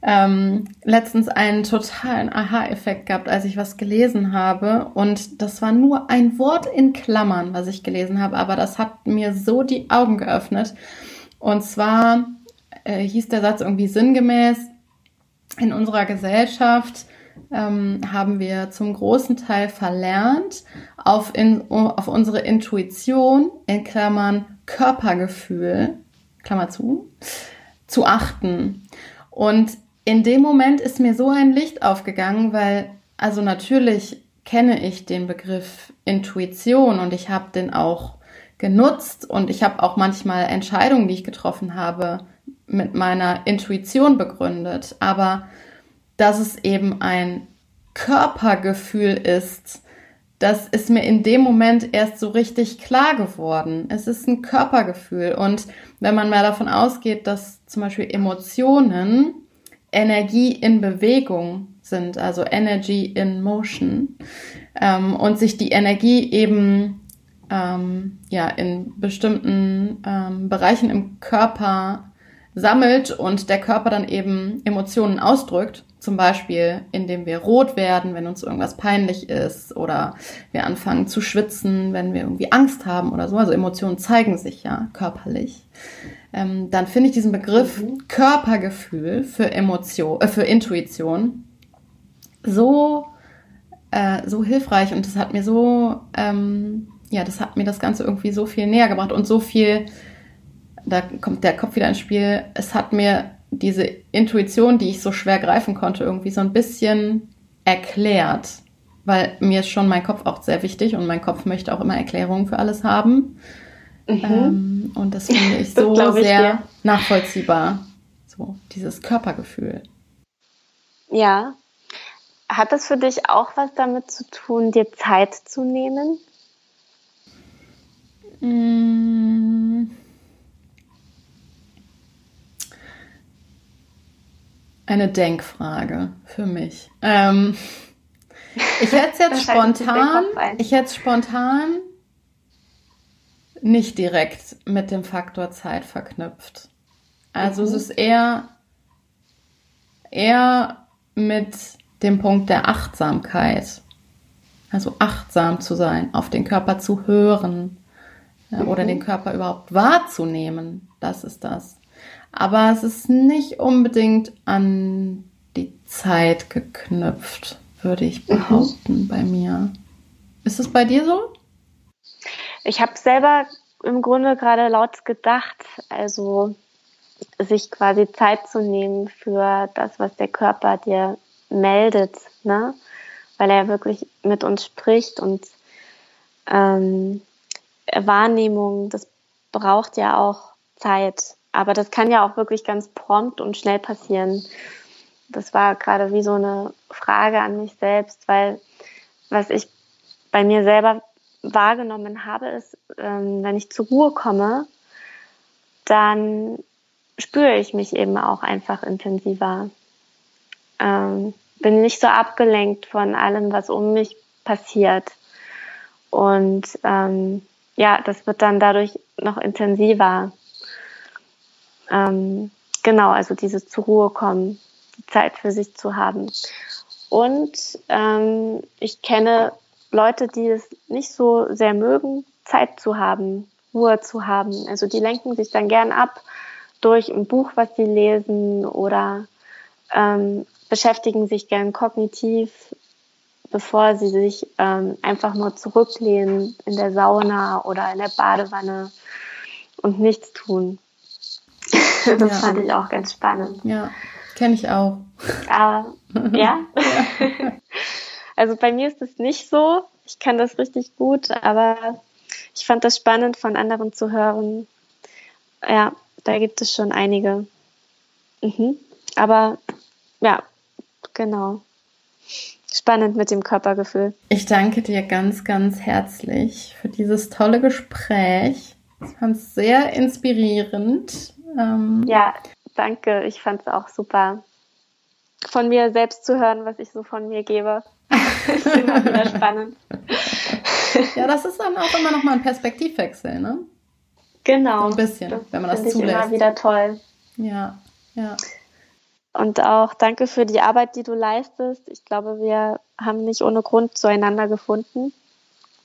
Ähm, 0.00 0.64
letztens 0.82 1.28
einen 1.28 1.62
totalen 1.62 2.32
Aha-Effekt 2.32 3.04
gehabt, 3.04 3.28
als 3.28 3.44
ich 3.44 3.58
was 3.58 3.76
gelesen 3.76 4.32
habe. 4.32 4.90
Und 4.94 5.42
das 5.42 5.60
war 5.60 5.72
nur 5.72 6.08
ein 6.08 6.38
Wort 6.38 6.64
in 6.64 6.94
Klammern, 6.94 7.52
was 7.52 7.66
ich 7.66 7.82
gelesen 7.82 8.18
habe, 8.18 8.38
aber 8.38 8.56
das 8.56 8.78
hat 8.78 9.06
mir 9.06 9.34
so 9.34 9.62
die 9.62 9.90
Augen 9.90 10.16
geöffnet. 10.16 10.72
Und 11.38 11.62
zwar 11.62 12.30
äh, 12.84 13.02
hieß 13.02 13.28
der 13.28 13.42
Satz 13.42 13.60
irgendwie 13.60 13.88
sinngemäß, 13.88 14.56
in 15.58 15.74
unserer 15.74 16.06
Gesellschaft 16.06 17.04
ähm, 17.50 18.00
haben 18.12 18.38
wir 18.38 18.70
zum 18.70 18.94
großen 18.94 19.36
Teil 19.36 19.68
verlernt, 19.68 20.64
auf, 20.96 21.32
in, 21.34 21.70
auf 21.70 22.08
unsere 22.08 22.40
Intuition, 22.40 23.50
in 23.66 23.84
Klammern 23.84 24.44
Körpergefühl, 24.66 25.98
Klammer 26.42 26.68
zu, 26.68 27.10
zu 27.86 28.04
achten. 28.04 28.82
Und 29.30 29.72
in 30.04 30.22
dem 30.22 30.42
Moment 30.42 30.80
ist 30.80 31.00
mir 31.00 31.14
so 31.14 31.30
ein 31.30 31.52
Licht 31.52 31.82
aufgegangen, 31.82 32.52
weil, 32.52 32.90
also 33.16 33.42
natürlich 33.42 34.22
kenne 34.44 34.84
ich 34.84 35.06
den 35.06 35.26
Begriff 35.26 35.92
Intuition 36.04 37.00
und 37.00 37.12
ich 37.12 37.28
habe 37.28 37.50
den 37.52 37.72
auch 37.72 38.14
genutzt 38.58 39.28
und 39.28 39.50
ich 39.50 39.62
habe 39.62 39.82
auch 39.82 39.96
manchmal 39.96 40.44
Entscheidungen, 40.46 41.08
die 41.08 41.14
ich 41.14 41.24
getroffen 41.24 41.74
habe, 41.74 42.20
mit 42.66 42.94
meiner 42.94 43.46
Intuition 43.46 44.18
begründet. 44.18 44.96
Aber 45.00 45.48
dass 46.16 46.38
es 46.38 46.56
eben 46.64 47.00
ein 47.00 47.46
Körpergefühl 47.94 49.14
ist, 49.14 49.82
das 50.38 50.68
ist 50.68 50.90
mir 50.90 51.02
in 51.02 51.22
dem 51.22 51.40
Moment 51.40 51.94
erst 51.94 52.18
so 52.18 52.28
richtig 52.28 52.78
klar 52.78 53.16
geworden. 53.16 53.86
Es 53.88 54.06
ist 54.06 54.28
ein 54.28 54.42
Körpergefühl. 54.42 55.34
Und 55.34 55.66
wenn 56.00 56.14
man 56.14 56.28
mal 56.28 56.42
davon 56.42 56.68
ausgeht, 56.68 57.26
dass 57.26 57.64
zum 57.64 57.82
Beispiel 57.82 58.08
Emotionen 58.10 59.34
Energie 59.92 60.52
in 60.52 60.82
Bewegung 60.82 61.68
sind, 61.80 62.18
also 62.18 62.44
Energy 62.44 63.06
in 63.06 63.42
Motion, 63.42 64.16
ähm, 64.78 65.16
und 65.16 65.38
sich 65.38 65.56
die 65.56 65.70
Energie 65.70 66.30
eben 66.32 67.00
ähm, 67.48 68.18
ja 68.28 68.48
in 68.48 68.92
bestimmten 69.00 70.02
ähm, 70.06 70.50
Bereichen 70.50 70.90
im 70.90 71.18
Körper 71.20 72.12
sammelt 72.54 73.10
und 73.10 73.48
der 73.48 73.60
Körper 73.60 73.88
dann 73.88 74.06
eben 74.08 74.60
Emotionen 74.64 75.18
ausdrückt, 75.18 75.85
zum 75.98 76.16
Beispiel, 76.16 76.82
indem 76.92 77.26
wir 77.26 77.38
rot 77.38 77.76
werden, 77.76 78.14
wenn 78.14 78.26
uns 78.26 78.42
irgendwas 78.42 78.76
peinlich 78.76 79.28
ist 79.28 79.76
oder 79.76 80.14
wir 80.52 80.64
anfangen 80.64 81.08
zu 81.08 81.20
schwitzen, 81.20 81.92
wenn 81.92 82.12
wir 82.12 82.22
irgendwie 82.22 82.52
Angst 82.52 82.86
haben 82.86 83.12
oder 83.12 83.28
so. 83.28 83.36
Also 83.38 83.52
Emotionen 83.52 83.98
zeigen 83.98 84.38
sich 84.38 84.62
ja 84.62 84.88
körperlich. 84.92 85.66
Ähm, 86.32 86.70
dann 86.70 86.86
finde 86.86 87.08
ich 87.08 87.14
diesen 87.14 87.32
Begriff 87.32 87.82
mhm. 87.82 88.08
Körpergefühl 88.08 89.24
für 89.24 89.50
Emotion, 89.50 90.20
äh, 90.20 90.28
für 90.28 90.42
Intuition 90.42 91.44
so 92.42 93.06
äh, 93.90 94.28
so 94.28 94.44
hilfreich 94.44 94.92
und 94.92 95.06
das 95.06 95.16
hat 95.16 95.32
mir 95.32 95.42
so 95.42 96.00
ähm, 96.16 96.88
ja, 97.10 97.24
das 97.24 97.40
hat 97.40 97.56
mir 97.56 97.64
das 97.64 97.78
Ganze 97.78 98.04
irgendwie 98.04 98.32
so 98.32 98.46
viel 98.46 98.66
näher 98.66 98.88
gebracht 98.88 99.12
und 99.12 99.26
so 99.26 99.40
viel 99.40 99.86
da 100.86 101.02
kommt 101.20 101.44
der 101.44 101.56
Kopf 101.56 101.76
wieder 101.76 101.88
ins 101.88 101.98
Spiel. 101.98 102.44
Es 102.54 102.74
hat 102.74 102.92
mir 102.92 103.32
diese 103.58 103.84
Intuition, 104.12 104.78
die 104.78 104.90
ich 104.90 105.02
so 105.02 105.12
schwer 105.12 105.38
greifen 105.38 105.74
konnte, 105.74 106.04
irgendwie 106.04 106.30
so 106.30 106.40
ein 106.40 106.52
bisschen 106.52 107.34
erklärt. 107.64 108.48
Weil 109.04 109.36
mir 109.40 109.60
ist 109.60 109.68
schon 109.68 109.88
mein 109.88 110.02
Kopf 110.02 110.22
auch 110.24 110.42
sehr 110.42 110.62
wichtig 110.62 110.96
und 110.96 111.06
mein 111.06 111.22
Kopf 111.22 111.44
möchte 111.44 111.72
auch 111.72 111.80
immer 111.80 111.96
Erklärungen 111.96 112.46
für 112.46 112.58
alles 112.58 112.82
haben. 112.84 113.38
Mhm. 114.08 114.24
Ähm, 114.24 114.92
und 114.94 115.14
das 115.14 115.26
finde 115.30 115.58
ich 115.58 115.74
so 115.74 115.92
ich 115.92 116.24
sehr 116.24 116.52
dir. 116.54 116.62
nachvollziehbar. 116.82 117.86
So, 118.26 118.56
dieses 118.72 119.02
Körpergefühl. 119.02 119.82
Ja. 121.10 121.54
Hat 122.48 122.70
das 122.70 122.86
für 122.86 122.96
dich 122.96 123.28
auch 123.28 123.56
was 123.56 123.74
damit 123.74 124.10
zu 124.10 124.24
tun, 124.30 124.70
dir 124.70 124.92
Zeit 124.92 125.34
zu 125.34 125.64
nehmen? 125.64 126.18
Mmh. 128.40 129.86
Eine 134.86 135.08
Denkfrage 135.08 136.12
für 136.24 136.46
mich. 136.46 136.90
Ähm, 137.02 137.56
ich 138.80 138.92
hätte 138.92 139.12
es 139.12 139.18
jetzt 139.18 139.42
spontan, 139.42 140.24
ich 140.58 140.72
hätte 140.72 140.94
spontan 140.94 141.78
nicht 143.62 143.98
direkt 143.98 144.56
mit 144.64 144.90
dem 144.90 145.04
Faktor 145.04 145.50
Zeit 145.50 145.84
verknüpft. 145.84 146.68
Also 147.32 147.62
mhm. 147.62 147.68
es 147.68 147.74
ist 147.74 147.90
eher, 147.90 148.48
eher 150.10 150.86
mit 151.14 151.56
dem 152.02 152.20
Punkt 152.20 152.48
der 152.48 152.68
Achtsamkeit. 152.68 153.82
Also 154.70 154.96
achtsam 154.98 155.60
zu 155.60 155.74
sein, 155.74 156.12
auf 156.12 156.28
den 156.28 156.44
Körper 156.44 156.78
zu 156.78 157.06
hören 157.06 157.78
ja, 158.50 158.62
mhm. 158.62 158.68
oder 158.68 158.84
den 158.84 159.00
Körper 159.00 159.34
überhaupt 159.34 159.72
wahrzunehmen. 159.72 160.88
Das 161.00 161.24
ist 161.24 161.44
das. 161.44 161.78
Aber 162.32 162.70
es 162.72 162.82
ist 162.82 163.08
nicht 163.08 163.60
unbedingt 163.60 164.32
an 164.44 165.24
die 165.56 165.72
Zeit 165.86 166.50
geknüpft, 166.50 167.58
würde 167.82 168.04
ich 168.04 168.28
mhm. 168.28 168.36
behaupten, 168.36 169.02
mhm. 169.02 169.08
bei 169.08 169.22
mir. 169.22 169.72
Ist 170.44 170.60
es 170.60 170.72
bei 170.72 170.84
dir 170.84 171.04
so? 171.04 171.32
Ich 172.64 172.80
habe 172.80 172.96
selber 172.96 173.46
im 173.84 174.02
Grunde 174.02 174.36
gerade 174.36 174.68
laut 174.68 175.04
gedacht, 175.04 175.64
also 175.88 176.54
sich 177.38 177.70
quasi 177.70 178.10
Zeit 178.10 178.48
zu 178.48 178.60
nehmen 178.60 179.08
für 179.08 179.68
das, 179.74 179.98
was 179.98 180.14
der 180.16 180.28
Körper 180.28 180.76
dir 180.76 181.18
meldet, 181.48 182.16
ne? 182.42 182.74
weil 183.38 183.50
er 183.50 183.68
wirklich 183.68 184.06
mit 184.22 184.44
uns 184.44 184.64
spricht 184.64 185.20
und 185.20 185.46
ähm, 186.46 187.22
Wahrnehmung, 187.94 188.90
das 188.90 189.06
braucht 189.52 189.96
ja 189.96 190.16
auch 190.18 190.52
Zeit. 190.76 191.36
Aber 191.56 191.72
das 191.72 191.90
kann 191.90 192.10
ja 192.10 192.24
auch 192.24 192.36
wirklich 192.36 192.64
ganz 192.64 192.88
prompt 192.88 193.40
und 193.40 193.56
schnell 193.56 193.78
passieren. 193.78 194.44
Das 195.30 195.54
war 195.54 195.74
gerade 195.74 196.12
wie 196.12 196.22
so 196.22 196.34
eine 196.34 196.74
Frage 196.90 197.40
an 197.40 197.56
mich 197.62 197.76
selbst, 197.80 198.28
weil 198.28 198.60
was 199.30 199.48
ich 199.48 199.66
bei 200.30 200.44
mir 200.44 200.64
selber 200.64 201.02
wahrgenommen 201.42 202.26
habe, 202.26 202.48
ist, 202.48 202.76
ähm, 202.98 203.42
wenn 203.42 203.56
ich 203.56 203.70
zur 203.70 203.86
Ruhe 203.86 204.10
komme, 204.10 204.66
dann 205.86 206.58
spüre 207.18 207.56
ich 207.56 207.72
mich 207.72 207.96
eben 207.96 208.18
auch 208.18 208.42
einfach 208.42 208.82
intensiver. 208.82 209.70
Ähm, 210.78 211.32
bin 211.60 211.80
nicht 211.80 212.02
so 212.02 212.06
abgelenkt 212.06 212.84
von 212.84 213.14
allem, 213.14 213.50
was 213.50 213.70
um 213.70 213.94
mich 213.94 214.14
passiert. 214.44 215.10
Und 216.10 216.78
ähm, 216.84 217.46
ja, 217.76 218.02
das 218.02 218.26
wird 218.26 218.42
dann 218.42 218.60
dadurch 218.60 218.98
noch 219.16 219.38
intensiver. 219.38 220.32
Ähm, 221.90 222.50
genau, 222.82 223.10
also 223.10 223.34
dieses 223.34 223.68
zur 223.68 223.84
Ruhe 223.84 224.10
kommen, 224.10 224.60
die 224.98 225.06
Zeit 225.06 225.38
für 225.38 225.52
sich 225.52 225.74
zu 225.76 225.96
haben. 225.96 226.30
Und 227.08 227.78
ähm, 227.88 228.62
ich 228.80 229.02
kenne 229.02 229.52
Leute, 229.90 230.28
die 230.28 230.48
es 230.48 230.68
nicht 230.88 231.12
so 231.12 231.46
sehr 231.54 231.74
mögen, 231.74 232.24
Zeit 232.44 232.80
zu 232.80 232.96
haben, 232.96 233.50
Ruhe 233.72 234.00
zu 234.00 234.26
haben. 234.26 234.66
Also 234.68 234.86
die 234.86 235.00
lenken 235.00 235.36
sich 235.36 235.50
dann 235.50 235.68
gern 235.68 235.92
ab 235.92 236.20
durch 236.80 237.08
ein 237.08 237.26
Buch, 237.26 237.52
was 237.54 237.68
sie 237.76 237.84
lesen 237.84 238.64
oder 238.66 239.26
ähm, 239.94 240.46
beschäftigen 240.68 241.28
sich 241.28 241.48
gern 241.48 241.72
kognitiv, 241.72 242.74
bevor 243.50 243.96
sie 243.96 244.08
sich 244.08 244.46
ähm, 244.58 244.98
einfach 245.02 245.34
nur 245.34 245.56
zurücklehnen 245.56 246.56
in 246.64 246.76
der 246.76 246.92
Sauna 246.92 247.64
oder 247.64 247.92
in 247.92 247.98
der 247.98 248.10
Badewanne 248.16 248.90
und 249.82 250.00
nichts 250.00 250.32
tun. 250.32 250.78
das 252.18 252.30
ja. 252.30 252.36
fand 252.36 252.64
ich 252.64 252.72
auch 252.72 252.88
ganz 252.88 253.12
spannend. 253.12 253.60
Ja, 253.64 253.90
kenne 254.34 254.54
ich 254.54 254.68
auch. 254.68 254.98
Aber, 255.48 255.94
ja? 256.32 256.60
ja. 256.78 257.52
also 258.36 258.56
bei 258.56 258.72
mir 258.72 258.88
ist 258.88 259.02
es 259.02 259.18
nicht 259.18 259.48
so. 259.48 259.84
Ich 260.04 260.18
kann 260.18 260.38
das 260.38 260.58
richtig 260.58 260.96
gut, 260.96 261.30
aber 261.30 262.00
ich 262.54 262.64
fand 262.64 262.84
das 262.84 262.96
spannend 262.96 263.36
von 263.36 263.56
anderen 263.56 263.92
zu 263.92 264.12
hören. 264.12 264.66
Ja, 265.66 265.92
da 266.24 266.38
gibt 266.38 266.60
es 266.62 266.72
schon 266.72 266.92
einige. 266.92 267.46
Mhm. 268.42 268.76
Aber 269.16 269.58
ja, 270.20 270.42
genau. 271.14 271.62
Spannend 272.72 273.16
mit 273.16 273.30
dem 273.30 273.42
Körpergefühl. 273.42 274.12
Ich 274.28 274.46
danke 274.46 274.82
dir 274.82 275.02
ganz, 275.02 275.44
ganz 275.44 275.80
herzlich 275.80 276.76
für 276.80 276.88
dieses 276.88 277.30
tolle 277.30 277.60
Gespräch. 277.60 278.76
Ich 279.00 279.16
fand 279.18 279.36
es 279.36 279.54
sehr 279.54 279.92
inspirierend. 279.92 281.34
Ähm 281.58 282.04
ja, 282.06 282.34
danke. 282.74 283.24
Ich 283.24 283.40
fand 283.40 283.62
es 283.62 283.66
auch 283.66 283.88
super. 283.88 284.42
Von 285.48 285.68
mir 285.68 285.92
selbst 285.92 286.24
zu 286.24 286.38
hören, 286.38 286.64
was 286.64 286.78
ich 286.78 286.90
so 286.90 287.02
von 287.02 287.28
mir 287.28 287.42
gebe. 287.42 287.82
ist 288.48 288.66
immer 288.66 289.04
wieder 289.04 289.26
spannend. 289.26 289.76
ja, 291.14 291.26
das 291.26 291.44
ist 291.44 291.58
dann 291.58 291.76
auch 291.76 291.98
immer 291.98 292.12
noch 292.12 292.22
mal 292.22 292.32
ein 292.32 292.42
Perspektivwechsel, 292.42 293.40
ne? 293.40 293.58
Genau. 294.44 294.82
So 294.82 294.96
ein 294.96 294.96
bisschen, 294.96 295.30
das 295.30 295.40
wenn 295.50 295.62
man 295.62 295.70
das 295.70 295.80
zulässt. 295.80 295.96
Das 295.96 296.04
ist 296.04 296.24
immer 296.24 296.30
wieder 296.32 296.54
toll. 296.54 297.00
Ja, 297.36 297.78
ja. 298.14 298.36
Und 299.32 299.60
auch 299.60 299.92
danke 299.94 300.26
für 300.26 300.46
die 300.46 300.60
Arbeit, 300.60 300.96
die 300.96 301.02
du 301.02 301.12
leistest. 301.12 301.88
Ich 301.88 302.04
glaube, 302.04 302.38
wir 302.38 302.80
haben 302.98 303.24
nicht 303.24 303.42
ohne 303.42 303.62
Grund 303.62 303.98
zueinander 303.98 304.48
gefunden 304.48 305.12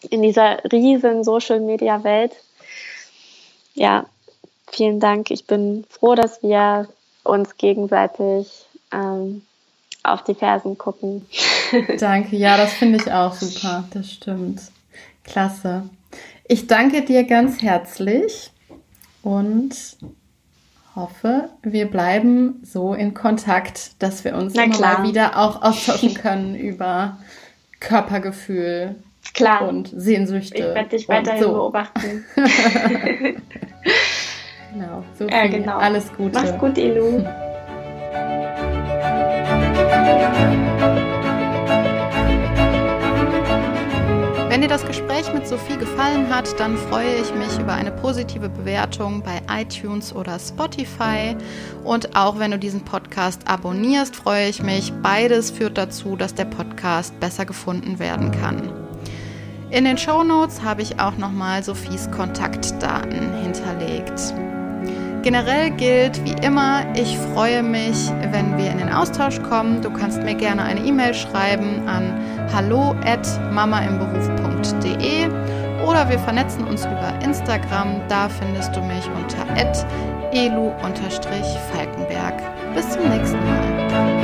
in 0.09 0.21
dieser 0.21 0.63
riesen 0.71 1.23
Social 1.23 1.59
Media 1.59 2.03
Welt. 2.03 2.33
Ja, 3.73 4.05
vielen 4.71 4.99
Dank. 4.99 5.31
Ich 5.31 5.45
bin 5.45 5.85
froh, 5.89 6.15
dass 6.15 6.41
wir 6.41 6.87
uns 7.23 7.57
gegenseitig 7.57 8.65
ähm, 8.91 9.43
auf 10.03 10.23
die 10.23 10.33
Fersen 10.33 10.77
gucken. 10.77 11.25
Danke, 11.99 12.35
ja, 12.35 12.57
das 12.57 12.73
finde 12.73 12.99
ich 12.99 13.11
auch 13.11 13.33
super. 13.33 13.83
Das 13.93 14.11
stimmt. 14.11 14.61
Klasse. 15.23 15.89
Ich 16.47 16.67
danke 16.67 17.03
dir 17.03 17.23
ganz 17.23 17.61
herzlich 17.61 18.51
und 19.21 19.75
hoffe, 20.95 21.49
wir 21.61 21.85
bleiben 21.89 22.61
so 22.63 22.93
in 22.93 23.13
Kontakt, 23.13 24.01
dass 24.01 24.25
wir 24.25 24.35
uns 24.35 24.55
immer 24.55 24.79
mal 24.79 25.03
wieder 25.03 25.37
auch 25.37 25.61
austauschen 25.61 26.13
können 26.21 26.55
über 26.55 27.19
Körpergefühl 27.79 28.95
klar. 29.33 29.67
und 29.67 29.91
Sehnsüchte. 29.95 30.57
Ich 30.57 30.63
werde 30.63 30.89
dich 30.89 31.07
weiterhin 31.07 31.43
so. 31.43 31.53
beobachten. 31.53 32.25
genau, 34.71 35.03
so 35.17 35.27
ja, 35.27 35.47
genau. 35.47 35.77
Alles 35.77 36.11
Gute. 36.15 36.33
Mach's 36.33 36.57
gut, 36.57 36.77
Elu. 36.77 37.25
Wenn 44.51 44.59
dir 44.59 44.67
das 44.67 44.85
Gespräch 44.85 45.33
mit 45.33 45.47
Sophie 45.47 45.77
gefallen 45.77 46.27
hat, 46.29 46.59
dann 46.59 46.77
freue 46.77 47.15
ich 47.15 47.33
mich 47.33 47.57
über 47.57 47.73
eine 47.73 47.89
positive 47.89 48.49
Bewertung 48.49 49.23
bei 49.23 49.41
iTunes 49.49 50.13
oder 50.13 50.37
Spotify. 50.37 51.37
Und 51.85 52.17
auch 52.17 52.37
wenn 52.37 52.51
du 52.51 52.59
diesen 52.59 52.81
Podcast 52.81 53.47
abonnierst, 53.47 54.13
freue 54.13 54.49
ich 54.49 54.61
mich. 54.61 54.91
Beides 55.01 55.51
führt 55.51 55.77
dazu, 55.77 56.17
dass 56.17 56.35
der 56.35 56.45
Podcast 56.45 57.17
besser 57.21 57.45
gefunden 57.45 57.97
werden 57.97 58.31
kann. 58.31 58.69
In 59.69 59.85
den 59.85 59.97
Show 59.97 60.21
Notes 60.21 60.61
habe 60.61 60.81
ich 60.81 60.99
auch 60.99 61.17
nochmal 61.17 61.63
Sophies 61.63 62.11
Kontaktdaten 62.11 63.33
hinterlegt. 63.41 64.33
Generell 65.23 65.71
gilt 65.71 66.23
wie 66.25 66.33
immer, 66.45 66.83
ich 66.95 67.17
freue 67.33 67.61
mich, 67.61 68.11
wenn 68.31 68.57
wir 68.57 68.71
in 68.71 68.79
den 68.79 68.91
Austausch 68.91 69.39
kommen. 69.43 69.81
Du 69.81 69.91
kannst 69.91 70.23
mir 70.23 70.33
gerne 70.33 70.63
eine 70.63 70.79
E-Mail 70.79 71.13
schreiben 71.13 71.87
an 71.87 72.19
hallo 72.51 72.95
at 73.05 73.27
mamaimberuf.de 73.51 75.27
oder 75.85 76.09
wir 76.09 76.17
vernetzen 76.19 76.65
uns 76.65 76.85
über 76.85 77.13
Instagram. 77.23 78.01
Da 78.07 78.29
findest 78.29 78.75
du 78.75 78.81
mich 78.81 79.07
unter 79.15 79.45
elu-falkenberg. 80.33 82.33
Bis 82.73 82.89
zum 82.89 83.07
nächsten 83.09 83.37
Mal. 83.45 84.20